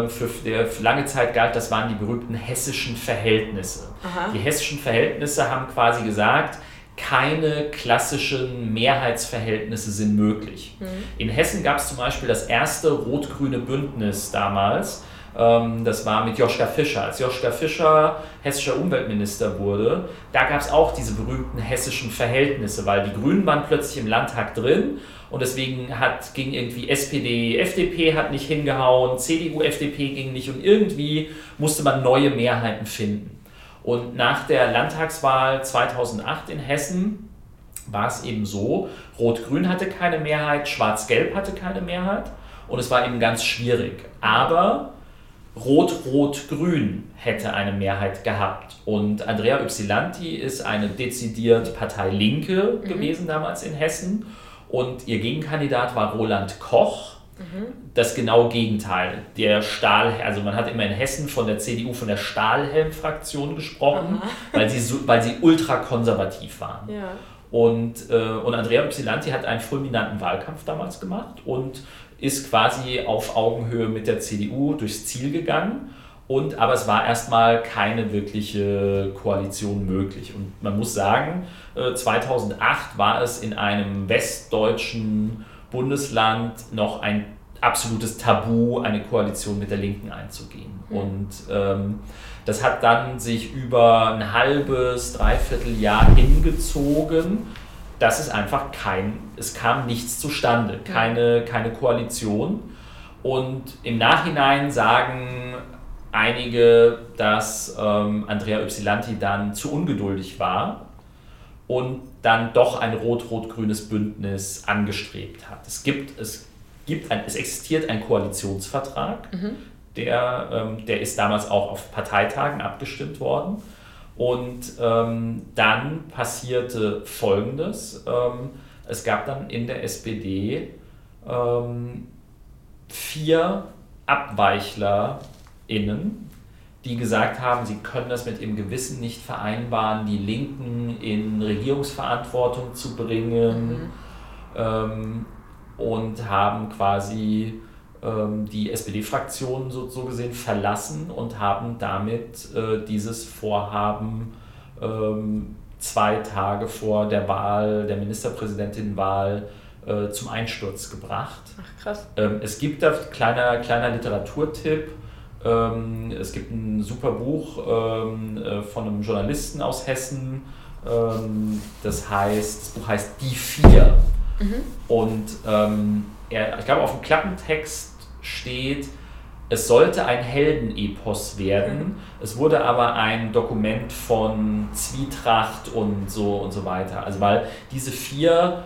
für, 0.10 0.30
der 0.44 0.68
für 0.68 0.84
lange 0.84 1.06
Zeit 1.06 1.34
galt, 1.34 1.56
das 1.56 1.70
waren 1.70 1.90
die 1.90 1.96
berühmten 1.96 2.34
hessischen 2.34 2.96
Verhältnisse. 2.96 3.94
Aha. 4.04 4.32
Die 4.34 4.40
hessischen 4.40 4.80
Verhältnisse 4.80 5.50
haben 5.50 5.68
quasi 5.72 6.04
gesagt, 6.04 6.60
keine 6.98 7.70
klassischen 7.72 8.74
Mehrheitsverhältnisse 8.74 9.92
sind 9.92 10.16
möglich. 10.16 10.78
Mhm. 10.80 10.86
In 11.18 11.30
Hessen 11.30 11.62
gab 11.64 11.78
es 11.78 11.90
zum 11.90 11.98
Beispiel 11.98 12.28
das 12.28 12.44
erste 12.44 12.92
rot-grüne 12.92 13.60
Bündnis 13.60 14.32
damals. 14.32 15.04
Ähm, 15.38 15.84
das 15.84 16.06
war 16.06 16.26
mit 16.26 16.38
Joschka 16.38 16.66
Fischer. 16.66 17.04
Als 17.04 17.20
Joschka 17.20 17.52
Fischer 17.52 18.18
hessischer 18.42 18.78
Umweltminister 18.78 19.60
wurde, 19.60 20.08
da 20.32 20.46
gab 20.46 20.62
es 20.62 20.72
auch 20.72 20.94
diese 20.94 21.14
berühmten 21.14 21.58
hessischen 21.58 22.10
Verhältnisse, 22.10 22.86
weil 22.86 23.04
die 23.04 23.14
Grünen 23.14 23.46
waren 23.46 23.64
plötzlich 23.68 24.04
im 24.04 24.08
Landtag 24.08 24.56
drin 24.56 25.00
und 25.30 25.42
deswegen 25.42 26.00
hat, 26.00 26.34
ging 26.34 26.54
irgendwie 26.54 26.90
SPD, 26.90 27.58
FDP 27.60 28.16
hat 28.16 28.32
nicht 28.32 28.48
hingehauen, 28.48 29.20
CDU, 29.20 29.62
FDP 29.62 30.10
ging 30.10 30.34
nicht 30.34 30.50
und 30.50 30.64
irgendwie 30.64 31.30
musste 31.58 31.84
man 31.84 32.04
neue 32.04 32.30
Mehrheiten 32.30 32.86
finden. 32.86 33.32
Und 33.84 34.16
nach 34.16 34.48
der 34.48 34.72
Landtagswahl 34.72 35.64
2008 35.64 36.50
in 36.50 36.60
Hessen 36.60 37.30
war 37.88 38.08
es 38.08 38.24
eben 38.24 38.46
so, 38.46 38.90
Rot-Grün 39.20 39.70
hatte 39.70 39.88
keine 39.88 40.18
Mehrheit, 40.18 40.68
Schwarz-Gelb 40.68 41.36
hatte 41.36 41.52
keine 41.52 41.82
Mehrheit 41.82 42.32
und 42.68 42.80
es 42.80 42.90
war 42.90 43.06
eben 43.06 43.20
ganz 43.20 43.44
schwierig. 43.44 44.06
Aber 44.22 44.95
Rot-Rot-Grün 45.56 47.12
hätte 47.16 47.54
eine 47.54 47.72
Mehrheit 47.72 48.24
gehabt. 48.24 48.76
Und 48.86 49.28
Andrea 49.28 49.62
Ypsilanti 49.62 50.36
ist 50.36 50.62
eine 50.62 50.90
dezidiert 50.90 51.78
Partei 51.78 52.10
Linke 52.10 52.80
mhm. 52.82 52.88
gewesen 52.88 53.28
damals 53.28 53.64
in 53.64 53.74
Hessen 53.74 54.26
und 54.70 55.08
ihr 55.08 55.20
Gegenkandidat 55.20 55.96
war 55.96 56.14
Roland 56.14 56.60
Koch. 56.60 57.16
Mhm. 57.38 57.68
Das 57.94 58.16
genaue 58.16 58.50
Gegenteil. 58.50 59.20
Der 59.38 59.62
Stahl, 59.62 60.14
also 60.24 60.42
man 60.42 60.56
hat 60.56 60.70
immer 60.72 60.84
in 60.84 60.92
Hessen 60.92 61.28
von 61.28 61.48
der 61.48 61.58
CDU 61.60 61.94
von 61.94 62.08
der 62.08 62.18
Stahlhelm-Fraktion 62.18 63.56
gesprochen, 63.56 64.22
weil 64.54 64.70
sie, 64.70 64.80
so, 64.80 65.06
weil 65.06 65.22
sie 65.22 65.38
ultrakonservativ 65.42 66.62
waren. 66.62 66.90
Ja. 66.90 67.12
Und, 67.52 68.10
äh, 68.10 68.16
und 68.16 68.54
Andrea 68.54 68.84
Ypsilanti 68.86 69.30
hat 69.30 69.46
einen 69.46 69.62
fulminanten 69.62 70.20
Wahlkampf 70.20 70.66
damals 70.66 71.00
gemacht 71.00 71.42
und 71.46 71.84
ist 72.20 72.50
quasi 72.50 73.02
auf 73.06 73.36
Augenhöhe 73.36 73.88
mit 73.88 74.08
der 74.08 74.20
CDU 74.20 74.74
durchs 74.74 75.06
Ziel 75.06 75.32
gegangen. 75.32 75.94
Und, 76.28 76.58
aber 76.58 76.74
es 76.74 76.88
war 76.88 77.06
erstmal 77.06 77.62
keine 77.62 78.12
wirkliche 78.12 79.12
Koalition 79.14 79.86
möglich. 79.86 80.34
Und 80.36 80.52
man 80.62 80.78
muss 80.78 80.94
sagen, 80.96 81.46
2008 81.76 82.60
äh, 82.96 82.98
war 82.98 83.22
es 83.22 83.44
in 83.44 83.54
einem 83.54 84.10
westdeutschen 84.10 85.46
Bundesland 85.70 86.74
noch 86.74 87.02
ein 87.02 87.26
absolutes 87.62 88.18
Tabu, 88.18 88.80
eine 88.80 89.02
Koalition 89.02 89.60
mit 89.60 89.70
der 89.70 89.78
Linken 89.78 90.12
einzugehen. 90.12 90.72
Mhm. 90.90 90.98
Und 90.98 91.30
ähm, 91.52 92.00
das 92.46 92.64
hat 92.64 92.84
dann 92.84 93.20
sich 93.20 93.54
über 93.54 94.14
ein 94.14 94.34
halbes, 94.34 95.14
dreiviertel 95.14 95.80
Jahr 95.80 96.16
hingezogen. 96.16 97.40
Das 98.00 98.20
ist 98.20 98.30
einfach 98.30 98.72
kein, 98.72 99.20
es 99.38 99.54
kam 99.54 99.86
nichts 99.86 100.20
zustande, 100.20 100.80
keine, 100.84 101.46
keine 101.46 101.72
Koalition. 101.72 102.62
Und 103.24 103.64
im 103.84 103.98
Nachhinein 103.98 104.70
sagen 104.70 105.56
einige, 106.12 107.00
dass 107.18 107.76
ähm, 107.80 108.26
Andrea 108.28 108.62
Ypsilanti 108.62 109.18
dann 109.20 109.54
zu 109.54 109.72
ungeduldig 109.72 110.40
war 110.40 110.86
und 111.68 112.02
dann 112.22 112.54
doch 112.54 112.80
ein 112.80 112.94
rot-rot-grünes 112.94 113.90
Bündnis 113.90 114.64
angestrebt 114.68 115.50
hat. 115.50 115.66
Es 115.68 115.84
gibt, 115.84 116.20
es 116.20 116.48
gibt 116.86 117.12
ein, 117.12 117.24
es 117.26 117.36
existiert 117.36 117.90
ein 117.90 118.06
Koalitionsvertrag, 118.06 119.34
mhm. 119.34 119.56
der, 119.96 120.50
ähm, 120.52 120.86
der 120.86 121.02
ist 121.02 121.18
damals 121.18 121.50
auch 121.50 121.72
auf 121.72 121.92
Parteitagen 121.92 122.62
abgestimmt 122.62 123.20
worden. 123.20 123.62
Und 124.18 124.74
ähm, 124.80 125.42
dann 125.56 126.08
passierte 126.08 127.06
Folgendes. 127.06 128.06
Ähm, 128.08 128.52
es 128.88 129.04
gab 129.04 129.26
dann 129.26 129.50
in 129.50 129.68
der 129.68 129.84
SPD 129.84 130.70
ähm, 131.28 132.08
vier 132.88 133.66
AbweichlerInnen, 134.06 136.30
die 136.86 136.96
gesagt 136.96 137.42
haben, 137.42 137.66
sie 137.66 137.76
können 137.78 138.08
das 138.10 138.26
mit 138.26 138.40
ihrem 138.40 138.56
Gewissen 138.56 139.00
nicht 139.00 139.20
vereinbaren, 139.22 140.06
die 140.06 140.20
Linken 140.20 141.02
in 141.02 141.42
Regierungsverantwortung 141.42 142.76
zu 142.76 142.96
bringen 142.96 143.70
mhm. 143.70 143.90
ähm, 144.56 145.26
und 145.78 146.30
haben 146.30 146.70
quasi 146.70 147.60
die 148.52 148.72
SPD-Fraktion 148.72 149.72
so, 149.72 149.88
so 149.88 150.04
gesehen 150.04 150.32
verlassen 150.32 151.10
und 151.10 151.40
haben 151.40 151.78
damit 151.80 152.54
äh, 152.54 152.86
dieses 152.86 153.26
Vorhaben 153.26 154.34
ähm, 154.80 155.56
zwei 155.80 156.18
Tage 156.18 156.68
vor 156.68 157.08
der 157.08 157.28
Wahl, 157.28 157.88
der 157.88 157.98
Ministerpräsidentinwahl, 157.98 159.48
äh, 159.86 160.10
zum 160.10 160.30
Einsturz 160.30 160.90
gebracht. 160.90 161.44
Ach 161.60 161.84
krass. 161.84 162.08
Ähm, 162.18 162.40
es 162.42 162.58
gibt 162.58 162.82
da 162.82 162.92
kleiner, 162.92 163.58
kleiner 163.58 163.90
Literaturtipp. 163.90 164.90
Ähm, 165.44 166.12
es 166.12 166.34
gibt 166.34 166.52
ein 166.52 166.82
super 166.82 167.12
Buch 167.12 167.60
ähm, 167.68 168.38
äh, 168.38 168.62
von 168.64 168.88
einem 168.88 169.02
Journalisten 169.02 169.62
aus 169.62 169.86
Hessen. 169.86 170.42
Ähm, 170.88 171.62
das 171.84 172.10
heißt, 172.10 172.62
das 172.62 172.70
Buch 172.70 172.88
heißt 172.88 173.12
Die 173.22 173.36
Vier. 173.36 173.96
Mhm. 174.40 174.54
Und 174.88 175.26
ähm, 175.48 176.06
er, 176.30 176.58
ich 176.58 176.66
glaube, 176.66 176.82
auf 176.82 176.92
dem 176.94 177.02
Klappentext 177.02 177.95
steht, 178.26 178.88
es 179.50 179.68
sollte 179.68 180.06
ein 180.06 180.24
Heldenepos 180.24 181.38
werden. 181.38 181.78
Mhm. 181.78 181.96
Es 182.22 182.38
wurde 182.38 182.64
aber 182.64 182.96
ein 182.96 183.32
Dokument 183.32 183.92
von 183.94 184.70
Zwietracht 184.74 185.70
und 185.70 186.10
so 186.10 186.38
und 186.38 186.52
so 186.52 186.66
weiter. 186.66 187.06
Also 187.06 187.20
weil 187.20 187.48
diese 187.72 187.92
vier 187.92 188.64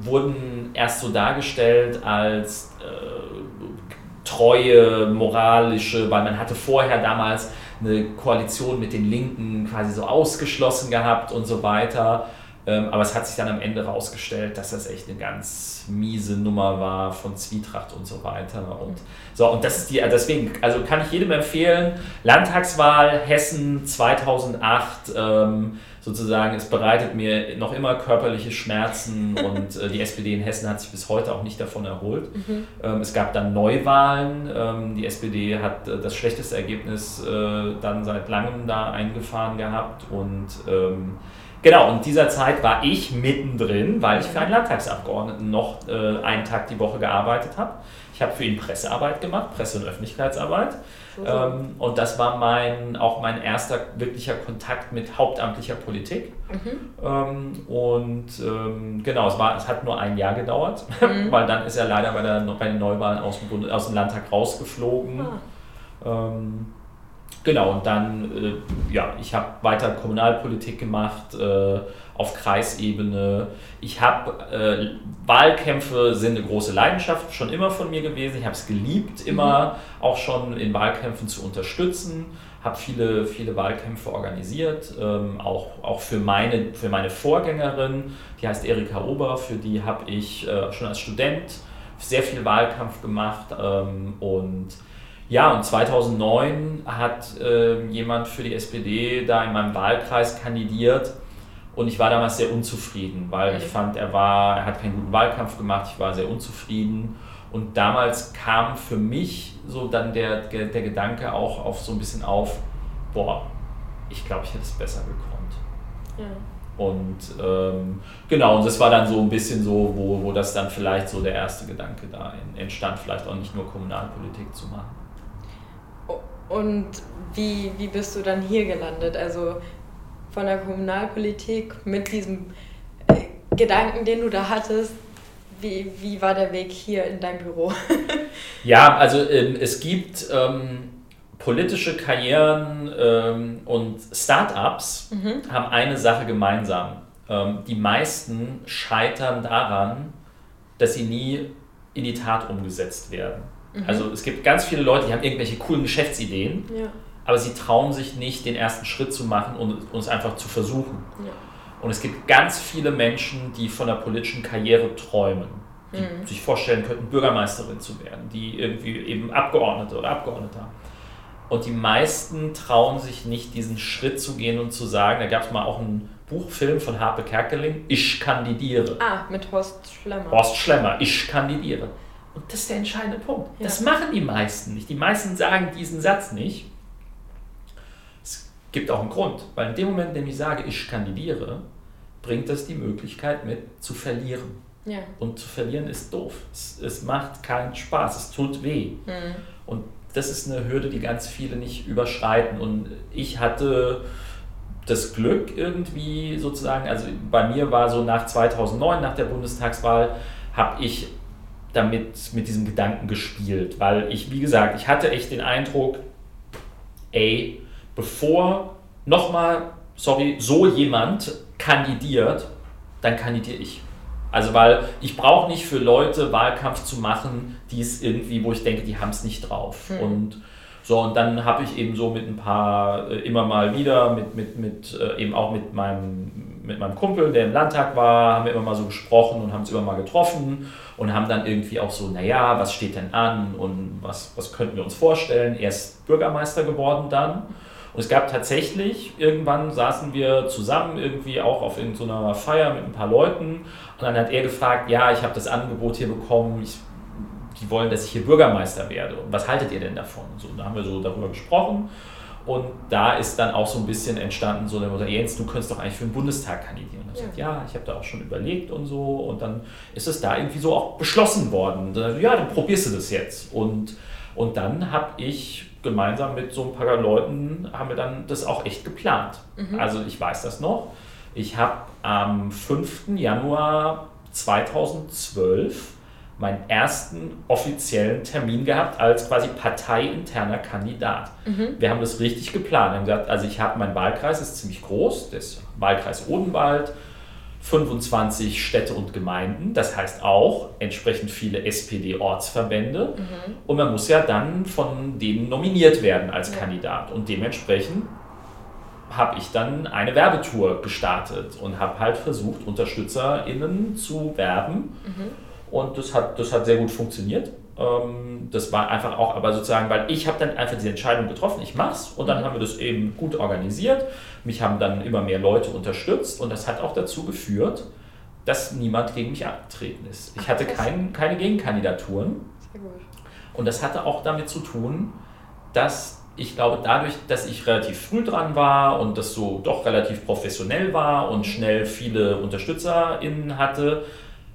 wurden 0.00 0.70
erst 0.74 1.02
so 1.02 1.10
dargestellt 1.10 2.02
als 2.04 2.74
äh, 2.80 4.24
treue, 4.24 5.06
moralische, 5.06 6.10
weil 6.10 6.24
man 6.24 6.38
hatte 6.38 6.54
vorher 6.54 7.02
damals 7.02 7.52
eine 7.80 8.04
Koalition 8.10 8.80
mit 8.80 8.92
den 8.92 9.10
Linken 9.10 9.68
quasi 9.70 9.92
so 9.92 10.04
ausgeschlossen 10.06 10.90
gehabt 10.90 11.32
und 11.32 11.46
so 11.46 11.62
weiter. 11.62 12.28
Ähm, 12.66 12.88
aber 12.90 13.02
es 13.02 13.14
hat 13.14 13.26
sich 13.26 13.36
dann 13.36 13.48
am 13.48 13.60
Ende 13.60 13.84
herausgestellt, 13.84 14.56
dass 14.56 14.70
das 14.70 14.88
echt 14.88 15.08
eine 15.08 15.18
ganz 15.18 15.84
miese 15.88 16.34
Nummer 16.36 16.80
war 16.80 17.12
von 17.12 17.36
Zwietracht 17.36 17.92
und 17.92 18.06
so 18.06 18.24
weiter. 18.24 18.80
Und 18.80 18.98
so, 19.34 19.50
und 19.50 19.62
das 19.62 19.78
ist 19.78 19.90
die, 19.90 20.00
deswegen, 20.10 20.52
also 20.62 20.80
kann 20.80 21.02
ich 21.02 21.12
jedem 21.12 21.30
empfehlen, 21.32 21.92
Landtagswahl 22.22 23.20
Hessen 23.26 23.84
2008, 23.84 25.12
ähm, 25.14 25.78
sozusagen, 26.00 26.56
es 26.56 26.66
bereitet 26.66 27.14
mir 27.14 27.56
noch 27.56 27.74
immer 27.74 27.94
körperliche 27.96 28.50
Schmerzen 28.50 29.36
und 29.44 29.76
äh, 29.76 29.88
die 29.88 30.00
SPD 30.00 30.34
in 30.34 30.40
Hessen 30.40 30.68
hat 30.68 30.80
sich 30.80 30.90
bis 30.90 31.08
heute 31.08 31.34
auch 31.34 31.42
nicht 31.42 31.60
davon 31.60 31.84
erholt. 31.84 32.34
Mhm. 32.34 32.66
Ähm, 32.82 33.00
es 33.00 33.12
gab 33.12 33.32
dann 33.34 33.52
Neuwahlen, 33.52 34.50
ähm, 34.54 34.94
die 34.94 35.06
SPD 35.06 35.58
hat 35.58 35.86
äh, 35.88 35.98
das 35.98 36.14
schlechteste 36.14 36.56
Ergebnis 36.56 37.22
äh, 37.22 37.74
dann 37.80 38.04
seit 38.04 38.28
langem 38.28 38.66
da 38.66 38.90
eingefahren 38.90 39.58
gehabt 39.58 40.04
und 40.10 40.48
ähm, 40.68 41.18
Genau, 41.64 41.90
und 41.90 42.04
dieser 42.04 42.28
Zeit 42.28 42.62
war 42.62 42.84
ich 42.84 43.10
mittendrin, 43.10 44.02
weil 44.02 44.20
ich 44.20 44.26
für 44.26 44.38
einen 44.38 44.50
Landtagsabgeordneten 44.50 45.50
noch 45.50 45.88
äh, 45.88 46.22
einen 46.22 46.44
Tag 46.44 46.66
die 46.66 46.78
Woche 46.78 46.98
gearbeitet 46.98 47.52
habe. 47.56 47.72
Ich 48.12 48.20
habe 48.20 48.32
für 48.32 48.44
ihn 48.44 48.58
Pressearbeit 48.58 49.22
gemacht, 49.22 49.56
Presse- 49.56 49.78
und 49.78 49.86
Öffentlichkeitsarbeit. 49.86 50.76
Ähm, 51.24 51.76
und 51.78 51.96
das 51.96 52.18
war 52.18 52.36
mein, 52.36 52.96
auch 52.96 53.22
mein 53.22 53.40
erster 53.40 53.78
wirklicher 53.96 54.34
Kontakt 54.34 54.92
mit 54.92 55.16
hauptamtlicher 55.16 55.76
Politik. 55.76 56.34
Mhm. 56.50 57.02
Ähm, 57.02 57.52
und 57.66 58.26
ähm, 58.40 59.02
genau, 59.02 59.28
es, 59.28 59.38
war, 59.38 59.56
es 59.56 59.66
hat 59.66 59.84
nur 59.84 59.98
ein 59.98 60.18
Jahr 60.18 60.34
gedauert, 60.34 60.84
mhm. 61.00 61.32
weil 61.32 61.46
dann 61.46 61.64
ist 61.64 61.76
er 61.76 61.86
leider 61.86 62.12
bei, 62.12 62.20
der, 62.20 62.40
bei 62.40 62.66
den 62.66 62.78
Neuwahlen 62.78 63.20
aus 63.20 63.38
dem, 63.38 63.48
Bund, 63.48 63.70
aus 63.70 63.86
dem 63.86 63.94
Landtag 63.94 64.30
rausgeflogen. 64.30 65.26
Ah. 66.04 66.30
Genau, 67.44 67.72
und 67.72 67.84
dann, 67.84 68.32
äh, 68.90 68.92
ja, 68.92 69.12
ich 69.20 69.34
habe 69.34 69.46
weiter 69.60 69.90
Kommunalpolitik 69.90 70.78
gemacht 70.78 71.34
äh, 71.34 71.78
auf 72.14 72.32
Kreisebene. 72.32 73.48
Ich 73.82 74.00
habe, 74.00 74.42
äh, 74.50 75.26
Wahlkämpfe 75.26 76.14
sind 76.14 76.38
eine 76.38 76.46
große 76.46 76.72
Leidenschaft 76.72 77.34
schon 77.34 77.50
immer 77.50 77.70
von 77.70 77.90
mir 77.90 78.00
gewesen. 78.00 78.38
Ich 78.38 78.44
habe 78.44 78.54
es 78.54 78.66
geliebt, 78.66 79.26
immer 79.26 79.66
mhm. 79.66 80.04
auch 80.04 80.16
schon 80.16 80.56
in 80.56 80.72
Wahlkämpfen 80.72 81.28
zu 81.28 81.44
unterstützen. 81.44 82.24
Habe 82.62 82.76
viele, 82.76 83.26
viele 83.26 83.54
Wahlkämpfe 83.54 84.10
organisiert, 84.10 84.94
ähm, 84.98 85.38
auch, 85.38 85.82
auch 85.82 86.00
für, 86.00 86.16
meine, 86.16 86.72
für 86.72 86.88
meine 86.88 87.10
Vorgängerin, 87.10 88.14
die 88.40 88.48
heißt 88.48 88.64
Erika 88.64 89.04
Ober, 89.04 89.36
für 89.36 89.56
die 89.56 89.82
habe 89.82 90.10
ich 90.10 90.48
äh, 90.48 90.72
schon 90.72 90.86
als 90.86 90.98
Student 90.98 91.42
sehr 91.98 92.22
viel 92.22 92.42
Wahlkampf 92.42 93.02
gemacht 93.02 93.54
ähm, 93.60 94.14
und 94.18 94.68
ja, 95.28 95.52
und 95.52 95.64
2009 95.64 96.82
hat 96.84 97.40
äh, 97.40 97.86
jemand 97.86 98.28
für 98.28 98.42
die 98.42 98.54
SPD 98.54 99.24
da 99.24 99.44
in 99.44 99.52
meinem 99.52 99.74
Wahlkreis 99.74 100.40
kandidiert 100.40 101.14
und 101.76 101.88
ich 101.88 101.98
war 101.98 102.10
damals 102.10 102.36
sehr 102.36 102.52
unzufrieden, 102.52 103.26
weil 103.30 103.56
ich 103.56 103.64
fand, 103.64 103.96
er 103.96 104.12
war, 104.12 104.58
er 104.58 104.66
hat 104.66 104.80
keinen 104.80 104.94
guten 104.94 105.12
Wahlkampf 105.12 105.58
gemacht, 105.58 105.90
ich 105.92 105.98
war 105.98 106.14
sehr 106.14 106.28
unzufrieden. 106.28 107.16
Und 107.50 107.76
damals 107.76 108.32
kam 108.32 108.76
für 108.76 108.96
mich 108.96 109.54
so 109.66 109.88
dann 109.88 110.12
der, 110.12 110.42
der 110.42 110.82
Gedanke 110.82 111.32
auch 111.32 111.64
auf 111.64 111.80
so 111.80 111.92
ein 111.92 111.98
bisschen 111.98 112.24
auf, 112.24 112.58
boah, 113.12 113.46
ich 114.08 114.24
glaube, 114.26 114.44
ich 114.44 114.50
hätte 114.50 114.62
es 114.62 114.72
besser 114.72 115.02
gekonnt. 115.02 115.54
Ja. 116.18 116.36
Und 116.76 117.18
ähm, 117.40 118.00
genau, 118.28 118.56
und 118.56 118.66
das 118.66 118.78
war 118.80 118.90
dann 118.90 119.06
so 119.06 119.20
ein 119.20 119.28
bisschen 119.28 119.62
so, 119.62 119.92
wo, 119.96 120.20
wo 120.22 120.32
das 120.32 120.52
dann 120.52 120.68
vielleicht 120.68 121.08
so 121.08 121.22
der 121.22 121.34
erste 121.34 121.66
Gedanke 121.66 122.08
da 122.10 122.34
entstand, 122.56 122.98
vielleicht 122.98 123.26
auch 123.26 123.36
nicht 123.36 123.54
nur 123.54 123.70
Kommunalpolitik 123.70 124.52
zu 124.54 124.66
machen. 124.66 125.03
Und 126.48 126.86
wie, 127.34 127.72
wie 127.78 127.88
bist 127.88 128.16
du 128.16 128.22
dann 128.22 128.42
hier 128.42 128.66
gelandet? 128.66 129.16
Also 129.16 129.56
von 130.30 130.46
der 130.46 130.58
Kommunalpolitik 130.58 131.74
mit 131.86 132.10
diesem 132.10 132.46
äh, 133.06 133.22
Gedanken, 133.56 134.04
den 134.04 134.20
du 134.20 134.30
da 134.30 134.48
hattest, 134.48 134.92
wie, 135.60 135.90
wie 136.00 136.20
war 136.20 136.34
der 136.34 136.52
Weg 136.52 136.70
hier 136.70 137.04
in 137.04 137.20
dein 137.20 137.38
Büro? 137.38 137.72
ja, 138.64 138.96
also 138.96 139.18
ähm, 139.28 139.56
es 139.58 139.80
gibt 139.80 140.26
ähm, 140.32 140.90
politische 141.38 141.96
Karrieren 141.96 142.92
ähm, 142.96 143.60
und 143.64 144.00
Startups 144.12 145.10
mhm. 145.12 145.50
haben 145.50 145.66
eine 145.70 145.96
Sache 145.96 146.26
gemeinsam. 146.26 147.02
Ähm, 147.28 147.60
die 147.66 147.74
meisten 147.74 148.60
scheitern 148.66 149.42
daran, 149.42 150.12
dass 150.78 150.94
sie 150.94 151.04
nie 151.04 151.50
in 151.94 152.04
die 152.04 152.14
Tat 152.14 152.50
umgesetzt 152.50 153.10
werden. 153.10 153.42
Mhm. 153.74 153.84
Also 153.86 154.10
es 154.10 154.22
gibt 154.22 154.44
ganz 154.44 154.64
viele 154.64 154.82
Leute, 154.82 155.06
die 155.06 155.12
haben 155.12 155.22
irgendwelche 155.22 155.56
coolen 155.56 155.82
Geschäftsideen, 155.82 156.64
ja. 156.74 156.86
aber 157.24 157.38
sie 157.38 157.54
trauen 157.54 157.92
sich 157.92 158.14
nicht, 158.14 158.46
den 158.46 158.56
ersten 158.56 158.84
Schritt 158.86 159.12
zu 159.12 159.24
machen 159.24 159.56
und, 159.56 159.92
und 159.92 159.98
es 159.98 160.08
einfach 160.08 160.36
zu 160.36 160.48
versuchen. 160.48 161.04
Ja. 161.18 161.32
Und 161.82 161.90
es 161.90 162.00
gibt 162.00 162.26
ganz 162.26 162.58
viele 162.58 162.90
Menschen, 162.90 163.52
die 163.58 163.68
von 163.68 163.86
der 163.86 163.96
politischen 163.96 164.42
Karriere 164.42 164.94
träumen, 164.96 165.48
die 165.92 166.00
mhm. 166.00 166.26
sich 166.26 166.40
vorstellen 166.40 166.84
könnten, 166.86 167.06
Bürgermeisterin 167.06 167.78
zu 167.78 168.02
werden, 168.02 168.28
die 168.32 168.58
irgendwie 168.58 168.96
eben 168.96 169.30
Abgeordnete 169.32 169.98
oder 169.98 170.08
Abgeordneter. 170.08 170.68
Und 171.50 171.66
die 171.66 171.70
meisten 171.70 172.54
trauen 172.54 172.98
sich 172.98 173.26
nicht, 173.26 173.54
diesen 173.54 173.76
Schritt 173.76 174.18
zu 174.18 174.36
gehen 174.36 174.58
und 174.58 174.72
zu 174.72 174.86
sagen, 174.86 175.20
da 175.20 175.26
gab 175.26 175.42
es 175.42 175.50
mal 175.50 175.64
auch 175.64 175.78
einen 175.78 176.08
Buchfilm 176.26 176.80
von 176.80 176.98
Harpe 176.98 177.22
Kerkeling, 177.22 177.84
Ich 177.88 178.18
kandidiere. 178.18 178.96
Ah, 178.98 179.30
mit 179.30 179.52
Horst 179.52 179.92
Schlemmer. 179.92 180.30
Horst 180.30 180.56
Schlemmer, 180.56 180.96
ich 181.00 181.28
kandidiere. 181.28 181.88
Und 182.34 182.44
das 182.48 182.60
ist 182.60 182.70
der 182.70 182.78
entscheidende 182.78 183.18
Punkt. 183.18 183.48
Ja. 183.60 183.66
Das 183.66 183.80
machen 183.80 184.08
die 184.12 184.20
meisten 184.20 184.74
nicht. 184.74 184.88
Die 184.88 184.94
meisten 184.94 185.36
sagen 185.36 185.70
diesen 185.76 186.00
Satz 186.00 186.32
nicht. 186.32 186.66
Es 188.22 188.50
gibt 188.72 188.90
auch 188.90 189.00
einen 189.00 189.10
Grund, 189.10 189.42
weil 189.54 189.70
in 189.70 189.76
dem 189.76 189.88
Moment, 189.88 190.08
in 190.08 190.14
dem 190.14 190.26
ich 190.26 190.36
sage, 190.36 190.64
ich 190.64 190.88
kandidiere, 190.88 191.62
bringt 192.22 192.48
das 192.48 192.66
die 192.66 192.74
Möglichkeit 192.74 193.44
mit, 193.44 193.60
zu 193.80 193.94
verlieren. 193.94 194.62
Ja. 194.84 194.98
Und 195.18 195.38
zu 195.38 195.48
verlieren 195.48 195.86
ist 195.86 196.12
doof. 196.12 196.34
Es, 196.52 196.80
es, 196.82 197.02
macht 197.02 197.42
keinen 197.42 197.74
Spaß, 197.74 198.16
es 198.16 198.30
tut 198.32 198.62
weh. 198.62 198.92
Mhm. 199.06 199.34
Und 199.66 199.84
das 200.12 200.30
ist 200.30 200.50
eine 200.50 200.68
Hürde, 200.68 200.90
die 200.90 201.00
ganz 201.00 201.26
viele 201.26 201.56
nicht 201.56 201.86
überschreiten. 201.86 202.60
Und 202.60 202.90
ich 203.10 203.38
hatte 203.38 204.04
das 204.86 205.14
Glück 205.14 205.56
irgendwie 205.56 206.38
sozusagen, 206.38 206.88
also 206.88 207.06
bei 207.30 207.48
mir 207.48 207.70
war 207.70 207.88
so 207.88 208.04
nach 208.04 208.26
2009, 208.26 209.00
nach 209.00 209.14
der 209.14 209.24
Bundestagswahl, 209.24 210.16
habe 210.52 210.84
ich 210.84 211.08
damit 211.74 212.32
mit 212.32 212.48
diesem 212.48 212.64
Gedanken 212.64 213.08
gespielt, 213.08 213.78
weil 213.78 214.12
ich, 214.12 214.30
wie 214.30 214.40
gesagt, 214.40 214.80
ich 214.80 214.88
hatte 214.88 215.10
echt 215.10 215.30
den 215.30 215.40
Eindruck, 215.40 215.98
ey, 217.12 217.60
bevor 217.94 218.76
nochmal, 219.04 219.70
sorry, 219.96 220.36
so 220.38 220.66
jemand 220.66 221.32
kandidiert, 221.58 222.48
dann 223.00 223.16
kandidiere 223.16 223.58
ich. 223.58 223.80
Also 224.32 224.52
weil 224.52 224.88
ich 225.00 225.16
brauche 225.16 225.48
nicht 225.48 225.64
für 225.64 225.78
Leute 225.78 226.32
Wahlkampf 226.32 226.84
zu 226.84 226.98
machen, 226.98 227.56
die 227.70 227.80
es 227.80 228.02
irgendwie, 228.02 228.42
wo 228.42 228.50
ich 228.50 228.64
denke, 228.64 228.82
die 228.82 228.98
haben 228.98 229.10
es 229.10 229.22
nicht 229.22 229.48
drauf. 229.48 229.90
Mhm. 229.90 230.00
Und 230.00 230.42
so, 230.82 231.00
und 231.00 231.16
dann 231.16 231.44
habe 231.44 231.62
ich 231.62 231.78
eben 231.78 231.96
so 231.96 232.10
mit 232.10 232.26
ein 232.26 232.36
paar, 232.36 233.10
äh, 233.10 233.20
immer 233.20 233.46
mal 233.46 233.76
wieder, 233.76 234.14
mit, 234.14 234.34
mit, 234.34 234.58
mit 234.58 234.98
äh, 235.00 235.22
eben 235.22 235.34
auch 235.34 235.52
mit 235.52 235.72
meinem, 235.72 236.43
mit 236.64 236.78
meinem 236.78 236.94
Kumpel, 236.94 237.30
der 237.30 237.44
im 237.46 237.52
Landtag 237.52 237.94
war, 237.94 238.36
haben 238.36 238.46
wir 238.46 238.52
immer 238.52 238.62
mal 238.62 238.74
so 238.74 238.86
gesprochen 238.86 239.42
und 239.42 239.52
haben 239.52 239.60
uns 239.60 239.70
immer 239.70 239.82
mal 239.82 239.96
getroffen 239.96 240.72
und 240.96 241.12
haben 241.12 241.28
dann 241.28 241.46
irgendwie 241.46 241.78
auch 241.78 241.90
so, 241.90 242.08
naja, 242.08 242.58
was 242.58 242.72
steht 242.72 242.96
denn 242.96 243.12
an 243.12 243.54
und 243.56 243.98
was, 244.00 244.32
was 244.36 244.52
könnten 244.52 244.76
wir 244.76 244.82
uns 244.82 244.94
vorstellen? 244.94 245.56
Er 245.58 245.68
ist 245.68 246.06
Bürgermeister 246.06 246.64
geworden 246.64 247.08
dann. 247.10 247.42
Und 247.92 248.00
es 248.00 248.08
gab 248.08 248.30
tatsächlich, 248.30 249.12
irgendwann 249.18 249.70
saßen 249.70 250.14
wir 250.14 250.48
zusammen 250.48 250.98
irgendwie 250.98 251.40
auch 251.40 251.62
auf 251.62 251.78
irgendeiner 251.78 252.34
Feier 252.34 252.72
mit 252.74 252.84
ein 252.84 252.92
paar 252.92 253.08
Leuten 253.08 253.56
und 253.56 254.02
dann 254.02 254.16
hat 254.16 254.30
er 254.30 254.42
gefragt, 254.42 254.90
ja, 254.90 255.12
ich 255.12 255.22
habe 255.22 255.34
das 255.34 255.46
Angebot 255.46 255.96
hier 255.96 256.08
bekommen, 256.08 256.62
ich, 256.62 256.78
die 257.60 257.70
wollen, 257.70 257.90
dass 257.90 258.06
ich 258.06 258.12
hier 258.12 258.24
Bürgermeister 258.24 258.88
werde. 258.88 259.16
Und 259.16 259.30
was 259.30 259.46
haltet 259.46 259.70
ihr 259.70 259.80
denn 259.80 259.94
davon? 259.94 260.24
Und 260.32 260.40
so, 260.40 260.48
da 260.56 260.64
haben 260.64 260.74
wir 260.74 260.82
so 260.82 261.02
darüber 261.02 261.28
gesprochen 261.28 261.90
und 262.46 262.66
da 262.90 263.14
ist 263.14 263.38
dann 263.38 263.54
auch 263.54 263.66
so 263.66 263.78
ein 263.78 263.86
bisschen 263.86 264.18
entstanden, 264.18 264.68
so 264.68 264.78
der 264.78 264.90
Mutter, 264.90 265.08
Jens, 265.08 265.36
du 265.36 265.46
könntest 265.46 265.70
doch 265.70 265.78
eigentlich 265.78 265.94
für 265.94 266.04
den 266.04 266.12
Bundestag 266.12 266.66
kandidieren. 266.66 267.04
Und 267.08 267.14
ich 267.14 267.20
ja. 267.20 267.26
Gesagt, 267.26 267.38
ja, 267.38 267.64
ich 267.66 267.74
habe 267.74 267.84
da 267.86 267.94
auch 267.94 268.04
schon 268.04 268.20
überlegt 268.20 268.70
und 268.70 268.86
so. 268.86 269.16
Und 269.16 269.40
dann 269.40 269.62
ist 269.94 270.06
es 270.06 270.20
da 270.20 270.36
irgendwie 270.36 270.58
so 270.58 270.74
auch 270.74 270.98
beschlossen 270.98 271.50
worden. 271.52 271.94
Ja, 272.20 272.36
dann 272.36 272.48
probierst 272.48 272.88
du 272.88 272.96
das 272.96 273.10
jetzt. 273.10 273.54
Und, 273.54 273.96
und 274.34 274.56
dann 274.58 274.92
habe 274.92 275.12
ich 275.16 275.70
gemeinsam 275.82 276.34
mit 276.34 276.52
so 276.52 276.64
ein 276.64 276.74
paar 276.74 276.96
Leuten 276.96 277.68
haben 277.72 277.88
wir 277.88 277.96
dann 277.96 278.26
das 278.26 278.44
auch 278.44 278.66
echt 278.66 278.84
geplant. 278.84 279.38
Mhm. 279.56 279.78
Also 279.78 280.02
ich 280.06 280.20
weiß 280.20 280.42
das 280.42 280.60
noch. 280.60 280.88
Ich 281.34 281.56
habe 281.56 281.78
am 282.02 282.50
5. 282.50 283.08
Januar 283.16 284.08
2012 284.32 285.93
meinen 286.38 286.68
ersten 286.68 287.44
offiziellen 287.46 288.24
Termin 288.24 288.64
gehabt 288.64 289.00
als 289.00 289.28
quasi 289.28 289.48
parteiinterner 289.48 290.58
Kandidat. 290.58 291.30
Mhm. 291.46 291.76
Wir 291.78 291.90
haben 291.90 292.00
das 292.00 292.18
richtig 292.18 292.52
geplant. 292.52 292.92
Wir 292.92 292.98
haben 292.98 293.04
gesagt, 293.06 293.30
also 293.30 293.46
ich 293.46 293.60
habe, 293.60 293.78
mein 293.78 293.94
Wahlkreis 293.94 294.40
ist 294.40 294.56
ziemlich 294.56 294.82
groß, 294.82 295.30
das 295.30 295.62
Wahlkreis 295.78 296.28
Odenwald, 296.28 296.92
25 297.60 298.62
Städte 298.62 298.92
und 298.92 299.14
Gemeinden, 299.14 299.72
das 299.72 299.96
heißt 299.96 300.22
auch 300.22 300.70
entsprechend 300.80 301.30
viele 301.30 301.64
SPD-Ortsverbände. 301.64 303.14
Mhm. 303.16 303.54
Und 303.66 303.76
man 303.76 303.90
muss 303.90 304.08
ja 304.08 304.20
dann 304.20 304.66
von 304.66 305.18
denen 305.18 305.48
nominiert 305.48 306.02
werden 306.02 306.28
als 306.30 306.52
ja. 306.52 306.58
Kandidat. 306.58 307.10
Und 307.10 307.26
dementsprechend 307.28 308.04
habe 309.10 309.38
ich 309.38 309.50
dann 309.52 309.86
eine 309.86 310.14
Werbetour 310.14 310.82
gestartet 310.82 311.56
und 311.60 311.78
habe 311.78 311.98
halt 312.00 312.16
versucht, 312.16 312.66
UnterstützerInnen 312.66 313.96
zu 313.96 314.34
werben. 314.36 314.96
Mhm. 315.06 315.30
Und 315.74 315.98
das 315.98 316.14
hat, 316.14 316.38
das 316.38 316.52
hat 316.52 316.66
sehr 316.66 316.76
gut 316.76 316.92
funktioniert. 316.92 317.50
Ähm, 317.76 318.48
das 318.52 318.70
war 318.70 318.88
einfach 318.90 319.18
auch, 319.18 319.34
aber 319.34 319.52
sozusagen, 319.52 319.90
weil 319.90 320.08
ich 320.08 320.28
habe 320.28 320.38
dann 320.38 320.56
einfach 320.56 320.76
diese 320.76 320.90
Entscheidung 320.90 321.26
getroffen, 321.26 321.62
ich 321.62 321.74
mach's 321.74 322.12
und 322.16 322.28
dann 322.28 322.40
mhm. 322.40 322.44
haben 322.44 322.52
wir 322.52 322.60
das 322.60 322.78
eben 322.78 323.16
gut 323.16 323.34
organisiert. 323.34 324.04
Mich 324.44 324.62
haben 324.62 324.78
dann 324.78 325.04
immer 325.04 325.20
mehr 325.20 325.40
Leute 325.40 325.70
unterstützt 325.70 326.40
und 326.40 326.52
das 326.52 326.68
hat 326.68 326.80
auch 326.80 326.94
dazu 326.94 327.24
geführt, 327.24 327.88
dass 328.44 328.70
niemand 328.70 329.16
gegen 329.16 329.30
mich 329.30 329.44
angetreten 329.44 330.06
ist. 330.08 330.36
Ich 330.36 330.46
hatte 330.46 330.64
kein, 330.64 331.12
keine 331.12 331.36
Gegenkandidaturen. 331.38 332.42
Und 333.52 333.64
das 333.64 333.82
hatte 333.82 334.06
auch 334.06 334.22
damit 334.22 334.48
zu 334.48 334.60
tun, 334.60 335.12
dass 335.72 336.22
ich 336.36 336.54
glaube, 336.54 336.82
dadurch, 336.84 337.14
dass 337.26 337.46
ich 337.46 337.66
relativ 337.66 337.98
früh 337.98 338.22
dran 338.22 338.54
war 338.54 339.00
und 339.00 339.18
das 339.18 339.34
so 339.34 339.60
doch 339.64 339.84
relativ 339.84 340.24
professionell 340.24 340.92
war 340.92 341.32
und 341.32 341.44
schnell 341.44 341.84
viele 341.84 342.36
UnterstützerInnen 342.36 343.58
hatte, 343.58 344.04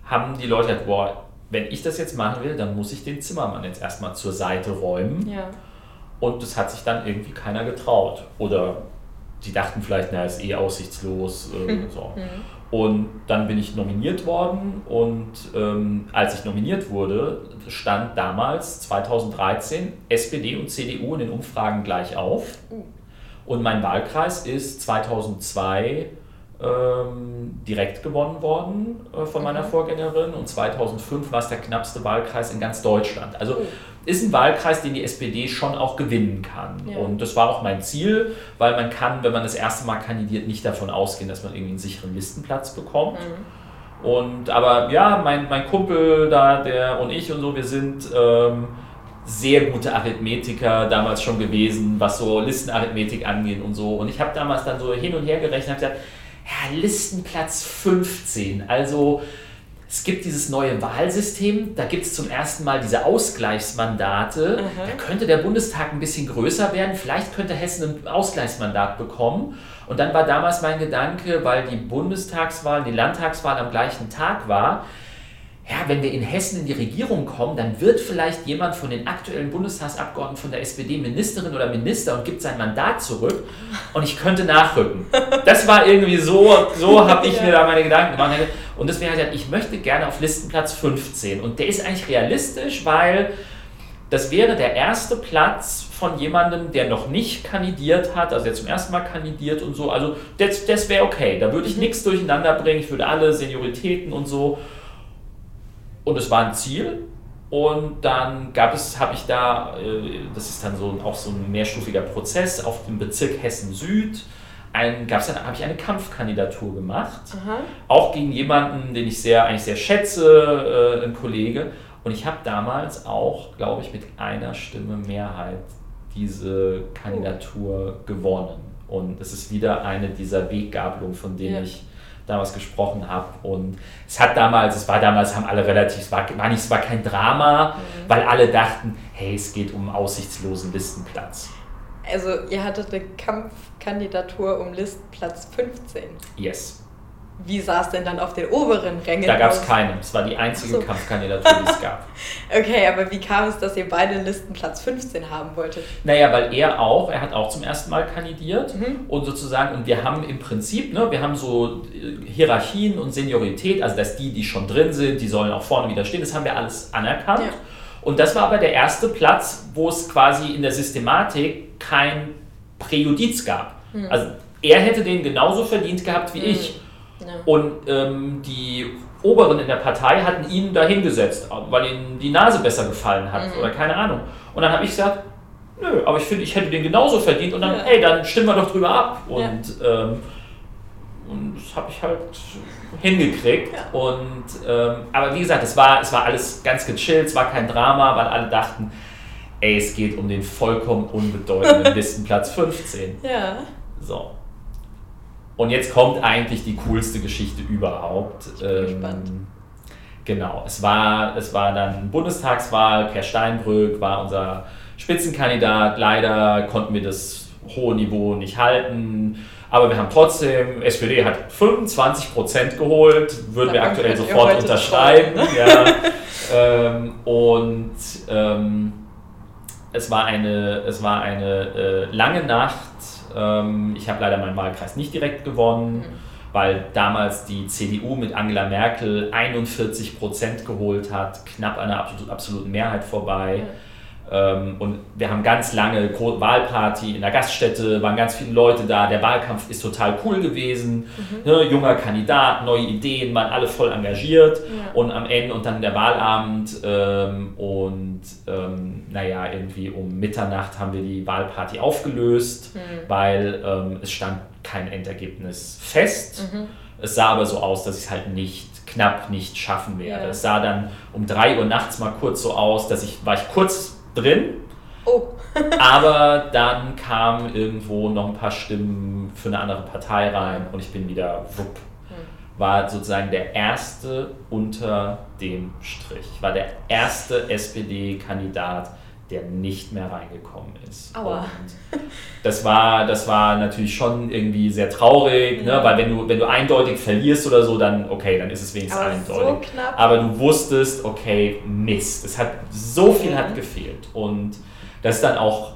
haben 0.10 0.38
die 0.38 0.47
Leute 0.47 0.70
gesagt, 0.70 0.88
boah, 0.88 1.24
wenn 1.51 1.66
ich 1.66 1.82
das 1.82 1.97
jetzt 1.97 2.18
machen 2.18 2.43
will, 2.43 2.55
dann 2.55 2.76
muss 2.76 2.91
ich 2.91 3.03
den 3.03 3.22
Zimmermann 3.22 3.64
jetzt 3.64 3.82
erstmal 3.82 4.16
zur 4.16 4.34
Seite 4.34 4.72
räumen. 4.72 5.28
Ja. 5.28 5.49
Und 6.20 6.41
das 6.43 6.57
hat 6.57 6.70
sich 6.70 6.84
dann 6.84 7.07
irgendwie 7.07 7.32
keiner 7.32 7.64
getraut. 7.64 8.24
Oder 8.38 8.84
die 9.45 9.53
dachten 9.53 9.82
vielleicht, 9.82 10.10
na, 10.12 10.26
ist 10.26 10.43
eh 10.43 10.55
aussichtslos. 10.55 11.51
Äh, 11.53 11.88
so. 11.89 12.14
Mhm. 12.16 12.41
Und 12.72 13.10
dann 13.26 13.47
bin 13.47 13.57
ich 13.57 13.76
nominiert 13.76 14.28
worden 14.28 14.84
und 14.88 15.32
ähm, 15.55 16.07
als 16.14 16.38
ich 16.38 16.45
nominiert 16.45 16.91
wurde, 16.91 17.41
stand 17.68 18.16
damals 18.16 18.82
2013 18.82 19.93
SPD 20.07 20.55
und 20.55 20.70
CDU 20.70 21.16
in 21.16 21.22
den 21.22 21.30
Umfragen 21.32 21.84
gleich 21.84 22.16
auf. 22.16 22.60
Uh. 22.70 22.84
Und 23.47 23.64
mein 23.64 23.82
Wahlkreis 23.82 24.45
ist 24.45 24.84
2002 24.84 26.12
ähm, 26.62 27.62
direkt 27.66 28.03
gewonnen 28.03 28.41
worden 28.41 28.99
äh, 29.14 29.26
von 29.26 29.43
meiner 29.43 29.64
mhm. 29.64 29.70
Vorgängerin 29.70 30.34
und 30.34 30.47
2005 30.47 31.32
war 31.32 31.39
es 31.39 31.47
der 31.47 31.60
knappste 31.60 32.03
Wahlkreis 32.03 32.53
in 32.53 32.60
ganz 32.60 32.82
Deutschland. 32.82 33.39
Also 33.39 33.53
oh. 33.53 33.66
ist 34.05 34.24
ein 34.24 34.34
Wahlkreis, 34.34 34.82
den 34.82 34.93
die 34.93 35.03
SPD 35.03 35.47
schon 35.47 35.76
auch 35.76 35.95
gewinnen 35.95 36.41
kann. 36.41 36.82
Ja. 36.86 36.97
Und 36.97 37.22
das 37.22 37.36
war 37.38 37.49
auch 37.49 37.64
mein 37.64 37.82
Ziel, 37.82 38.36
weil 38.57 38.74
man 38.74 38.89
kann, 38.89 39.24
wenn 39.24 39.32
man 39.32 39.43
das 39.43 39.55
erste 39.55 39.88
Mal 39.88 39.97
kandidiert, 39.97 40.47
nicht 40.47 40.66
davon 40.66 40.89
ausgehen, 40.89 41.30
dass 41.30 41.43
man 41.43 41.53
irgendwie 41.53 41.72
einen 41.72 41.80
sicheren 41.80 42.14
Listenplatz 42.14 42.76
bekommt. 42.76 43.20
Mhm. 43.20 44.05
Und 44.05 44.49
aber 44.49 44.91
ja, 44.91 45.22
mein, 45.24 45.47
mein 45.49 45.66
Kumpel 45.66 46.30
da, 46.30 46.62
der 46.62 46.99
und 46.99 47.10
ich 47.10 47.32
und 47.32 47.41
so, 47.41 47.55
wir 47.55 47.64
sind 47.64 48.10
ähm, 48.14 48.68
sehr 49.24 49.66
gute 49.66 49.93
Arithmetiker 49.93 50.88
damals 50.88 51.22
schon 51.22 51.38
gewesen, 51.38 51.95
was 51.99 52.18
so 52.18 52.39
Listenarithmetik 52.39 53.28
angeht 53.28 53.62
und 53.64 53.74
so. 53.74 53.95
Und 53.95 54.10
ich 54.10 54.20
habe 54.20 54.32
damals 54.34 54.66
dann 54.66 54.80
so 54.80 54.93
hin 54.93 55.14
und 55.16 55.26
her 55.26 55.39
gerechnet 55.39 55.70
und 55.70 55.76
gesagt, 55.76 55.97
ja, 56.50 56.76
Listenplatz 56.76 57.64
15. 57.64 58.66
Also 58.68 59.22
es 59.88 60.04
gibt 60.04 60.24
dieses 60.26 60.50
neue 60.50 60.82
Wahlsystem, 60.82 61.76
da 61.76 61.86
gibt 61.86 62.06
es 62.06 62.14
zum 62.14 62.30
ersten 62.30 62.64
Mal 62.64 62.80
diese 62.80 63.06
Ausgleichsmandate. 63.06 64.62
Mhm. 64.62 64.78
Da 64.78 65.04
könnte 65.04 65.26
der 65.26 65.38
Bundestag 65.38 65.93
ein 65.93 66.00
bisschen 66.00 66.28
größer 66.28 66.74
werden. 66.74 66.95
Vielleicht 66.95 67.36
könnte 67.36 67.56
Hessen 67.56 68.02
ein 68.04 68.08
Ausgleichsmandat 68.08 68.97
bekommen. 69.00 69.58
Und 69.88 70.00
dann 70.00 70.14
war 70.14 70.26
damals 70.26 70.62
mein 70.62 70.78
Gedanke, 70.78 71.43
weil 71.43 71.68
die 71.68 71.76
Bundestagswahl, 71.76 72.84
die 72.84 72.91
Landtagswahl 72.91 73.58
am 73.58 73.72
gleichen 73.72 74.10
Tag 74.10 74.47
war, 74.47 74.86
ja, 75.70 75.88
wenn 75.88 76.01
wir 76.01 76.11
in 76.11 76.24
Hessen 76.24 76.61
in 76.61 76.65
die 76.65 76.74
Regierung 76.74 77.28
kommen, 77.28 77.55
dann 77.55 77.80
wird 77.80 77.99
vielleicht 77.99 78.47
jemand 78.47 78.76
von 78.76 78.89
den 78.89 79.05
aktuellen 79.05 79.51
Bundestagsabgeordneten 79.51 80.41
von 80.41 80.51
der 80.51 80.61
SPD 80.61 80.97
Ministerin 80.97 81.53
oder 81.53 81.67
Minister 81.67 82.17
und 82.17 82.26
gibt 82.26 82.41
sein 82.41 82.57
Mandat 82.57 83.03
zurück 83.03 83.43
und 83.93 84.01
ich 84.01 84.17
könnte 84.17 84.45
nachrücken. 84.45 85.05
Das 85.45 85.67
war 85.67 85.86
irgendwie 85.86 86.17
so, 86.17 86.67
so 86.76 86.99
habe 87.07 87.28
ich 87.28 87.39
mir 87.39 87.51
da 87.51 87.67
meine 87.67 87.84
Gedanken 87.84 88.13
gemacht. 88.13 88.36
Und 88.78 88.88
deswegen 88.88 89.11
habe 89.11 89.22
ich 89.22 89.28
gesagt, 89.28 89.45
ich 89.45 89.51
möchte 89.51 89.78
gerne 89.78 90.07
auf 90.07 90.20
Listenplatz 90.20 90.74
15 90.74 91.39
und 91.39 91.59
der 91.59 91.67
ist 91.67 91.86
eigentlich 91.86 92.09
realistisch, 92.09 92.84
weil 92.84 93.34
das 94.09 94.32
wäre 94.32 94.55
der 94.55 94.74
erste 94.74 95.17
Platz 95.17 95.86
von 95.91 96.17
jemandem, 96.17 96.72
der 96.72 96.89
noch 96.89 97.09
nicht 97.09 97.43
kandidiert 97.43 98.15
hat, 98.15 98.34
also 98.34 98.43
der 98.43 98.55
zum 98.55 98.65
ersten 98.65 98.91
Mal 98.91 99.01
kandidiert 99.01 99.61
und 99.61 99.76
so. 99.76 99.91
Also 99.91 100.15
das, 100.39 100.65
das 100.65 100.89
wäre 100.89 101.03
okay, 101.03 101.38
da 101.38 101.53
würde 101.53 101.67
ich 101.67 101.76
mhm. 101.76 101.82
nichts 101.82 102.01
durcheinander 102.01 102.55
bringen, 102.55 102.80
ich 102.80 102.89
würde 102.89 103.05
alle 103.05 103.32
Senioritäten 103.34 104.11
und 104.11 104.28
so 104.28 104.57
und 106.10 106.18
es 106.18 106.30
war 106.30 106.47
ein 106.47 106.53
Ziel. 106.53 107.03
Und 107.49 108.05
dann 108.05 108.53
gab 108.53 108.74
es, 108.76 108.99
habe 108.99 109.16
ich 109.16 109.26
da, 109.26 109.76
äh, 109.78 110.20
das 110.36 110.49
ist 110.49 110.64
dann 110.64 110.78
so 110.78 110.99
auch 111.03 111.16
so 111.16 111.32
ein 111.32 111.51
mehrstufiger 111.51 112.01
Prozess 112.01 112.64
auf 112.64 112.86
dem 112.86 112.99
Bezirk 112.99 113.41
Hessen 113.41 113.74
Süd. 113.74 114.24
Habe 114.72 115.55
ich 115.55 115.64
eine 115.64 115.76
Kampfkandidatur 115.76 116.76
gemacht, 116.76 117.22
Aha. 117.34 117.62
auch 117.88 118.14
gegen 118.14 118.32
jemanden, 118.32 118.93
den 118.93 119.07
ich 119.07 119.20
sehr, 119.20 119.45
eigentlich 119.45 119.64
sehr 119.64 119.76
schätze, 119.76 121.01
äh, 121.01 121.03
ein 121.03 121.14
Kollege. 121.16 121.72
Und 122.03 122.12
ich 122.12 122.26
habe 122.26 122.38
damals 122.43 123.07
auch, 123.07 123.57
glaube 123.57 123.82
ich, 123.82 123.91
mit 123.91 124.03
einer 124.18 124.53
Stimme 124.53 124.97
Mehrheit 124.97 125.57
diese 126.16 126.84
Kandidatur 126.93 128.01
gewonnen. 128.05 128.60
Und 128.88 129.20
es 129.20 129.34
ist 129.34 129.51
wieder 129.51 129.84
eine 129.84 130.10
dieser 130.10 130.51
Weggabelungen, 130.51 131.16
von 131.16 131.36
denen 131.36 131.55
ja. 131.55 131.62
ich 131.62 131.84
damals 132.30 132.53
gesprochen 132.53 133.07
habe. 133.07 133.27
Und 133.43 133.77
es 134.07 134.19
hat 134.19 134.38
damals, 134.38 134.75
es 134.75 134.88
war 134.88 134.99
damals, 134.99 135.36
haben 135.36 135.45
alle 135.45 135.65
relativ, 135.65 135.99
es 135.99 136.11
war, 136.11 136.25
war 136.38 136.49
nicht, 136.49 136.59
es 136.59 136.69
war 136.69 136.80
kein 136.80 137.03
Drama, 137.03 137.75
mhm. 137.75 138.09
weil 138.09 138.23
alle 138.23 138.47
dachten, 138.49 138.97
hey, 139.13 139.36
es 139.36 139.53
geht 139.53 139.73
um 139.73 139.89
aussichtslosen 139.89 140.71
Listenplatz. 140.71 141.49
Also 142.11 142.47
ihr 142.49 142.63
hattet 142.63 142.93
eine 142.93 143.03
Kampfkandidatur 143.17 144.59
um 144.59 144.73
Listenplatz 144.73 145.47
15. 145.55 146.03
Yes. 146.38 146.84
Wie 147.46 147.62
sah 147.62 147.82
es 147.82 147.90
denn 147.90 148.04
dann 148.04 148.20
auf 148.20 148.34
den 148.34 148.48
oberen 148.50 149.00
Rängen 149.00 149.26
Da 149.26 149.38
gab 149.38 149.52
es 149.52 149.66
keine. 149.66 149.98
Es 150.00 150.14
war 150.14 150.24
die 150.24 150.36
einzige 150.36 150.74
so. 150.74 150.82
Kampfkandidatur, 150.82 151.52
die 151.64 151.70
es 151.70 151.82
gab. 151.82 152.06
Okay, 152.50 152.86
aber 152.88 153.10
wie 153.10 153.20
kam 153.20 153.48
es, 153.48 153.58
dass 153.58 153.78
ihr 153.78 153.88
beide 153.88 154.22
Listenplatz 154.22 154.82
15 154.82 155.30
haben 155.30 155.56
wolltet? 155.56 155.84
Naja, 156.04 156.32
weil 156.34 156.54
er 156.54 156.80
auch, 156.80 157.10
er 157.10 157.22
hat 157.22 157.34
auch 157.34 157.50
zum 157.50 157.64
ersten 157.64 157.90
Mal 157.90 158.06
kandidiert 158.08 158.76
mhm. 158.76 159.06
und 159.08 159.26
sozusagen, 159.26 159.76
und 159.76 159.88
wir 159.88 160.04
haben 160.04 160.28
im 160.28 160.40
Prinzip, 160.40 160.94
ne, 160.94 161.10
wir 161.10 161.22
haben 161.22 161.36
so 161.36 161.84
äh, 161.94 162.30
Hierarchien 162.30 163.00
und 163.00 163.14
Seniorität, 163.14 163.82
also 163.82 163.96
dass 163.96 164.18
die, 164.18 164.34
die 164.34 164.44
schon 164.44 164.68
drin 164.68 164.92
sind, 164.92 165.22
die 165.22 165.28
sollen 165.28 165.52
auch 165.52 165.64
vorne 165.64 165.90
wieder 165.90 166.04
stehen, 166.04 166.20
das 166.20 166.34
haben 166.34 166.44
wir 166.44 166.56
alles 166.56 166.94
anerkannt. 166.94 167.44
Ja. 167.46 167.54
Und 168.02 168.20
das 168.20 168.36
war 168.36 168.44
aber 168.44 168.58
der 168.58 168.74
erste 168.74 169.10
Platz, 169.10 169.70
wo 169.74 169.90
es 169.90 170.10
quasi 170.10 170.54
in 170.54 170.62
der 170.62 170.72
Systematik 170.72 171.80
kein 171.80 172.30
Präjudiz 172.78 173.46
gab. 173.46 173.76
Mhm. 173.94 174.08
Also 174.10 174.28
er 174.62 174.80
hätte 174.80 175.04
den 175.04 175.24
genauso 175.24 175.64
verdient 175.64 176.04
gehabt 176.04 176.34
wie 176.34 176.40
mhm. 176.40 176.46
ich. 176.46 176.80
Ja. 177.20 177.28
Und 177.45 177.88
ähm, 177.88 178.41
die 178.45 178.91
Oberen 179.22 179.59
in 179.59 179.67
der 179.67 179.76
Partei 179.76 180.22
hatten 180.22 180.49
ihn 180.49 180.74
da 180.74 180.84
hingesetzt, 180.84 181.49
weil 181.70 181.88
ihnen 181.88 182.20
die 182.20 182.30
Nase 182.30 182.59
besser 182.59 182.88
gefallen 182.88 183.32
hat 183.32 183.47
mhm. 183.53 183.59
oder 183.59 183.70
keine 183.72 183.95
Ahnung. 183.95 184.22
Und 184.53 184.61
dann 184.61 184.72
habe 184.72 184.84
ich 184.84 184.91
gesagt, 184.91 185.24
nö, 185.82 186.01
aber 186.05 186.17
ich 186.17 186.24
finde, 186.24 186.43
ich 186.43 186.55
hätte 186.55 186.70
den 186.70 186.84
genauso 186.84 187.20
verdient 187.20 187.53
und 187.53 187.61
dann, 187.61 187.78
ja. 187.78 187.84
hey, 187.84 188.01
dann 188.01 188.24
stimmen 188.24 188.47
wir 188.47 188.55
doch 188.55 188.72
drüber 188.72 188.89
ab. 188.89 189.22
Und, 189.28 189.82
ja. 189.82 190.03
ähm, 190.03 190.20
und 191.28 191.55
das 191.55 191.76
habe 191.76 191.91
ich 191.91 192.01
halt 192.01 192.17
hingekriegt. 193.01 193.74
Ja. 193.74 193.99
Und, 193.99 194.45
ähm, 194.65 194.95
aber 195.11 195.36
wie 195.36 195.39
gesagt, 195.39 195.63
es 195.63 195.76
war, 195.76 196.01
es 196.01 196.11
war 196.13 196.24
alles 196.24 196.63
ganz 196.63 196.86
gechillt, 196.86 197.28
es 197.28 197.36
war 197.36 197.51
kein 197.51 197.67
Drama, 197.67 198.15
weil 198.15 198.28
alle 198.28 198.49
dachten, 198.49 198.91
ey, 199.59 199.78
es 199.78 199.93
geht 199.93 200.17
um 200.17 200.28
den 200.28 200.41
vollkommen 200.41 201.07
unbedeutenden 201.07 201.93
Listenplatz 201.95 202.51
15. 202.51 203.17
Ja. 203.22 203.57
So. 204.01 204.32
Und 205.60 205.72
jetzt 205.72 205.93
kommt 205.93 206.24
eigentlich 206.24 206.64
die 206.64 206.78
coolste 206.78 207.20
Geschichte 207.20 207.62
überhaupt. 207.62 208.45
Ich 208.55 208.62
bin 208.62 208.70
ähm, 208.70 208.86
gespannt. 208.86 209.32
Genau, 210.24 210.64
es 210.66 210.82
war, 210.82 211.36
es 211.36 211.53
war 211.53 211.74
dann 211.74 212.10
Bundestagswahl, 212.10 213.07
Per 213.07 213.22
Steinbrück 213.22 213.99
war 213.99 214.22
unser 214.22 214.68
Spitzenkandidat. 214.95 215.97
Leider 215.97 216.62
konnten 216.62 216.93
wir 216.93 217.03
das 217.03 217.49
hohe 217.76 217.93
Niveau 217.93 218.36
nicht 218.36 218.57
halten. 218.57 219.45
Aber 219.70 219.89
wir 219.89 219.97
haben 219.97 220.07
trotzdem, 220.10 220.82
SPD 220.82 221.26
hat 221.26 221.51
25 221.51 222.34
Prozent 222.34 222.78
geholt, 222.78 223.53
würden 223.53 223.74
wir 223.74 223.84
aktuell 223.84 224.16
sofort 224.16 224.62
unterschreiben. 224.62 225.36
Ne? 225.36 225.45
Ja. 225.57 225.86
ähm, 226.55 227.16
und 227.26 227.97
ähm, 228.30 228.93
es 229.91 230.10
war 230.10 230.24
eine, 230.24 230.84
es 230.88 231.03
war 231.03 231.22
eine 231.22 231.68
äh, 231.76 232.16
lange 232.16 232.45
Nacht. 232.45 232.80
Ähm, 233.36 233.95
ich 233.97 234.09
habe 234.09 234.21
leider 234.21 234.38
meinen 234.38 234.55
Wahlkreis 234.55 234.95
nicht 234.95 235.13
direkt 235.13 235.43
gewonnen, 235.43 235.99
mhm. 235.99 236.05
weil 236.53 236.86
damals 236.93 237.45
die 237.45 237.67
CDU 237.67 238.15
mit 238.15 238.34
Angela 238.34 238.69
Merkel 238.69 239.30
41 239.32 240.19
Prozent 240.19 240.65
geholt 240.65 241.11
hat, 241.11 241.45
knapp 241.45 241.77
an 241.77 241.91
einer 241.91 242.07
absoluten 242.30 242.71
Mehrheit 242.71 243.03
vorbei. 243.03 243.63
Mhm 243.63 243.89
und 244.80 244.99
wir 245.15 245.30
haben 245.30 245.41
ganz 245.41 245.73
lange 245.73 246.09
Wahlparty 246.19 247.15
in 247.15 247.21
der 247.21 247.32
Gaststätte, 247.32 247.99
waren 248.01 248.15
ganz 248.15 248.36
viele 248.36 248.51
Leute 248.51 248.84
da. 248.84 249.07
Der 249.07 249.23
Wahlkampf 249.23 249.69
ist 249.71 249.82
total 249.82 250.19
cool 250.23 250.39
gewesen. 250.39 251.07
Mhm. 251.17 251.51
Ne, 251.51 251.63
junger 251.63 251.95
Kandidat, 251.95 252.63
neue 252.63 252.84
Ideen, 252.84 253.34
waren 253.34 253.51
alle 253.51 253.67
voll 253.67 253.91
engagiert. 253.91 254.59
Ja. 254.59 254.91
Und 254.93 255.11
am 255.11 255.25
Ende 255.25 255.53
und 255.53 255.65
dann 255.65 255.82
der 255.82 255.95
Wahlabend 255.95 256.75
ähm, 256.84 257.53
und 257.57 258.21
ähm, 258.45 259.03
naja, 259.09 259.51
irgendwie 259.51 259.89
um 259.89 260.19
Mitternacht 260.19 260.77
haben 260.77 260.93
wir 260.93 261.01
die 261.01 261.25
Wahlparty 261.25 261.80
aufgelöst, 261.80 262.75
mhm. 262.75 262.80
weil 263.07 263.63
ähm, 263.65 263.99
es 264.03 264.11
stand 264.11 264.41
kein 264.61 264.91
Endergebnis 264.91 265.80
fest. 265.82 266.53
Mhm. 266.53 266.67
Es 267.01 267.15
sah 267.15 267.30
aber 267.30 267.45
so 267.45 267.57
aus, 267.57 267.84
dass 267.84 267.97
ich 267.97 268.05
es 268.05 268.11
halt 268.11 268.34
nicht 268.34 268.86
knapp 268.86 269.30
nicht 269.30 269.57
schaffen 269.57 269.99
werde. 269.99 270.25
Ja. 270.25 270.30
Es 270.30 270.41
sah 270.41 270.59
dann 270.59 270.89
um 271.13 271.25
3 271.25 271.57
Uhr 271.57 271.65
nachts 271.65 271.99
mal 271.99 272.13
kurz 272.19 272.43
so 272.43 272.53
aus, 272.53 272.88
dass 272.88 273.03
ich 273.03 273.25
war 273.25 273.36
ich 273.36 273.47
kurz 273.53 273.99
drin. 274.22 274.55
Oh. 275.05 275.30
aber 275.80 276.49
dann 276.51 276.95
kamen 276.95 277.55
irgendwo 277.55 278.09
noch 278.09 278.28
ein 278.28 278.34
paar 278.34 278.51
Stimmen 278.51 279.32
für 279.34 279.49
eine 279.49 279.59
andere 279.59 279.82
Partei 279.82 280.30
rein 280.30 280.67
und 280.72 280.80
ich 280.80 280.91
bin 280.91 281.07
wieder 281.07 281.45
wupp. 281.57 281.76
Hm. 282.09 282.15
War 282.57 282.89
sozusagen 282.89 283.32
der 283.32 283.55
erste 283.55 284.32
unter 284.49 285.20
dem 285.41 285.74
Strich. 285.82 286.28
Ich 286.36 286.41
war 286.41 286.51
der 286.51 286.67
erste 286.88 287.49
SPD-Kandidat, 287.49 288.91
der 289.30 289.43
nicht 289.43 289.93
mehr 289.93 290.11
reingekommen 290.11 290.73
ist. 290.89 291.15
Aua. 291.15 291.45
Und 291.91 292.01
das 292.43 292.65
war, 292.65 293.05
das 293.05 293.27
war 293.27 293.57
natürlich 293.57 293.95
schon 293.95 294.32
irgendwie 294.32 294.69
sehr 294.69 294.89
traurig, 294.89 295.63
ne? 295.63 295.80
weil 295.84 295.97
wenn 295.97 296.09
du, 296.09 296.27
wenn 296.27 296.39
du 296.39 296.47
eindeutig 296.47 296.97
verlierst 296.97 297.45
oder 297.45 297.63
so, 297.63 297.77
dann 297.77 298.09
okay, 298.09 298.39
dann 298.39 298.49
ist 298.49 298.63
es 298.63 298.73
wenigstens 298.73 298.99
Aber 298.99 299.11
eindeutig. 299.11 299.67
So 299.67 299.73
knapp. 299.73 299.99
Aber 299.99 300.17
du 300.17 300.39
wusstest, 300.39 301.05
okay, 301.05 301.61
Mist, 301.65 302.25
es 302.25 302.38
hat 302.38 302.51
so 302.71 303.13
viel 303.13 303.36
hat 303.38 303.55
gefehlt 303.55 304.07
und 304.13 304.51
das 305.01 305.15
ist 305.15 305.23
dann 305.23 305.38
auch 305.38 305.73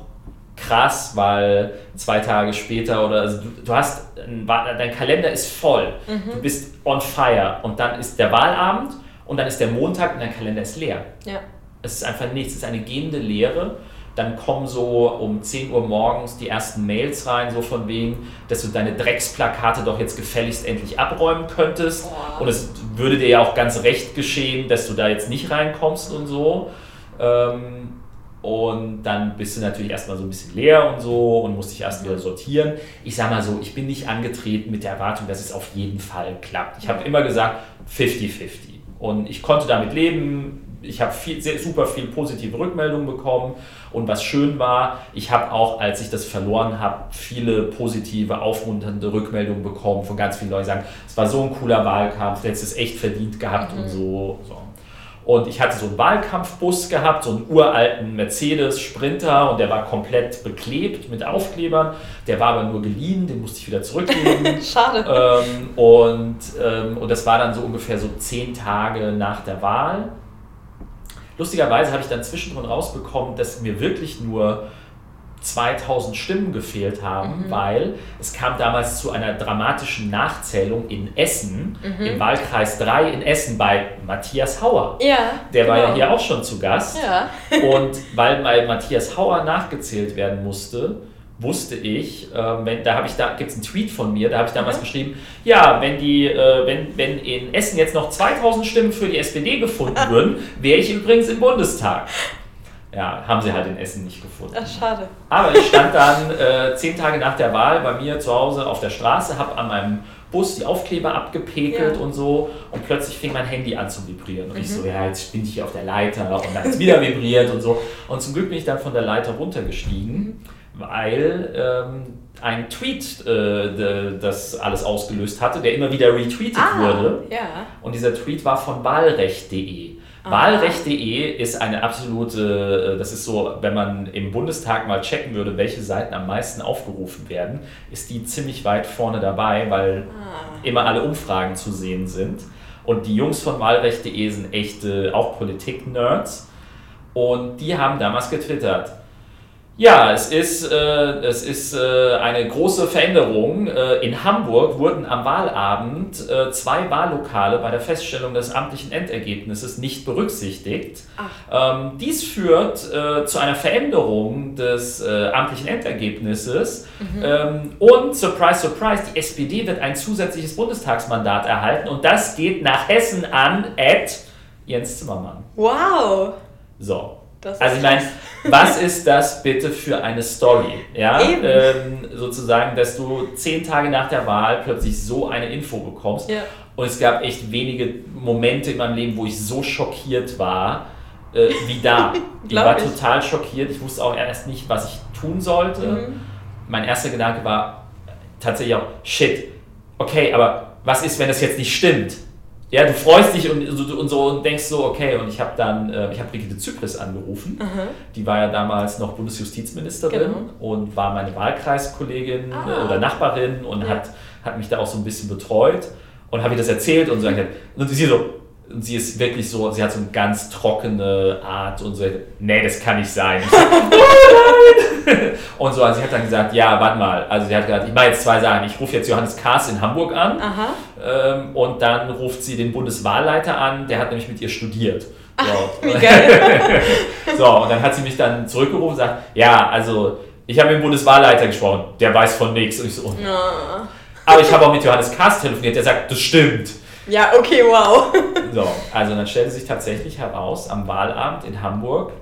krass, 0.55 1.11
weil 1.15 1.73
zwei 1.95 2.19
Tage 2.19 2.53
später 2.53 3.05
oder 3.05 3.21
also 3.21 3.41
du, 3.41 3.49
du 3.63 3.73
hast 3.73 4.07
dein 4.17 4.91
Kalender 4.91 5.31
ist 5.31 5.51
voll, 5.51 5.93
mhm. 6.07 6.31
du 6.31 6.41
bist 6.41 6.75
on 6.85 7.01
fire 7.01 7.59
und 7.63 7.79
dann 7.79 7.99
ist 7.99 8.17
der 8.17 8.31
Wahlabend 8.31 8.93
und 9.25 9.37
dann 9.37 9.47
ist 9.47 9.59
der 9.59 9.67
Montag 9.67 10.15
und 10.15 10.21
dein 10.21 10.33
Kalender 10.33 10.61
ist 10.61 10.77
leer. 10.77 11.05
Ja. 11.25 11.39
Es 11.83 11.93
ist 11.93 12.03
einfach 12.03 12.31
nichts, 12.33 12.53
es 12.53 12.59
ist 12.59 12.65
eine 12.65 12.79
gehende 12.79 13.19
Leere. 13.19 13.77
Dann 14.15 14.35
kommen 14.35 14.67
so 14.67 15.09
um 15.09 15.41
10 15.41 15.71
Uhr 15.71 15.87
morgens 15.87 16.37
die 16.37 16.47
ersten 16.47 16.85
Mails 16.85 17.25
rein, 17.25 17.51
so 17.51 17.61
von 17.61 17.87
wegen, 17.87 18.27
dass 18.47 18.61
du 18.61 18.67
deine 18.67 18.93
Drecksplakate 18.95 19.83
doch 19.83 19.99
jetzt 19.99 20.15
gefälligst 20.15 20.67
endlich 20.67 20.99
abräumen 20.99 21.47
könntest. 21.47 22.09
Und 22.39 22.47
es 22.47 22.69
würde 22.95 23.17
dir 23.17 23.27
ja 23.27 23.41
auch 23.41 23.55
ganz 23.55 23.81
recht 23.83 24.15
geschehen, 24.15 24.67
dass 24.67 24.87
du 24.87 24.93
da 24.93 25.07
jetzt 25.07 25.29
nicht 25.29 25.49
reinkommst 25.49 26.11
und 26.13 26.27
so. 26.27 26.69
Ähm, 27.19 27.89
und 28.43 29.03
dann 29.03 29.37
bist 29.37 29.57
du 29.57 29.61
natürlich 29.61 29.89
erstmal 29.89 30.17
so 30.17 30.23
ein 30.23 30.29
bisschen 30.29 30.53
leer 30.53 30.93
und 30.93 31.01
so 31.01 31.39
und 31.39 31.55
musst 31.55 31.71
dich 31.71 31.81
erst 31.81 32.03
wieder 32.03 32.19
sortieren. 32.19 32.73
Ich 33.03 33.15
sag 33.15 33.31
mal 33.31 33.41
so, 33.41 33.57
ich 33.61 33.73
bin 33.73 33.87
nicht 33.87 34.09
angetreten 34.09 34.69
mit 34.69 34.83
der 34.83 34.91
Erwartung, 34.91 35.27
dass 35.27 35.39
es 35.39 35.53
auf 35.53 35.69
jeden 35.73 35.99
Fall 35.99 36.37
klappt. 36.41 36.83
Ich 36.83 36.89
habe 36.89 37.03
immer 37.03 37.23
gesagt 37.23 37.61
50-50. 37.89 38.49
Und 38.99 39.29
ich 39.29 39.41
konnte 39.41 39.65
damit 39.65 39.93
leben 39.93 40.62
ich 40.83 41.01
habe 41.01 41.11
viel, 41.11 41.41
sehr, 41.41 41.57
super 41.57 41.85
viel 41.85 42.07
positive 42.07 42.57
Rückmeldungen 42.57 43.07
bekommen 43.07 43.55
und 43.91 44.07
was 44.07 44.23
schön 44.23 44.59
war, 44.59 44.99
ich 45.13 45.31
habe 45.31 45.51
auch, 45.51 45.79
als 45.79 46.01
ich 46.01 46.09
das 46.09 46.25
verloren 46.25 46.79
habe, 46.79 47.05
viele 47.11 47.63
positive, 47.63 48.41
aufmunternde 48.41 49.11
Rückmeldungen 49.11 49.63
bekommen 49.63 50.03
von 50.03 50.17
ganz 50.17 50.37
vielen 50.37 50.51
Leuten, 50.51 50.63
die 50.63 50.67
sagen, 50.67 50.83
es 51.07 51.17
war 51.17 51.27
so 51.27 51.43
ein 51.43 51.53
cooler 51.53 51.83
Wahlkampf, 51.85 52.41
du 52.41 52.47
hättest 52.47 52.63
es 52.63 52.77
echt 52.77 52.97
verdient 52.99 53.39
gehabt 53.39 53.73
mhm. 53.73 53.83
und 53.83 53.89
so, 53.89 54.39
so. 54.47 54.57
Und 55.25 55.47
ich 55.47 55.61
hatte 55.61 55.77
so 55.77 55.85
einen 55.85 55.97
Wahlkampfbus 55.97 56.89
gehabt, 56.89 57.23
so 57.23 57.31
einen 57.31 57.45
uralten 57.49 58.15
Mercedes 58.15 58.81
Sprinter 58.81 59.51
und 59.51 59.59
der 59.59 59.69
war 59.69 59.85
komplett 59.85 60.43
beklebt 60.43 61.09
mit 61.09 61.25
Aufklebern. 61.25 61.93
Der 62.27 62.39
war 62.41 62.55
aber 62.55 62.63
nur 62.63 62.81
geliehen, 62.81 63.25
den 63.25 63.39
musste 63.39 63.59
ich 63.59 63.67
wieder 63.67 63.81
zurückgeben. 63.81 64.61
Schade. 64.61 65.05
Ähm, 65.07 65.69
und, 65.77 66.39
ähm, 66.61 66.97
und 66.97 67.09
das 67.09 67.25
war 67.25 67.37
dann 67.37 67.53
so 67.53 67.61
ungefähr 67.61 67.97
so 67.97 68.09
zehn 68.17 68.53
Tage 68.53 69.13
nach 69.13 69.45
der 69.45 69.61
Wahl. 69.61 70.09
Lustigerweise 71.37 71.91
habe 71.91 72.03
ich 72.03 72.09
dann 72.09 72.23
zwischendrin 72.23 72.65
rausbekommen, 72.65 73.35
dass 73.35 73.61
mir 73.61 73.79
wirklich 73.79 74.21
nur 74.21 74.67
2000 75.43 76.15
Stimmen 76.15 76.53
gefehlt 76.53 77.03
haben, 77.03 77.45
mhm. 77.45 77.51
weil 77.51 77.95
es 78.19 78.33
kam 78.33 78.57
damals 78.57 79.01
zu 79.01 79.11
einer 79.11 79.33
dramatischen 79.33 80.09
Nachzählung 80.09 80.87
in 80.87 81.15
Essen, 81.17 81.77
mhm. 81.83 82.05
im 82.05 82.19
Wahlkreis 82.19 82.79
3 82.79 83.11
in 83.11 83.21
Essen 83.21 83.57
bei 83.57 83.91
Matthias 84.05 84.61
Hauer. 84.61 84.97
Ja. 85.01 85.17
Der 85.53 85.65
genau. 85.65 85.73
war 85.73 85.77
ja 85.77 85.85
genau. 85.87 85.95
hier 85.95 86.11
auch 86.11 86.19
schon 86.19 86.43
zu 86.43 86.59
Gast. 86.59 86.97
Ja. 87.03 87.29
Und 87.69 87.97
weil 88.15 88.41
bei 88.41 88.65
Matthias 88.65 89.17
Hauer 89.17 89.43
nachgezählt 89.43 90.15
werden 90.15 90.43
musste, 90.43 91.01
wusste 91.39 91.75
ich, 91.75 92.33
äh, 92.33 92.65
wenn, 92.65 92.83
da 92.83 92.95
habe 92.95 93.07
ich 93.07 93.15
da 93.15 93.33
gibt 93.33 93.49
es 93.49 93.55
einen 93.55 93.63
Tweet 93.63 93.91
von 93.91 94.13
mir, 94.13 94.29
da 94.29 94.39
habe 94.39 94.47
ich 94.47 94.53
damals 94.53 94.77
mhm. 94.77 94.81
geschrieben, 94.81 95.15
ja, 95.43 95.79
wenn 95.81 95.97
die, 95.97 96.27
äh, 96.27 96.65
wenn, 96.65 96.97
wenn 96.97 97.19
in 97.19 97.53
Essen 97.53 97.77
jetzt 97.77 97.95
noch 97.95 98.09
2000 98.09 98.65
Stimmen 98.65 98.91
für 98.91 99.07
die 99.07 99.17
SPD 99.17 99.59
gefunden 99.59 99.99
würden, 100.09 100.37
wäre 100.59 100.79
ich 100.79 100.91
übrigens 100.91 101.29
im 101.29 101.39
Bundestag. 101.39 102.07
Ja, 102.95 103.23
haben 103.27 103.41
sie 103.41 103.51
halt 103.51 103.65
in 103.65 103.77
Essen 103.77 104.03
nicht 104.03 104.21
gefunden. 104.21 104.53
Ach, 104.55 104.67
schade. 104.67 105.07
Aber 105.27 105.55
ich 105.55 105.65
stand 105.65 105.95
dann 105.95 106.29
äh, 106.29 106.75
zehn 106.75 106.95
Tage 106.95 107.17
nach 107.17 107.35
der 107.35 107.51
Wahl 107.51 107.81
bei 107.81 107.99
mir 107.99 108.19
zu 108.19 108.31
Hause 108.31 108.67
auf 108.67 108.81
der 108.81 108.91
Straße, 108.91 109.35
habe 109.35 109.57
an 109.57 109.67
meinem 109.67 109.99
Bus 110.31 110.57
die 110.57 110.65
Aufkleber 110.65 111.13
abgepekelt 111.13 111.95
ja. 111.95 112.01
und 112.01 112.13
so 112.13 112.51
und 112.71 112.85
plötzlich 112.85 113.17
fing 113.17 113.33
mein 113.33 113.45
Handy 113.45 113.75
an 113.75 113.89
zu 113.89 114.07
vibrieren 114.07 114.49
und 114.49 114.57
mhm. 114.57 114.61
ich 114.61 114.69
so, 114.69 114.85
ja, 114.85 115.07
jetzt 115.07 115.31
bin 115.31 115.43
ich 115.43 115.55
hier 115.55 115.65
auf 115.65 115.73
der 115.73 115.83
Leiter 115.83 116.29
und 116.35 116.55
dann 116.55 116.65
ist 116.65 116.77
wieder 116.77 117.01
vibriert 117.01 117.51
und 117.51 117.61
so 117.61 117.81
und 118.07 118.21
zum 118.21 118.33
Glück 118.33 118.49
bin 118.49 118.57
ich 118.57 118.65
dann 118.65 118.79
von 118.79 118.93
der 118.93 119.03
Leiter 119.03 119.33
runtergestiegen. 119.33 120.17
Mhm 120.17 120.39
weil 120.73 121.53
ähm, 121.55 122.13
ein 122.41 122.69
Tweet 122.69 123.25
äh, 123.25 124.17
das 124.19 124.59
alles 124.59 124.83
ausgelöst 124.83 125.41
hatte, 125.41 125.61
der 125.61 125.75
immer 125.75 125.91
wieder 125.91 126.13
retweetet 126.13 126.57
ah, 126.57 126.79
wurde. 126.79 127.23
Ja. 127.29 127.67
Und 127.81 127.93
dieser 127.95 128.13
Tweet 128.13 128.43
war 128.43 128.57
von 128.57 128.83
wahlrecht.de. 128.83 129.97
Wahlrecht.de 130.25 131.35
ist 131.35 131.61
eine 131.61 131.83
absolute, 131.83 132.93
äh, 132.95 132.97
das 132.97 133.11
ist 133.11 133.25
so, 133.25 133.57
wenn 133.61 133.73
man 133.73 134.07
im 134.07 134.31
Bundestag 134.31 134.87
mal 134.87 135.01
checken 135.01 135.35
würde, 135.35 135.57
welche 135.57 135.81
Seiten 135.81 136.13
am 136.13 136.27
meisten 136.27 136.61
aufgerufen 136.61 137.29
werden, 137.29 137.59
ist 137.91 138.09
die 138.09 138.23
ziemlich 138.23 138.63
weit 138.63 138.85
vorne 138.85 139.19
dabei, 139.19 139.69
weil 139.69 140.07
ah. 140.09 140.57
immer 140.63 140.85
alle 140.85 141.03
Umfragen 141.03 141.55
zu 141.55 141.71
sehen 141.71 142.07
sind. 142.07 142.41
Und 142.85 143.05
die 143.05 143.15
Jungs 143.15 143.41
von 143.41 143.59
Wahlrecht.de 143.59 144.29
sind 144.29 144.53
echte, 144.53 145.11
auch 145.13 145.37
Politik-Nerds. 145.37 146.49
Und 147.13 147.57
die 147.57 147.77
haben 147.77 147.99
damals 147.99 148.29
getwittert 148.29 149.02
Ja, 149.75 150.13
es 150.13 150.31
ist, 150.31 150.71
äh, 150.71 150.75
es 150.75 151.43
ist 151.43 151.73
äh, 151.73 152.15
eine 152.17 152.47
große 152.47 152.87
Veränderung. 152.87 153.65
Äh, 153.65 154.05
in 154.05 154.23
Hamburg 154.23 154.77
wurden 154.77 155.03
am 155.03 155.25
Wahlabend 155.25 156.29
äh, 156.29 156.51
zwei 156.51 156.91
Wahllokale 156.91 157.57
bei 157.57 157.71
der 157.71 157.79
Feststellung 157.79 158.35
des 158.35 158.53
amtlichen 158.53 158.91
Endergebnisses 158.91 159.79
nicht 159.79 160.05
berücksichtigt. 160.05 161.01
Ähm, 161.51 161.93
dies 161.99 162.23
führt 162.23 162.87
äh, 162.93 163.25
zu 163.25 163.39
einer 163.39 163.55
Veränderung 163.55 164.55
des 164.55 165.01
äh, 165.01 165.29
amtlichen 165.29 165.67
Endergebnisses. 165.67 166.87
Mhm. 166.99 167.23
Ähm, 167.23 167.75
und, 167.79 168.15
surprise, 168.15 168.67
surprise, 168.67 169.03
die 169.11 169.17
SPD 169.17 169.65
wird 169.65 169.79
ein 169.79 169.95
zusätzliches 169.95 170.55
Bundestagsmandat 170.55 171.47
erhalten 171.47 171.89
und 171.89 172.05
das 172.05 172.35
geht 172.35 172.61
nach 172.61 172.87
Hessen 172.87 173.25
an 173.25 173.65
at 173.77 174.19
Jens 174.67 174.99
Zimmermann. 174.99 175.43
Wow! 175.55 176.33
So. 176.77 177.22
Also 177.45 177.75
ich 177.75 177.81
meine, 177.81 178.01
was 178.45 178.81
ist 178.81 179.07
das 179.07 179.41
bitte 179.43 179.69
für 179.69 180.03
eine 180.03 180.21
Story? 180.21 180.73
Ja, 180.93 181.21
ähm, 181.21 182.07
sozusagen, 182.13 182.75
dass 182.75 182.97
du 182.97 183.27
zehn 183.35 183.63
Tage 183.63 183.89
nach 183.89 184.09
der 184.09 184.25
Wahl 184.25 184.61
plötzlich 184.63 185.01
so 185.01 185.29
eine 185.29 185.47
Info 185.47 185.77
bekommst. 185.79 186.29
Ja. 186.29 186.41
Und 186.75 186.87
es 186.87 186.99
gab 186.99 187.23
echt 187.23 187.51
wenige 187.51 187.93
Momente 188.13 188.71
in 188.71 188.77
meinem 188.77 188.95
Leben, 188.95 189.17
wo 189.17 189.25
ich 189.25 189.39
so 189.39 189.61
schockiert 189.61 190.37
war, 190.39 190.87
äh, 191.33 191.49
wie 191.67 191.79
da. 191.81 192.13
ich 192.47 192.55
war 192.55 192.77
ich. 192.77 192.83
total 192.83 193.21
schockiert. 193.21 193.71
Ich 193.71 193.79
wusste 193.81 194.03
auch 194.03 194.15
erst 194.15 194.47
nicht, 194.47 194.67
was 194.67 194.93
ich 194.93 195.19
tun 195.19 195.39
sollte. 195.39 195.81
Mhm. 195.81 196.21
Mein 196.67 196.85
erster 196.85 197.09
Gedanke 197.09 197.43
war 197.43 197.87
tatsächlich 198.39 198.75
auch, 198.75 198.87
shit, 199.03 199.51
okay, 199.97 200.33
aber 200.33 200.73
was 200.83 201.05
ist, 201.05 201.19
wenn 201.19 201.27
das 201.27 201.41
jetzt 201.41 201.57
nicht 201.57 201.73
stimmt? 201.73 202.17
Ja, 202.73 202.85
du 202.85 202.93
freust 202.93 203.35
dich 203.35 203.51
und, 203.51 203.69
und 203.69 204.09
so 204.09 204.29
und 204.29 204.43
denkst 204.43 204.63
so, 204.63 204.85
okay, 204.85 205.15
und 205.17 205.27
ich 205.29 205.39
habe 205.39 205.51
dann, 205.55 205.93
äh, 205.93 206.11
ich 206.11 206.19
habe 206.19 206.29
Brigitte 206.31 206.57
Zypris 206.57 206.97
angerufen, 206.97 207.59
Aha. 207.61 207.83
die 208.15 208.25
war 208.25 208.39
ja 208.39 208.47
damals 208.47 208.97
noch 208.97 209.13
Bundesjustizministerin 209.13 210.19
genau. 210.19 210.49
und 210.59 210.95
war 210.95 211.13
meine 211.13 211.35
Wahlkreiskollegin 211.35 212.51
ah. 212.51 212.85
oder 212.85 212.97
Nachbarin 212.97 213.63
und 213.63 213.83
ja. 213.83 213.89
hat, 213.89 214.09
hat 214.43 214.57
mich 214.57 214.69
da 214.69 214.79
auch 214.79 214.87
so 214.87 214.97
ein 214.97 215.03
bisschen 215.03 215.29
betreut 215.29 215.87
und 216.31 216.41
habe 216.41 216.55
ihr 216.55 216.57
das 216.57 216.67
erzählt 216.67 217.11
und 217.11 217.21
so, 217.21 217.27
und 217.27 217.89
sie 217.89 218.05
so, 218.07 218.25
und 218.67 218.83
sie 218.83 218.95
ist 218.95 219.19
wirklich 219.19 219.47
so, 219.47 219.69
sie 219.69 219.83
hat 219.83 219.91
so 219.91 219.99
eine 219.99 220.07
ganz 220.07 220.49
trockene 220.49 221.41
Art 221.45 221.79
und 221.83 221.93
so, 221.93 222.05
nee, 222.39 222.63
das 222.63 222.79
kann 222.79 222.97
nicht 222.97 223.11
sein. 223.11 223.43
So, 223.51 223.55
oh 223.57 223.69
nein! 223.91 224.92
und 225.57 225.73
so, 225.73 225.83
also 225.83 225.99
sie 225.99 226.03
hat 226.03 226.13
dann 226.13 226.23
gesagt, 226.23 226.53
ja, 226.53 226.79
warte 226.79 226.97
mal, 226.97 227.25
also 227.29 227.47
sie 227.47 227.55
hat 227.55 227.65
gesagt, 227.67 227.87
ich 227.87 227.93
mache 227.93 228.07
jetzt 228.07 228.23
zwei 228.23 228.39
Sachen, 228.39 228.65
ich 228.65 228.79
rufe 228.79 228.97
jetzt 228.97 229.09
Johannes 229.09 229.35
Kahrs 229.35 229.69
in 229.69 229.81
Hamburg 229.81 230.15
an 230.15 230.41
ähm, 231.03 231.55
und 231.55 231.81
dann 231.81 232.09
ruft 232.11 232.43
sie 232.43 232.55
den 232.55 232.71
Bundeswahlleiter 232.71 233.57
an, 233.57 233.87
der 233.87 233.99
hat 233.99 234.09
nämlich 234.09 234.27
mit 234.27 234.41
ihr 234.41 234.49
studiert. 234.49 235.05
So. 235.39 235.87
Wie 235.87 235.93
geil. 235.93 236.81
so, 237.37 237.63
und 237.63 237.69
dann 237.69 237.81
hat 237.81 237.95
sie 237.95 238.01
mich 238.01 238.15
dann 238.15 238.47
zurückgerufen 238.47 238.89
und 238.89 238.97
sagt, 238.97 239.23
ja, 239.33 239.69
also 239.69 240.19
ich 240.45 240.59
habe 240.59 240.69
mit 240.69 240.79
dem 240.79 240.83
Bundeswahlleiter 240.83 241.47
gesprochen, 241.47 241.85
der 241.99 242.13
weiß 242.13 242.35
von 242.35 242.53
nichts. 242.53 242.79
Und 242.79 242.87
ich 242.87 242.95
so, 242.95 243.07
oh. 243.07 243.13
Aber 244.25 244.41
ich 244.41 244.51
habe 244.51 244.65
auch 244.65 244.73
mit 244.73 244.83
Johannes 244.83 245.15
Kahrs 245.15 245.41
telefoniert, 245.41 245.75
der 245.75 245.83
sagt, 245.83 246.11
das 246.11 246.19
stimmt. 246.19 246.69
Ja, 247.07 247.31
okay, 247.37 247.63
wow. 247.65 248.13
so, 248.53 248.67
also 248.93 249.15
dann 249.15 249.27
stellte 249.27 249.51
sich 249.51 249.65
tatsächlich 249.65 250.17
heraus, 250.17 250.69
am 250.69 250.87
Wahlabend 250.87 251.43
in 251.45 251.61
Hamburg 251.61 252.13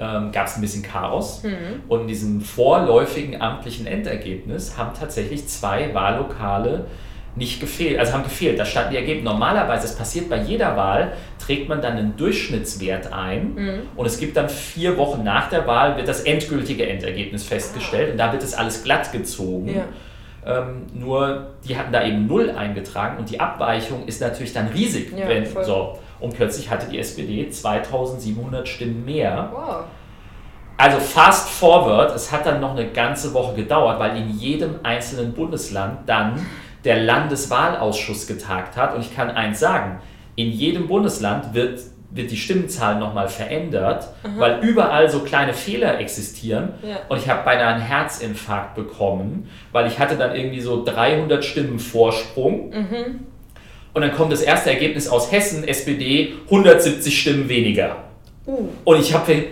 ähm, 0.00 0.32
gab 0.32 0.46
es 0.46 0.56
ein 0.56 0.62
bisschen 0.62 0.82
Chaos. 0.82 1.42
Mhm. 1.42 1.82
Und 1.88 2.02
in 2.02 2.08
diesem 2.08 2.40
vorläufigen 2.40 3.40
amtlichen 3.40 3.86
Endergebnis 3.86 4.76
haben 4.78 4.92
tatsächlich 4.98 5.46
zwei 5.46 5.94
Wahllokale 5.94 6.86
nicht 7.36 7.60
gefehlt, 7.60 7.98
also 7.98 8.12
haben 8.14 8.24
gefehlt. 8.24 8.58
Da 8.58 8.64
standen 8.64 8.90
die 8.90 8.96
Ergebnisse. 8.96 9.24
Normalerweise, 9.24 9.82
das 9.82 9.96
passiert 9.96 10.28
bei 10.28 10.42
jeder 10.42 10.76
Wahl, 10.76 11.12
trägt 11.38 11.68
man 11.68 11.80
dann 11.80 11.96
einen 11.96 12.16
Durchschnittswert 12.16 13.12
ein 13.12 13.54
mhm. 13.54 13.80
und 13.94 14.06
es 14.06 14.18
gibt 14.18 14.36
dann 14.36 14.48
vier 14.48 14.96
Wochen 14.96 15.22
nach 15.22 15.48
der 15.48 15.66
Wahl 15.66 15.96
wird 15.96 16.08
das 16.08 16.22
endgültige 16.22 16.88
Endergebnis 16.88 17.44
festgestellt 17.44 18.08
ah. 18.08 18.12
und 18.12 18.18
da 18.18 18.32
wird 18.32 18.42
das 18.42 18.54
alles 18.54 18.82
glatt 18.82 19.12
gezogen. 19.12 19.74
Ja. 19.76 19.84
Ähm, 20.44 20.86
nur 20.94 21.50
die 21.68 21.76
hatten 21.76 21.92
da 21.92 22.04
eben 22.04 22.26
null 22.26 22.50
eingetragen 22.50 23.18
und 23.18 23.30
die 23.30 23.38
Abweichung 23.38 24.06
ist 24.06 24.20
natürlich 24.20 24.54
dann 24.54 24.68
riesig. 24.68 25.12
Ja, 25.16 25.28
wenn, 25.28 25.46
so. 25.46 25.98
Und 26.20 26.34
plötzlich 26.34 26.70
hatte 26.70 26.86
die 26.90 26.98
SPD 26.98 27.48
2700 27.48 28.68
Stimmen 28.68 29.04
mehr. 29.04 29.50
Wow. 29.52 29.84
Also 30.76 30.98
fast 30.98 31.50
forward, 31.50 32.14
es 32.14 32.32
hat 32.32 32.46
dann 32.46 32.60
noch 32.60 32.70
eine 32.70 32.90
ganze 32.90 33.34
Woche 33.34 33.54
gedauert, 33.54 33.98
weil 33.98 34.16
in 34.16 34.30
jedem 34.30 34.76
einzelnen 34.82 35.34
Bundesland 35.34 36.08
dann 36.08 36.46
der 36.84 37.02
Landeswahlausschuss 37.02 38.26
getagt 38.26 38.76
hat. 38.76 38.94
Und 38.94 39.02
ich 39.02 39.14
kann 39.14 39.30
eins 39.30 39.60
sagen, 39.60 40.00
in 40.36 40.50
jedem 40.50 40.88
Bundesland 40.88 41.52
wird 41.54 41.80
wird 42.12 42.30
die 42.30 42.36
Stimmenzahl 42.36 42.98
nochmal 42.98 43.28
verändert, 43.28 44.08
Aha. 44.22 44.32
weil 44.38 44.60
überall 44.60 45.08
so 45.08 45.20
kleine 45.20 45.54
Fehler 45.54 45.98
existieren. 46.00 46.74
Ja. 46.82 46.96
Und 47.08 47.18
ich 47.18 47.28
habe 47.28 47.44
beinahe 47.44 47.74
einen 47.74 47.82
Herzinfarkt 47.82 48.74
bekommen, 48.74 49.48
weil 49.72 49.86
ich 49.86 49.98
hatte 49.98 50.16
dann 50.16 50.34
irgendwie 50.34 50.60
so 50.60 50.84
300 50.84 51.44
Stimmen 51.44 51.78
Vorsprung. 51.78 52.70
Mhm. 52.70 53.26
Und 53.92 54.02
dann 54.02 54.12
kommt 54.12 54.32
das 54.32 54.42
erste 54.42 54.70
Ergebnis 54.70 55.08
aus 55.08 55.32
Hessen, 55.32 55.66
SPD, 55.66 56.34
170 56.44 57.20
Stimmen 57.20 57.48
weniger. 57.48 57.96
Uh. 58.46 58.68
Und 58.84 59.00
ich 59.00 59.12
habe 59.12 59.44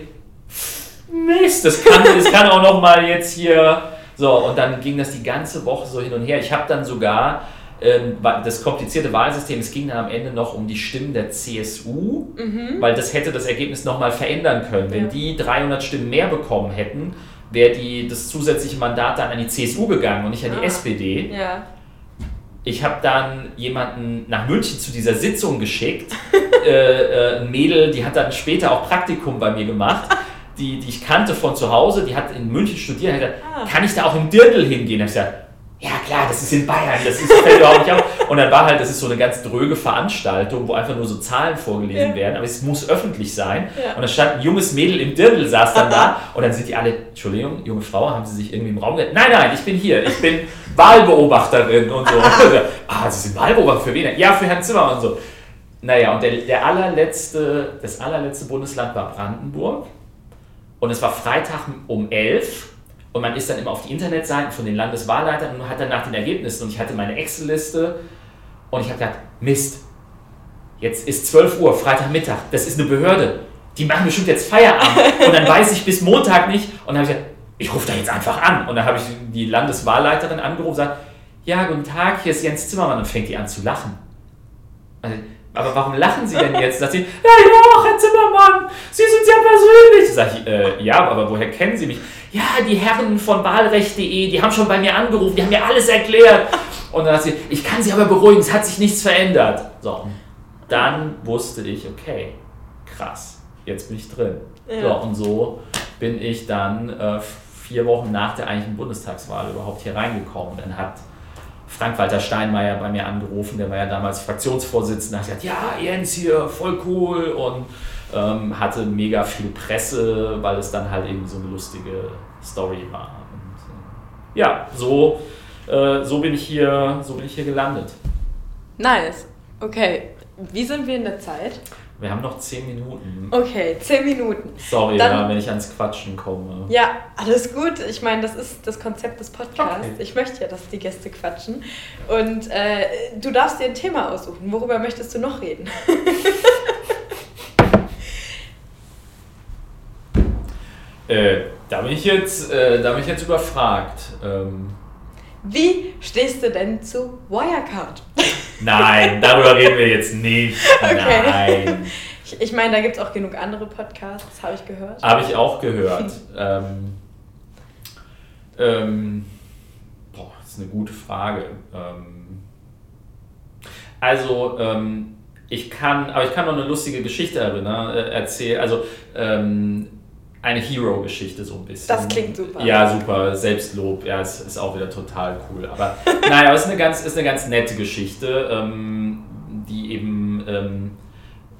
Mist, 1.11 1.65
das 1.65 1.83
kann, 1.83 2.03
das 2.03 2.31
kann 2.31 2.49
auch 2.49 2.61
nochmal 2.61 3.07
jetzt 3.07 3.33
hier... 3.33 3.83
So, 4.15 4.47
und 4.47 4.57
dann 4.57 4.81
ging 4.81 4.97
das 4.97 5.11
die 5.11 5.23
ganze 5.23 5.63
Woche 5.65 5.87
so 5.87 6.01
hin 6.01 6.11
und 6.11 6.25
her. 6.25 6.39
Ich 6.39 6.51
habe 6.51 6.65
dann 6.67 6.83
sogar 6.83 7.47
ähm, 7.81 8.17
das 8.21 8.63
komplizierte 8.63 9.13
Wahlsystem, 9.13 9.59
es 9.59 9.71
ging 9.71 9.87
dann 9.87 10.05
am 10.05 10.11
Ende 10.11 10.31
noch 10.31 10.53
um 10.53 10.67
die 10.67 10.75
Stimmen 10.75 11.13
der 11.13 11.31
CSU, 11.31 12.27
mhm. 12.35 12.81
weil 12.81 12.93
das 12.93 13.13
hätte 13.13 13.31
das 13.31 13.45
Ergebnis 13.45 13.85
nochmal 13.85 14.11
verändern 14.11 14.65
können. 14.69 14.91
Wenn 14.91 15.05
ja. 15.05 15.09
die 15.09 15.37
300 15.37 15.81
Stimmen 15.81 16.09
mehr 16.09 16.27
bekommen 16.27 16.71
hätten, 16.71 17.13
wäre 17.51 17.73
das 18.09 18.27
zusätzliche 18.27 18.75
Mandat 18.75 19.17
dann 19.17 19.31
an 19.31 19.37
die 19.37 19.47
CSU 19.47 19.87
gegangen 19.87 20.25
und 20.25 20.31
nicht 20.31 20.43
an 20.45 20.51
die 20.51 20.63
ah. 20.63 20.67
SPD. 20.67 21.31
Ja. 21.33 21.63
Ich 22.63 22.83
habe 22.83 22.95
dann 23.01 23.51
jemanden 23.55 24.25
nach 24.27 24.47
München 24.47 24.79
zu 24.79 24.91
dieser 24.91 25.13
Sitzung 25.13 25.59
geschickt, 25.59 26.13
äh, 26.65 26.69
äh, 26.69 27.39
ein 27.39 27.51
Mädel, 27.51 27.91
die 27.91 28.05
hat 28.05 28.15
dann 28.15 28.31
später 28.31 28.71
auch 28.71 28.87
Praktikum 28.87 29.39
bei 29.39 29.51
mir 29.51 29.65
gemacht. 29.65 30.09
Die, 30.57 30.77
die 30.79 30.89
ich 30.89 31.05
kannte 31.05 31.33
von 31.33 31.55
zu 31.55 31.71
Hause, 31.71 32.03
die 32.05 32.13
hat 32.13 32.35
in 32.35 32.51
München 32.51 32.75
studiert, 32.75 33.13
hat 33.13 33.21
gesagt, 33.21 33.41
ah. 33.55 33.65
kann 33.65 33.81
ich 33.85 33.95
da 33.95 34.03
auch 34.03 34.15
im 34.15 34.29
Dirndl 34.29 34.65
hingehen? 34.65 34.99
Da 34.99 35.05
ich 35.05 35.11
gesagt, 35.11 35.33
ja 35.79 35.91
klar, 36.05 36.25
das 36.27 36.41
ist 36.43 36.51
in 36.51 36.67
Bayern, 36.67 36.99
das 37.05 37.21
ist, 37.21 37.31
fällt 37.31 37.59
überhaupt 37.59 37.85
nicht 37.85 37.91
auf. 37.93 38.29
Und 38.29 38.37
dann 38.37 38.51
war 38.51 38.65
halt, 38.65 38.81
das 38.81 38.89
ist 38.89 38.99
so 38.99 39.05
eine 39.05 39.15
ganz 39.15 39.41
dröge 39.41 39.77
Veranstaltung, 39.77 40.67
wo 40.67 40.73
einfach 40.73 40.95
nur 40.95 41.07
so 41.07 41.17
Zahlen 41.19 41.55
vorgelesen 41.55 42.09
ja. 42.09 42.15
werden, 42.15 42.35
aber 42.35 42.43
es 42.43 42.61
muss 42.61 42.89
öffentlich 42.89 43.33
sein. 43.33 43.69
Ja. 43.81 43.95
Und 43.95 44.01
da 44.01 44.07
stand 44.09 44.35
ein 44.35 44.41
junges 44.41 44.73
Mädel 44.73 44.99
im 44.99 45.15
Dirndl, 45.15 45.47
saß 45.47 45.73
dann 45.73 45.89
da 45.89 46.19
und 46.33 46.43
dann 46.43 46.51
sind 46.51 46.67
die 46.67 46.75
alle, 46.75 46.95
Entschuldigung, 47.09 47.63
junge 47.63 47.81
Frau, 47.81 48.09
haben 48.09 48.25
sie 48.25 48.35
sich 48.35 48.53
irgendwie 48.53 48.71
im 48.71 48.77
Raum 48.77 48.97
gesagt, 48.97 49.13
nein, 49.13 49.27
nein, 49.31 49.51
ich 49.53 49.61
bin 49.61 49.77
hier, 49.77 50.05
ich 50.05 50.19
bin 50.21 50.39
Wahlbeobachterin 50.79 51.89
und 51.89 52.09
so. 52.09 52.15
ah, 52.87 53.11
Sie 53.11 53.27
sind 53.27 53.39
Wahlbeobachter 53.39 53.81
für 53.81 53.93
wen? 53.93 54.17
Ja, 54.17 54.33
für 54.33 54.45
Herrn 54.45 54.63
Zimmer 54.63 54.93
und 54.93 55.01
so. 55.01 55.17
Naja, 55.81 56.15
und 56.15 56.23
der, 56.23 56.31
der 56.31 56.65
allerletzte, 56.65 57.77
das 57.81 58.01
allerletzte 58.01 58.45
Bundesland 58.45 58.95
war 58.95 59.13
Brandenburg. 59.13 59.85
Und 60.79 60.89
es 60.89 61.01
war 61.01 61.11
Freitag 61.11 61.59
um 61.87 62.09
11 62.09 62.69
und 63.11 63.21
man 63.21 63.35
ist 63.35 63.49
dann 63.49 63.59
immer 63.59 63.71
auf 63.71 63.85
die 63.85 63.91
Internetseiten 63.91 64.51
von 64.51 64.65
den 64.65 64.75
Landeswahlleitern 64.75 65.59
und 65.59 65.67
hat 65.67 65.79
dann 65.79 65.89
nach 65.89 66.03
den 66.03 66.13
Ergebnissen 66.13 66.63
und 66.63 66.69
ich 66.69 66.79
hatte 66.79 66.93
meine 66.93 67.15
Excel-Liste 67.15 67.99
und 68.69 68.81
ich 68.81 68.87
habe 68.87 68.99
gedacht, 68.99 69.19
Mist, 69.41 69.79
jetzt 70.79 71.07
ist 71.07 71.27
12 71.27 71.59
Uhr, 71.59 71.73
Freitagmittag, 71.73 72.37
das 72.51 72.67
ist 72.67 72.79
eine 72.79 72.87
Behörde, 72.87 73.41
die 73.77 73.85
machen 73.85 74.05
bestimmt 74.05 74.27
jetzt 74.27 74.49
Feierabend 74.49 75.25
und 75.25 75.33
dann 75.33 75.47
weiß 75.47 75.71
ich 75.71 75.83
bis 75.83 76.01
Montag 76.01 76.47
nicht 76.49 76.69
und 76.85 76.95
dann 76.95 76.99
habe 76.99 77.11
ich 77.11 77.17
gesagt, 77.17 77.25
ich 77.59 77.73
rufe 77.73 77.85
da 77.85 77.93
jetzt 77.93 78.09
einfach 78.09 78.41
an 78.41 78.67
und 78.67 78.75
dann 78.75 78.85
habe 78.85 78.97
ich 78.97 79.03
die 79.31 79.45
Landeswahlleiterin 79.45 80.39
angerufen 80.39 80.69
und 80.69 80.75
gesagt, 80.75 80.97
ja, 81.45 81.65
guten 81.65 81.83
Tag, 81.83 82.23
hier 82.23 82.31
ist 82.31 82.43
Jens 82.43 82.69
Zimmermann 82.69 82.99
und 82.99 83.05
fängt 83.05 83.27
die 83.27 83.37
an 83.37 83.47
zu 83.47 83.61
lachen. 83.63 83.97
Also, 85.01 85.15
aber 85.53 85.75
warum 85.75 85.93
lachen 85.95 86.25
Sie 86.25 86.37
denn 86.37 86.55
jetzt? 86.55 86.79
Sagt 86.79 86.93
sie, 86.93 86.99
ja, 86.99 87.05
ja, 87.05 87.83
Herr 87.83 87.97
Zimmermann, 87.97 88.71
Sie 88.91 89.03
sind 89.03 89.27
ja 89.27 89.35
persönlich. 89.41 90.13
Sag 90.13 90.33
ich, 90.33 90.47
äh, 90.47 90.83
ja, 90.83 91.09
aber 91.09 91.29
woher 91.29 91.51
kennen 91.51 91.75
Sie 91.75 91.87
mich? 91.87 91.97
Ja, 92.31 92.43
die 92.67 92.75
Herren 92.75 93.17
von 93.17 93.43
Wahlrecht.de, 93.43 94.29
die 94.29 94.41
haben 94.41 94.51
schon 94.51 94.67
bei 94.67 94.77
mir 94.77 94.95
angerufen, 94.95 95.35
die 95.35 95.41
haben 95.41 95.49
mir 95.49 95.63
alles 95.63 95.89
erklärt. 95.89 96.47
Und 96.91 97.05
dann 97.05 97.15
sagt 97.15 97.23
sie, 97.23 97.33
ich 97.49 97.63
kann 97.63 97.81
Sie 97.81 97.91
aber 97.91 98.05
beruhigen, 98.05 98.39
es 98.39 98.53
hat 98.53 98.65
sich 98.65 98.77
nichts 98.77 99.01
verändert. 99.01 99.61
So, 99.81 100.07
dann 100.67 101.15
wusste 101.23 101.61
ich, 101.61 101.85
okay, 101.87 102.35
krass, 102.85 103.41
jetzt 103.65 103.89
bin 103.89 103.97
ich 103.97 104.09
drin. 104.09 104.37
Ja. 104.67 104.81
So, 104.81 105.07
und 105.07 105.15
so 105.15 105.59
bin 105.99 106.21
ich 106.21 106.47
dann 106.47 106.89
äh, 106.89 107.19
vier 107.69 107.85
Wochen 107.85 108.11
nach 108.11 108.35
der 108.35 108.47
eigentlichen 108.47 108.75
Bundestagswahl 108.77 109.51
überhaupt 109.51 109.83
hier 109.83 109.95
reingekommen. 109.95 110.57
Dann 110.57 110.75
hat 110.75 110.95
Frank-Walter 111.67 112.19
Steinmeier 112.19 112.77
bei 112.77 112.89
mir 112.89 113.05
angerufen, 113.05 113.59
der 113.59 113.69
war 113.69 113.77
ja 113.77 113.85
damals 113.85 114.21
Fraktionsvorsitzender, 114.21 115.19
hat 115.19 115.25
gesagt, 115.25 115.43
ja, 115.43 115.75
Jens 115.79 116.13
hier, 116.13 116.47
voll 116.47 116.81
cool 116.83 117.25
und 117.25 117.67
ähm, 118.11 118.59
hatte 118.59 118.87
mega 118.87 119.23
viel 119.23 119.51
Presse, 119.51 120.41
weil 120.41 120.57
es 120.57 120.71
dann 120.71 120.89
halt 120.89 121.07
eben 121.07 121.27
so 121.27 121.37
eine 121.37 121.45
lustige 121.45 122.09
Story 122.43 122.87
war. 122.89 123.11
Und, 123.31 124.35
äh, 124.35 124.39
ja, 124.39 124.67
so, 124.75 125.21
äh, 125.67 126.03
so, 126.03 126.19
bin 126.21 126.33
ich 126.33 126.47
hier, 126.47 126.97
so 127.03 127.13
bin 127.13 127.25
ich 127.27 127.35
hier 127.35 127.45
gelandet. 127.45 127.93
Nice. 128.79 129.27
Okay. 129.59 130.09
Wie 130.51 130.65
sind 130.65 130.87
wir 130.87 130.95
in 130.95 131.03
der 131.03 131.19
Zeit? 131.19 131.59
Wir 131.99 132.11
haben 132.11 132.21
noch 132.21 132.39
zehn 132.39 132.65
Minuten. 132.65 133.27
Okay, 133.29 133.75
zehn 133.81 134.05
Minuten. 134.05 134.53
Sorry, 134.57 134.97
Dann, 134.97 135.11
ja, 135.11 135.27
wenn 135.27 135.37
ich 135.37 135.49
ans 135.49 135.75
Quatschen 135.75 136.15
komme. 136.15 136.65
Ja, 136.69 136.91
alles 137.17 137.53
gut. 137.53 137.73
Ich 137.89 138.01
meine, 138.01 138.21
das 138.21 138.35
ist 138.35 138.65
das 138.65 138.79
Konzept 138.79 139.19
des 139.19 139.29
Podcasts. 139.29 139.85
Okay. 139.85 139.95
Ich 139.99 140.15
möchte 140.15 140.41
ja, 140.41 140.47
dass 140.47 140.69
die 140.69 140.79
Gäste 140.79 141.09
quatschen. 141.09 141.61
Und 142.07 142.49
äh, 142.51 142.85
du 143.19 143.31
darfst 143.31 143.59
dir 143.59 143.65
ein 143.65 143.73
Thema 143.73 144.13
aussuchen. 144.13 144.49
Worüber 144.49 144.79
möchtest 144.79 145.13
du 145.13 145.19
noch 145.19 145.41
reden? 145.41 145.69
äh, 151.09 151.41
da 151.67 151.81
bin 151.81 151.91
ich 151.91 152.05
jetzt, 152.05 152.49
äh, 152.49 152.81
da 152.81 152.93
bin 152.93 153.01
ich 153.01 153.07
jetzt 153.07 153.23
überfragt. 153.23 154.03
Ähm, 154.23 154.69
Wie 155.43 155.93
stehst 156.01 156.43
du 156.43 156.51
denn 156.51 156.81
zu 156.81 157.19
Wirecard? 157.29 158.01
Nein, 158.61 159.21
darüber 159.21 159.55
reden 159.55 159.77
wir 159.77 159.87
jetzt 159.87 160.13
nicht. 160.15 160.57
Okay. 160.81 160.97
Nein. 161.25 161.85
Ich, 162.25 162.41
ich 162.41 162.51
meine, 162.53 162.71
da 162.73 162.81
gibt 162.81 162.95
es 162.97 163.01
auch 163.01 163.11
genug 163.11 163.35
andere 163.35 163.65
Podcasts, 163.65 164.43
habe 164.43 164.53
ich 164.55 164.65
gehört. 164.65 165.01
Habe 165.01 165.23
ich 165.23 165.35
auch 165.35 165.59
gehört. 165.59 166.11
ähm, 166.37 166.93
ähm, 168.57 169.25
boah, 170.13 170.31
das 170.39 170.51
ist 170.51 170.59
eine 170.59 170.67
gute 170.67 170.93
Frage. 170.93 171.45
Ähm, 171.73 172.43
also, 173.99 174.57
ähm, 174.59 175.17
ich 175.49 175.69
kann, 175.69 176.09
aber 176.11 176.25
ich 176.25 176.33
kann 176.33 176.45
noch 176.45 176.53
eine 176.53 176.65
lustige 176.65 177.01
Geschichte 177.01 177.39
erinnern, 177.39 177.95
äh, 177.95 178.09
erzählen. 178.09 178.61
Also, 178.61 178.83
ähm, 179.15 179.87
eine 180.41 180.59
Hero-Geschichte 180.59 181.43
so 181.43 181.55
ein 181.55 181.65
bisschen. 181.65 181.95
Das 181.95 182.07
klingt 182.07 182.35
super. 182.35 182.63
Ja, 182.63 182.97
super. 182.97 183.35
Selbstlob, 183.35 184.05
ja, 184.05 184.21
es 184.21 184.39
ist 184.41 184.57
auch 184.57 184.75
wieder 184.75 184.89
total 184.89 185.39
cool. 185.51 185.65
Aber 185.65 185.97
naja, 186.29 186.47
aber 186.47 186.53
es 186.53 186.61
ist 186.61 186.67
eine 186.67 186.77
ganz, 186.77 187.05
ist 187.05 187.17
eine 187.17 187.25
ganz 187.27 187.47
nette 187.47 187.75
Geschichte, 187.75 188.49
ähm, 188.51 189.23
die 189.67 189.93
eben 189.93 190.43
ähm, 190.47 190.91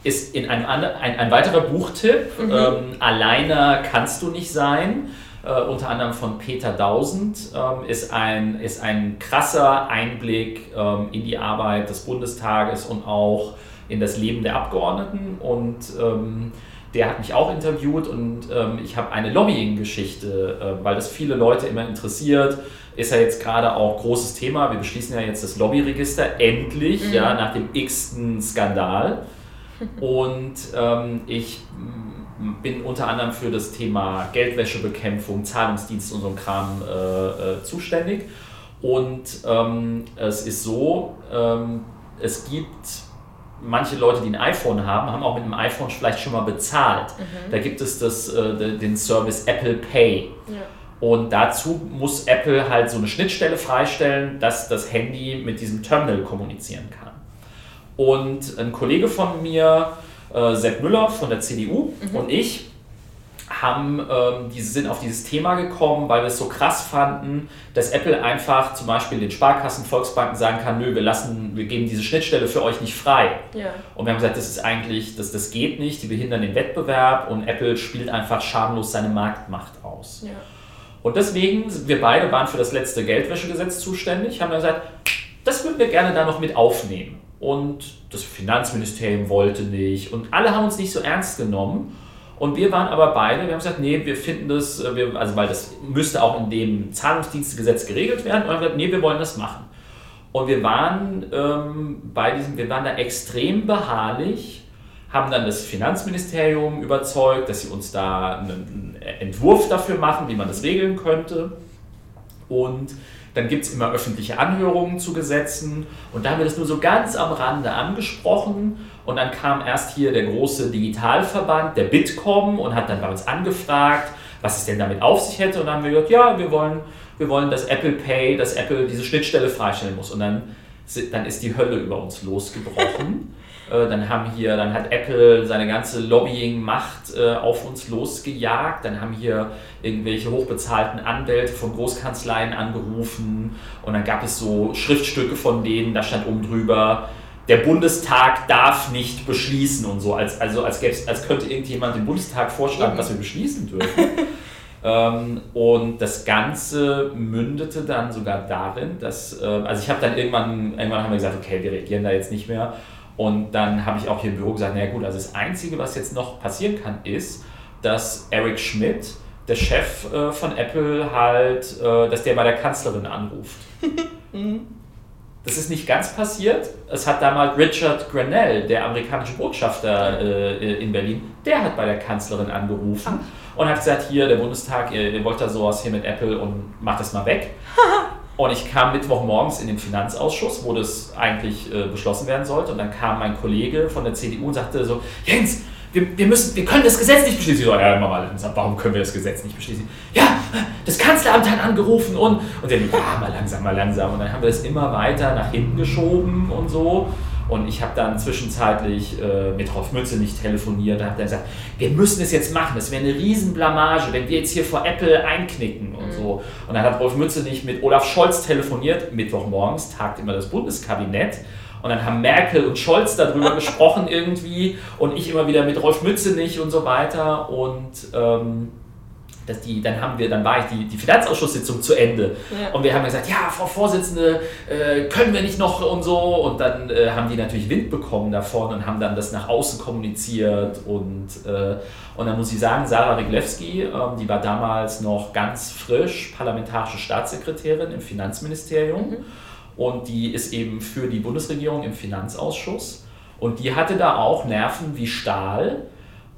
ist 0.03 0.33
in 0.33 0.49
einem 0.49 0.65
ein, 0.65 1.19
ein 1.19 1.31
weiterer 1.31 1.61
Buchtipp. 1.61 2.39
Mhm. 2.39 2.51
Ähm, 2.51 2.75
Alleiner 2.99 3.81
kannst 3.81 4.21
du 4.21 4.29
nicht 4.29 4.51
sein. 4.51 5.09
Äh, 5.43 5.61
unter 5.61 5.89
anderem 5.89 6.13
von 6.13 6.37
Peter 6.37 6.73
Dausend, 6.73 7.37
ähm, 7.55 7.85
ist, 7.87 8.11
ein, 8.11 8.59
ist 8.59 8.81
ein 8.83 9.19
krasser 9.19 9.87
Einblick 9.87 10.73
ähm, 10.75 11.07
in 11.13 11.23
die 11.23 11.37
Arbeit 11.37 11.89
des 11.89 12.01
Bundestages 12.01 12.85
und 12.85 13.07
auch 13.07 13.53
in 13.87 14.01
das 14.01 14.17
Leben 14.17 14.43
der 14.43 14.57
Abgeordneten 14.57 15.37
und 15.39 15.77
ähm, 15.99 16.51
der 16.93 17.09
hat 17.09 17.19
mich 17.19 17.33
auch 17.33 17.51
interviewt 17.53 18.07
und 18.07 18.41
ähm, 18.51 18.79
ich 18.83 18.97
habe 18.97 19.11
eine 19.11 19.31
Lobbying-Geschichte, 19.31 20.77
äh, 20.79 20.83
weil 20.83 20.95
das 20.95 21.07
viele 21.07 21.35
Leute 21.35 21.67
immer 21.67 21.87
interessiert. 21.87 22.57
Ist 22.95 23.11
ja 23.11 23.19
jetzt 23.19 23.41
gerade 23.41 23.75
auch 23.75 24.01
großes 24.01 24.33
Thema. 24.33 24.71
Wir 24.71 24.79
beschließen 24.79 25.15
ja 25.15 25.21
jetzt 25.21 25.43
das 25.43 25.57
Lobbyregister 25.57 26.39
endlich, 26.39 27.07
mhm. 27.07 27.13
ja, 27.13 27.33
nach 27.35 27.53
dem 27.53 27.69
x-ten 27.73 28.41
Skandal. 28.41 29.23
Und 30.01 30.55
ähm, 30.75 31.21
ich 31.27 31.61
bin 32.63 32.81
unter 32.83 33.07
anderem 33.07 33.31
für 33.31 33.51
das 33.51 33.71
Thema 33.71 34.29
Geldwäschebekämpfung, 34.33 35.43
Zahlungsdienst 35.43 36.13
und 36.13 36.21
so 36.21 36.27
ein 36.29 36.35
Kram 36.35 36.81
äh, 36.81 37.53
äh, 37.53 37.63
zuständig. 37.63 38.23
Und 38.81 39.23
ähm, 39.45 40.05
es 40.15 40.47
ist 40.47 40.63
so, 40.63 41.15
ähm, 41.31 41.81
es 42.21 42.49
gibt 42.49 43.08
manche 43.61 43.95
Leute, 43.95 44.21
die 44.21 44.29
ein 44.29 44.35
iPhone 44.35 44.85
haben, 44.85 45.11
haben 45.11 45.23
auch 45.23 45.35
mit 45.35 45.43
einem 45.43 45.53
iPhone 45.53 45.89
vielleicht 45.89 46.19
schon 46.19 46.33
mal 46.33 46.41
bezahlt. 46.41 47.13
Mhm. 47.17 47.51
Da 47.51 47.59
gibt 47.59 47.81
es 47.81 47.99
das, 47.99 48.29
äh, 48.29 48.77
den 48.77 48.95
Service 48.97 49.43
Apple 49.45 49.75
Pay. 49.75 50.29
Ja. 50.47 50.61
Und 50.99 51.31
dazu 51.31 51.79
muss 51.89 52.25
Apple 52.25 52.67
halt 52.67 52.89
so 52.89 52.97
eine 52.97 53.07
Schnittstelle 53.07 53.57
freistellen, 53.57 54.39
dass 54.39 54.67
das 54.67 54.91
Handy 54.91 55.41
mit 55.43 55.61
diesem 55.61 55.81
Terminal 55.81 56.23
kommunizieren 56.23 56.89
kann. 56.89 57.13
Und 57.95 58.57
ein 58.57 58.71
Kollege 58.71 59.07
von 59.07 59.41
mir, 59.41 59.93
äh, 60.33 60.55
Sepp 60.55 60.81
Müller 60.81 61.09
von 61.09 61.29
der 61.29 61.39
CDU 61.39 61.93
mhm. 62.01 62.15
und 62.15 62.29
ich, 62.29 62.68
haben, 63.61 63.99
ähm, 63.99 64.49
die 64.53 64.61
sind 64.61 64.87
auf 64.87 64.99
dieses 64.99 65.23
Thema 65.23 65.55
gekommen, 65.55 66.07
weil 66.07 66.21
wir 66.21 66.27
es 66.27 66.37
so 66.37 66.47
krass 66.47 66.87
fanden, 66.87 67.49
dass 67.73 67.91
Apple 67.91 68.21
einfach 68.23 68.73
zum 68.73 68.87
Beispiel 68.87 69.19
den 69.19 69.31
Sparkassen, 69.31 69.85
Volksbanken 69.85 70.35
sagen 70.35 70.59
kann, 70.63 70.79
nö, 70.79 70.95
wir 70.95 71.01
lassen, 71.01 71.51
wir 71.55 71.65
geben 71.65 71.87
diese 71.87 72.03
Schnittstelle 72.03 72.47
für 72.47 72.63
euch 72.63 72.81
nicht 72.81 72.93
frei. 72.93 73.39
Ja. 73.53 73.67
Und 73.95 74.05
wir 74.05 74.13
haben 74.13 74.19
gesagt, 74.19 74.37
das 74.37 74.49
ist 74.49 74.63
eigentlich, 74.63 75.15
das, 75.15 75.31
das 75.31 75.51
geht 75.51 75.79
nicht, 75.79 76.01
die 76.03 76.07
behindern 76.07 76.41
den 76.41 76.55
Wettbewerb 76.55 77.29
und 77.29 77.47
Apple 77.47 77.75
spielt 77.77 78.09
einfach 78.09 78.41
schamlos 78.41 78.91
seine 78.91 79.09
Marktmacht 79.09 79.83
aus. 79.83 80.23
Ja. 80.25 80.31
Und 81.01 81.15
deswegen, 81.15 81.65
wir 81.87 82.01
beide 82.01 82.31
waren 82.31 82.47
für 82.47 82.57
das 82.57 82.71
letzte 82.71 83.05
Geldwäschegesetz 83.05 83.79
zuständig, 83.79 84.41
haben 84.41 84.51
dann 84.51 84.61
gesagt, 84.61 84.81
das 85.43 85.63
würden 85.63 85.79
wir 85.79 85.87
gerne 85.87 86.13
da 86.13 86.25
noch 86.25 86.39
mit 86.39 86.55
aufnehmen. 86.55 87.19
Und 87.39 87.93
das 88.11 88.23
Finanzministerium 88.23 89.29
wollte 89.29 89.63
nicht 89.63 90.11
und 90.11 90.27
alle 90.31 90.53
haben 90.53 90.65
uns 90.65 90.77
nicht 90.77 90.91
so 90.91 90.99
ernst 90.99 91.37
genommen. 91.37 91.95
Und 92.39 92.55
wir 92.55 92.71
waren 92.71 92.87
aber 92.87 93.07
beide, 93.13 93.43
wir 93.43 93.51
haben 93.51 93.59
gesagt, 93.59 93.79
nee, 93.79 94.01
wir 94.05 94.15
finden 94.15 94.47
das, 94.47 94.79
äh, 94.79 94.95
wir, 94.95 95.15
also 95.15 95.35
weil 95.35 95.47
das 95.47 95.75
müsste 95.87 96.23
auch 96.23 96.39
in 96.39 96.49
dem 96.49 96.93
Zahlungsdienstgesetz 96.93 97.85
geregelt 97.85 98.23
werden. 98.23 98.43
Und 98.43 98.47
wir 98.47 98.53
haben 98.53 98.61
gesagt, 98.61 98.77
nee, 98.77 98.91
wir 98.91 99.01
wollen 99.01 99.19
das 99.19 99.37
machen. 99.37 99.65
Und 100.31 100.47
wir 100.47 100.63
waren 100.63 101.25
ähm, 101.33 102.01
bei 102.13 102.31
diesem, 102.31 102.55
wir 102.55 102.69
waren 102.69 102.85
da 102.85 102.95
extrem 102.95 103.67
beharrlich, 103.67 104.63
haben 105.11 105.31
dann 105.31 105.45
das 105.45 105.65
Finanzministerium 105.65 106.81
überzeugt, 106.81 107.49
dass 107.49 107.63
sie 107.63 107.69
uns 107.69 107.91
da 107.91 108.39
einen 108.39 108.97
Entwurf 109.19 109.67
dafür 109.67 109.97
machen, 109.97 110.27
wie 110.27 110.35
man 110.35 110.47
das 110.47 110.63
regeln 110.63 110.95
könnte. 110.95 111.51
Und 112.47 112.93
dann 113.33 113.47
gibt 113.47 113.65
es 113.65 113.73
immer 113.73 113.91
öffentliche 113.91 114.39
Anhörungen 114.39 114.99
zu 114.99 115.13
Gesetzen. 115.13 115.85
Und 116.13 116.25
da 116.25 116.31
haben 116.31 116.39
wir 116.39 116.45
das 116.45 116.57
nur 116.57 116.65
so 116.65 116.79
ganz 116.79 117.15
am 117.15 117.31
Rande 117.31 117.71
angesprochen. 117.71 118.77
Und 119.05 119.15
dann 119.15 119.31
kam 119.31 119.65
erst 119.65 119.95
hier 119.95 120.11
der 120.11 120.25
große 120.25 120.71
Digitalverband, 120.71 121.77
der 121.77 121.85
Bitkom, 121.85 122.59
und 122.59 122.75
hat 122.75 122.89
dann 122.89 123.01
bei 123.01 123.09
uns 123.09 123.27
angefragt, 123.27 124.11
was 124.41 124.57
es 124.59 124.65
denn 124.65 124.79
damit 124.79 125.01
auf 125.01 125.21
sich 125.21 125.39
hätte. 125.39 125.59
Und 125.59 125.67
dann 125.67 125.77
haben 125.77 125.83
wir 125.83 125.91
gesagt, 125.91 126.09
ja, 126.09 126.37
wir 126.37 126.51
wollen, 126.51 126.79
wir 127.17 127.29
wollen, 127.29 127.51
dass 127.51 127.65
Apple 127.65 127.93
Pay, 127.93 128.37
dass 128.37 128.53
Apple 128.53 128.87
diese 128.87 129.03
Schnittstelle 129.03 129.49
freistellen 129.49 129.95
muss. 129.95 130.11
Und 130.11 130.19
dann, 130.19 130.55
dann 131.11 131.25
ist 131.25 131.43
die 131.43 131.55
Hölle 131.55 131.77
über 131.77 132.01
uns 132.01 132.23
losgebrochen. 132.23 133.35
Äh, 133.69 133.87
dann 133.87 134.09
haben 134.09 134.31
hier, 134.35 134.57
dann 134.57 134.73
hat 134.73 134.91
Apple 134.91 135.45
seine 135.45 135.67
ganze 135.67 136.01
Lobbying-Macht 136.01 137.15
äh, 137.15 137.35
auf 137.35 137.67
uns 137.67 137.87
losgejagt. 137.89 138.85
Dann 138.85 138.99
haben 138.99 139.13
hier 139.13 139.51
irgendwelche 139.81 140.31
hochbezahlten 140.31 140.99
Anwälte 140.99 141.53
von 141.53 141.73
Großkanzleien 141.73 142.53
angerufen 142.53 143.55
und 143.83 143.93
dann 143.93 144.03
gab 144.03 144.23
es 144.23 144.39
so 144.39 144.73
Schriftstücke 144.73 145.35
von 145.35 145.63
denen, 145.63 145.93
da 145.93 146.03
stand 146.03 146.27
oben 146.27 146.41
drüber, 146.41 147.09
der 147.47 147.57
Bundestag 147.57 148.47
darf 148.47 148.91
nicht 148.91 149.25
beschließen 149.25 149.85
und 149.85 149.99
so, 150.01 150.13
als, 150.13 150.39
also 150.39 150.63
als, 150.63 150.83
als 151.07 151.27
könnte 151.27 151.47
irgendjemand 151.47 151.95
dem 151.95 152.05
Bundestag 152.05 152.51
vorschlagen, 152.51 152.95
was 152.97 153.09
wir 153.09 153.17
beschließen 153.17 153.67
dürfen. 153.67 154.03
ähm, 154.83 155.41
und 155.53 155.99
das 155.99 156.25
Ganze 156.25 157.11
mündete 157.15 157.81
dann 157.81 158.11
sogar 158.11 158.45
darin, 158.47 158.99
dass, 158.99 159.41
äh, 159.41 159.45
also 159.45 159.81
ich 159.81 159.89
habe 159.89 159.99
dann 159.99 160.15
irgendwann, 160.15 160.77
irgendwann 160.77 161.03
haben 161.03 161.11
wir 161.11 161.17
gesagt, 161.17 161.37
okay, 161.43 161.63
wir 161.63 161.71
reagieren 161.71 162.03
da 162.03 162.11
jetzt 162.11 162.31
nicht 162.31 162.47
mehr. 162.47 162.73
Und 163.19 163.51
dann 163.51 163.85
habe 163.85 163.99
ich 163.99 164.07
auch 164.07 164.21
hier 164.21 164.29
im 164.29 164.37
Büro 164.37 164.53
gesagt, 164.53 164.75
naja 164.75 164.93
gut, 164.93 165.03
also 165.03 165.17
das 165.17 165.35
Einzige, 165.35 165.77
was 165.77 165.93
jetzt 165.95 166.13
noch 166.13 166.39
passieren 166.39 166.81
kann, 166.81 166.99
ist, 167.03 167.43
dass 167.81 168.29
Eric 168.31 168.57
Schmidt, 168.57 169.13
der 169.45 169.55
Chef 169.55 170.09
äh, 170.13 170.31
von 170.31 170.57
Apple, 170.57 171.11
halt, 171.11 171.81
äh, 171.81 172.09
dass 172.09 172.23
der 172.23 172.33
bei 172.35 172.45
der 172.45 172.55
Kanzlerin 172.55 173.05
anruft. 173.05 173.57
Mhm. 174.31 174.67
Das 175.43 175.57
ist 175.57 175.71
nicht 175.71 175.87
ganz 175.87 176.15
passiert. 176.15 176.69
Es 176.87 177.07
hat 177.07 177.19
damals 177.19 177.57
Richard 177.57 178.11
Grenell, 178.11 178.67
der 178.67 178.85
amerikanische 178.85 179.33
Botschafter 179.33 180.21
äh, 180.21 180.75
in 180.75 180.91
Berlin, 180.91 181.31
der 181.43 181.63
hat 181.63 181.75
bei 181.75 181.85
der 181.85 181.97
Kanzlerin 181.97 182.51
angerufen 182.51 183.19
und 183.55 183.67
hat 183.67 183.77
gesagt, 183.77 184.03
hier, 184.11 184.27
der 184.27 184.35
Bundestag, 184.35 184.91
ihr, 184.93 185.11
ihr 185.11 185.23
wollt 185.23 185.41
da 185.41 185.49
sowas 185.49 185.81
hier 185.81 185.91
mit 185.91 186.05
Apple 186.05 186.37
und 186.37 186.79
macht 186.79 186.99
das 186.99 187.11
mal 187.13 187.25
weg. 187.25 187.55
und 188.39 188.53
ich 188.53 188.71
kam 188.71 188.93
Mittwochmorgens 188.93 189.59
in 189.59 189.67
den 189.67 189.77
Finanzausschuss, 189.77 190.63
wo 190.63 190.71
das 190.71 191.11
eigentlich 191.17 191.73
äh, 191.73 191.87
beschlossen 191.87 192.25
werden 192.25 192.45
sollte. 192.45 192.71
Und 192.71 192.77
dann 192.77 192.89
kam 192.89 193.19
mein 193.19 193.35
Kollege 193.35 193.89
von 193.89 194.05
der 194.05 194.13
CDU 194.13 194.47
und 194.47 194.53
sagte 194.53 194.85
so, 194.85 195.01
Jens, 195.25 195.63
wir, 195.91 196.17
wir, 196.17 196.25
müssen, 196.25 196.55
wir 196.55 196.63
können 196.63 196.85
das 196.85 196.97
Gesetz 196.97 197.25
nicht 197.25 197.35
beschließen. 197.35 197.59
Ich 197.59 197.69
so, 197.69 197.77
ja, 197.77 197.99
mal, 197.99 198.31
warum 198.55 198.77
können 198.77 198.93
wir 198.93 199.01
das 199.01 199.11
Gesetz 199.11 199.43
nicht 199.43 199.57
beschließen? 199.57 199.85
Ja, 200.13 200.39
das 200.85 200.97
Kanzleramt 200.97 201.51
hat 201.51 201.61
angerufen 201.61 202.15
und, 202.15 202.39
und 202.61 202.71
dann, 202.71 202.89
ja, 202.89 203.19
mal 203.19 203.29
langsam, 203.29 203.61
mal 203.61 203.75
langsam. 203.75 204.13
Und 204.13 204.19
dann 204.19 204.31
haben 204.31 204.41
wir 204.41 204.49
das 204.49 204.61
immer 204.61 204.93
weiter 204.93 205.35
nach 205.35 205.51
hinten 205.51 205.75
geschoben 205.75 206.49
und 206.49 206.69
so. 206.69 207.09
Und 207.49 207.67
ich 207.67 207.81
habe 207.81 207.93
dann 207.95 208.17
zwischenzeitlich 208.19 209.19
äh, 209.21 209.51
mit 209.51 209.73
Rolf 209.73 209.91
Mütze 209.91 210.17
nicht 210.17 210.41
telefoniert 210.41 210.99
und 210.99 211.05
habe 211.05 211.17
dann 211.17 211.25
gesagt, 211.25 211.47
wir 211.77 211.89
müssen 211.89 212.21
es 212.21 212.31
jetzt 212.31 212.53
machen, 212.53 212.73
das 212.75 212.91
wäre 212.91 213.03
eine 213.03 213.13
Riesenblamage, 213.13 214.11
wenn 214.13 214.29
wir 214.29 214.39
jetzt 214.39 214.51
hier 214.51 214.63
vor 214.63 214.85
Apple 214.85 215.25
einknicken 215.25 215.95
und 215.95 216.07
mhm. 216.07 216.11
so. 216.11 216.43
Und 216.67 216.75
dann 216.75 216.83
hat 216.83 216.99
Rolf 216.99 217.15
Mütze 217.15 217.41
nicht 217.41 217.65
mit 217.65 217.81
Olaf 217.81 218.05
Scholz 218.05 218.45
telefoniert, 218.45 219.13
Mittwochmorgens 219.13 219.97
tagt 219.97 220.19
immer 220.19 220.33
das 220.33 220.49
Bundeskabinett. 220.49 221.39
Und 221.81 221.89
dann 221.89 222.05
haben 222.05 222.21
Merkel 222.21 222.65
und 222.65 222.77
Scholz 222.77 223.15
darüber 223.15 223.51
gesprochen 223.55 224.07
irgendwie 224.07 224.77
und 224.97 225.17
ich 225.17 225.31
immer 225.31 225.47
wieder 225.47 225.63
mit 225.63 225.81
Rolf 225.81 226.03
Mütze 226.03 226.35
nicht 226.35 226.59
und 226.59 226.71
so 226.71 226.85
weiter. 226.85 227.49
Und 227.49 227.91
ähm, 228.13 228.69
dass 229.49 229.61
die, 229.61 229.81
dann 229.81 229.99
haben 229.99 230.17
wir, 230.17 230.29
dann 230.29 230.43
war 230.43 230.59
ich 230.59 230.65
die, 230.65 230.85
die 230.85 230.97
Finanzausschusssitzung 230.97 231.81
zu 231.81 231.95
Ende. 231.95 232.35
Ja. 232.51 232.73
Und 232.73 232.83
wir 232.83 232.93
haben 232.93 233.03
gesagt, 233.03 233.27
ja, 233.27 233.49
Frau 233.49 233.65
Vorsitzende, 233.65 234.41
äh, 234.69 235.05
können 235.09 235.33
wir 235.33 235.41
nicht 235.41 235.57
noch 235.57 235.81
und 235.81 236.03
so. 236.03 236.17
Und 236.17 236.59
dann 236.59 236.89
äh, 236.89 237.09
haben 237.09 237.29
die 237.29 237.35
natürlich 237.35 237.69
Wind 237.69 237.89
bekommen 237.89 238.31
davon 238.31 238.73
und 238.73 238.85
haben 238.85 238.99
dann 238.99 239.15
das 239.15 239.31
nach 239.31 239.49
außen 239.49 239.79
kommuniziert. 239.79 240.79
Und, 240.85 241.27
äh, 241.45 241.77
und 242.15 242.27
dann 242.27 242.37
muss 242.37 242.53
ich 242.53 242.59
sagen, 242.59 242.87
Sarah 242.87 243.15
Riglewski, 243.15 243.83
ähm, 243.83 244.17
die 244.19 244.29
war 244.29 244.39
damals 244.39 245.01
noch 245.01 245.33
ganz 245.33 245.71
frisch 245.71 246.33
parlamentarische 246.37 246.97
Staatssekretärin 246.97 247.91
im 247.91 248.01
Finanzministerium. 248.01 249.09
Mhm. 249.09 249.17
Und 249.75 250.07
die 250.07 250.33
ist 250.33 250.53
eben 250.53 250.81
für 250.81 251.07
die 251.07 251.19
Bundesregierung 251.19 251.83
im 251.83 251.93
Finanzausschuss. 251.93 253.05
Und 253.39 253.59
die 253.59 253.73
hatte 253.73 253.95
da 253.95 254.17
auch 254.17 254.45
Nerven 254.45 254.97
wie 254.97 255.07
Stahl 255.07 255.83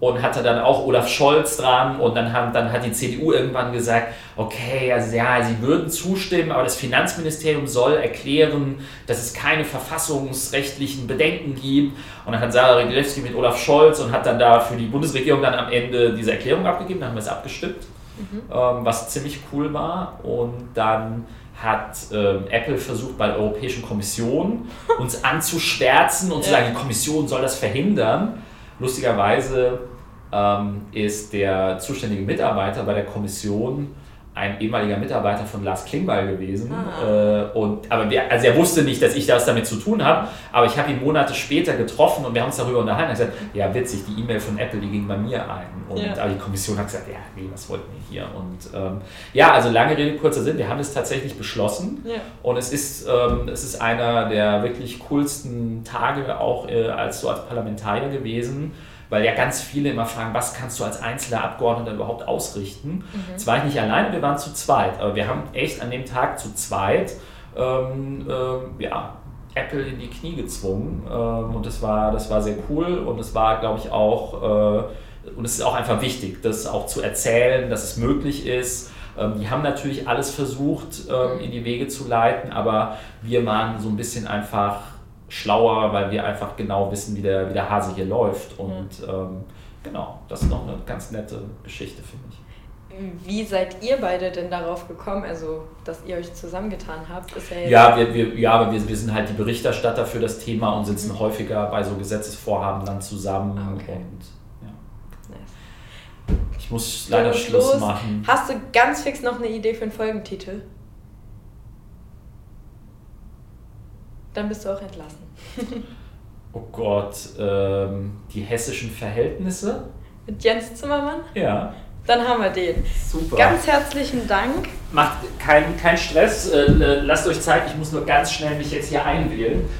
und 0.02 0.20
hatte 0.20 0.42
dann 0.42 0.60
auch 0.60 0.84
Olaf 0.84 1.08
Scholz 1.08 1.58
dran 1.58 2.00
und 2.00 2.16
dann, 2.16 2.34
haben, 2.34 2.52
dann 2.52 2.72
hat 2.72 2.84
die 2.84 2.92
CDU 2.92 3.34
irgendwann 3.34 3.72
gesagt, 3.72 4.08
okay, 4.36 4.92
also 4.92 5.16
ja, 5.16 5.44
sie 5.44 5.62
würden 5.62 5.92
zustimmen, 5.92 6.52
aber 6.52 6.64
das 6.64 6.76
Finanzministerium 6.76 7.68
soll 7.68 7.94
erklären, 7.94 8.80
dass 9.06 9.20
es 9.20 9.32
keine 9.32 9.64
verfassungsrechtlichen 9.64 11.06
Bedenken 11.06 11.54
gibt. 11.54 11.96
Und 12.26 12.34
dann 12.34 12.42
hat 12.42 12.52
Sarah 12.52 12.78
Reglewski 12.78 13.22
mit 13.22 13.36
Olaf 13.36 13.62
Scholz 13.62 14.00
und 14.00 14.12
hat 14.12 14.26
dann 14.26 14.40
da 14.40 14.60
für 14.60 14.76
die 14.76 14.88
Bundesregierung 14.88 15.44
dann 15.44 15.54
am 15.54 15.72
Ende 15.72 16.16
diese 16.16 16.32
Erklärung 16.32 16.66
abgegeben, 16.66 17.00
dann 17.00 17.10
haben 17.10 17.16
wir 17.16 17.22
es 17.22 17.28
abgestimmt, 17.28 17.86
mhm. 18.18 18.42
ähm, 18.52 18.84
was 18.84 19.08
ziemlich 19.12 19.38
cool 19.54 19.72
war. 19.72 20.20
Und 20.24 20.70
dann 20.74 21.28
hat 21.62 21.96
ähm, 22.12 22.46
Apple 22.50 22.80
versucht 22.80 23.20
bei 23.20 23.28
der 23.28 23.38
Europäischen 23.38 23.84
Kommission 23.84 24.68
uns 24.98 25.24
anzuschwärzen 25.24 26.32
und 26.32 26.40
ja. 26.40 26.46
zu 26.46 26.50
sagen, 26.50 26.66
die 26.70 26.74
Kommission 26.74 27.28
soll 27.28 27.44
das 27.44 27.60
verhindern. 27.60 28.42
Lustigerweise 28.80 29.91
ähm, 30.32 30.82
ist 30.92 31.34
der 31.34 31.78
zuständige 31.80 32.24
Mitarbeiter 32.24 32.84
bei 32.84 32.94
der 32.94 33.06
Kommission 33.06 33.90
ein 34.34 34.62
ehemaliger 34.62 34.96
Mitarbeiter 34.96 35.44
von 35.44 35.64
Lars 35.64 35.84
Klingbeil 35.84 36.26
gewesen. 36.26 36.72
Ah. 36.72 37.06
Äh, 37.06 37.58
und, 37.58 37.92
aber 37.92 38.10
wir, 38.10 38.32
also 38.32 38.48
er 38.48 38.56
wusste 38.56 38.84
nicht, 38.84 39.02
dass 39.02 39.14
ich 39.14 39.28
das 39.28 39.46
damit 39.46 39.68
zu 39.68 39.76
tun 39.76 40.04
habe, 40.04 40.30
aber 40.54 40.66
ich 40.66 40.78
habe 40.78 40.90
ihn 40.90 41.04
Monate 41.04 41.34
später 41.34 41.74
getroffen 41.74 42.24
und 42.24 42.34
wir 42.34 42.42
haben 42.42 42.48
uns 42.48 42.56
darüber 42.56 42.80
unterhalten. 42.80 43.10
Er 43.10 43.10
hat 43.10 43.18
gesagt, 43.18 43.34
ja 43.54 43.74
witzig, 43.74 44.04
die 44.08 44.22
E-Mail 44.22 44.40
von 44.40 44.58
Apple, 44.58 44.80
die 44.80 44.88
ging 44.88 45.06
bei 45.06 45.18
mir 45.18 45.44
ein. 45.44 45.68
Und 45.90 46.02
ja. 46.02 46.14
aber 46.14 46.30
die 46.30 46.40
Kommission 46.40 46.78
hat 46.78 46.86
gesagt, 46.86 47.10
ja, 47.10 47.18
nee, 47.36 47.50
was 47.52 47.70
wollten 47.70 47.92
wir 47.92 48.02
hier? 48.10 48.28
Und 48.34 48.74
ähm, 48.74 49.02
ja, 49.34 49.52
also 49.52 49.70
lange 49.70 49.98
Rede, 49.98 50.18
kurzer 50.18 50.42
Sinn, 50.44 50.58
wir 50.58 50.70
haben 50.70 50.80
es 50.80 50.94
tatsächlich 50.94 51.38
beschlossen. 51.38 52.06
Ja. 52.06 52.22
Und 52.42 52.56
es 52.56 52.72
ist, 52.72 53.08
ähm, 53.10 53.50
es 53.50 53.66
ist 53.66 53.82
einer 53.82 54.30
der 54.30 54.64
wirklich 54.64 55.00
coolsten 55.10 55.84
Tage 55.84 56.40
auch 56.40 56.70
äh, 56.70 56.88
als 56.88 57.20
so 57.20 57.30
als 57.30 57.46
Parlamentarier 57.48 58.08
gewesen 58.08 58.72
weil 59.12 59.26
ja 59.26 59.36
ganz 59.36 59.62
viele 59.62 59.90
immer 59.90 60.06
fragen, 60.06 60.34
was 60.34 60.56
kannst 60.56 60.80
du 60.80 60.86
als 60.86 61.04
einzelner 61.04 61.44
Abgeordneter 61.44 61.94
überhaupt 61.94 62.28
ausrichten. 62.28 63.04
Mhm. 63.14 63.38
Zwar 63.38 63.58
ich 63.58 63.66
nicht 63.66 63.80
alleine, 63.80 64.12
wir 64.14 64.22
waren 64.22 64.38
zu 64.38 64.54
zweit, 64.54 65.00
aber 65.00 65.16
wir 65.16 65.28
haben 65.28 65.44
echt 65.54 65.82
an 65.82 65.92
dem 65.92 66.06
Tag 66.06 66.40
zu 66.40 66.56
zweit 66.56 67.12
ähm, 67.56 68.26
äh, 68.28 68.84
ja, 68.84 69.18
Apple 69.54 69.82
in 69.82 70.00
die 70.00 70.08
Knie 70.08 70.38
gezwungen 70.38 71.06
ähm, 71.12 71.56
und 71.56 71.66
das 71.66 71.82
war, 71.82 72.14
das 72.14 72.30
war 72.30 72.42
sehr 72.42 72.56
cool 72.70 73.00
und 73.00 73.20
es 73.20 73.36
war, 73.36 73.60
glaube 73.60 73.80
ich, 73.84 73.92
auch, 73.92 74.42
äh, 74.42 75.30
und 75.36 75.44
es 75.44 75.56
ist 75.56 75.62
auch 75.62 75.76
einfach 75.76 76.02
wichtig, 76.02 76.42
das 76.42 76.66
auch 76.66 76.88
zu 76.88 77.02
erzählen, 77.02 77.70
dass 77.70 77.84
es 77.84 77.98
möglich 77.98 78.48
ist. 78.48 78.92
Ähm, 79.20 79.34
die 79.42 79.50
haben 79.50 79.62
natürlich 79.62 80.08
alles 80.08 80.34
versucht, 80.34 81.02
ähm, 81.10 81.36
mhm. 81.36 81.40
in 81.42 81.52
die 81.52 81.66
Wege 81.66 81.90
zu 81.90 82.08
leiten, 82.08 82.54
aber 82.54 82.98
wir 83.22 83.46
waren 83.46 83.78
so 83.78 83.90
ein 83.90 83.98
bisschen 83.98 84.26
einfach 84.26 84.91
schlauer, 85.32 85.94
weil 85.94 86.12
wir 86.12 86.26
einfach 86.26 86.58
genau 86.58 86.92
wissen, 86.92 87.16
wie 87.16 87.22
der, 87.22 87.50
wie 87.50 87.54
der 87.54 87.70
Hase 87.70 87.96
hier 87.96 88.06
läuft. 88.06 88.60
Und 88.60 89.00
mhm. 89.00 89.10
ähm, 89.10 89.44
genau, 89.82 90.20
das 90.28 90.44
ist 90.44 90.50
noch 90.50 90.68
eine 90.68 90.78
ganz 90.86 91.12
nette 91.12 91.42
Geschichte, 91.64 92.04
finde 92.04 92.26
ich. 92.30 92.38
Wie 93.26 93.46
seid 93.46 93.82
ihr 93.82 93.96
beide 94.02 94.30
denn 94.32 94.52
darauf 94.52 94.90
gekommen, 94.90 95.24
also 95.24 95.64
dass 95.86 96.00
ihr 96.06 96.18
euch 96.18 96.34
zusammengetan 96.34 97.00
habt? 97.08 97.32
ja, 97.50 97.70
ja, 97.70 97.98
wir, 97.98 98.14
wir, 98.14 98.38
ja 98.38 98.52
aber 98.52 98.74
wir, 98.74 98.86
wir 98.86 98.98
sind 98.98 99.14
halt 99.14 99.30
die 99.30 99.34
Berichterstatter 99.34 100.06
für 100.06 100.20
das 100.20 100.40
Thema 100.40 100.74
und 100.74 100.84
sitzen 100.84 101.14
mhm. 101.14 101.20
häufiger 101.20 101.68
bei 101.68 101.82
so 101.82 101.96
Gesetzesvorhaben 101.96 102.86
dann 102.86 103.02
zusammen. 103.02 103.58
Ah, 103.58 103.74
okay. 103.74 103.96
Und, 103.96 104.68
ja. 104.68 104.74
nice. 105.30 106.38
Ich 106.60 106.70
muss 106.70 107.08
leider 107.10 107.34
Schluss 107.34 107.80
machen. 107.80 108.26
Hast 108.28 108.50
du 108.50 108.56
ganz 108.74 109.04
fix 109.04 109.22
noch 109.22 109.38
eine 109.38 109.48
Idee 109.48 109.74
für 109.74 109.84
einen 109.84 109.94
Folgentitel? 109.94 110.64
Dann 114.34 114.48
bist 114.48 114.66
du 114.66 114.70
auch 114.70 114.82
entlassen. 114.82 115.20
oh 116.54 116.62
Gott, 116.72 117.16
ähm, 117.38 118.12
die 118.34 118.42
hessischen 118.42 118.90
Verhältnisse. 118.90 119.90
Mit 120.26 120.44
Jens 120.44 120.76
Zimmermann? 120.76 121.22
Ja. 121.34 121.74
Dann 122.08 122.28
haben 122.28 122.42
wir 122.42 122.50
den. 122.50 122.84
Super. 123.12 123.36
Ganz 123.38 123.68
herzlichen 123.68 124.28
Dank. 124.28 124.70
Macht 124.92 125.18
keinen 125.40 125.78
kein 125.78 125.98
Stress, 125.98 126.50
äh, 126.50 126.66
lasst 126.68 127.28
euch 127.28 127.40
Zeit, 127.40 127.64
ich 127.68 127.76
muss 127.78 127.92
nur 127.92 128.06
ganz 128.06 128.32
schnell 128.34 128.58
mich 128.58 128.72
jetzt 128.72 128.90
hier 128.90 129.06
einwählen. 129.06 129.70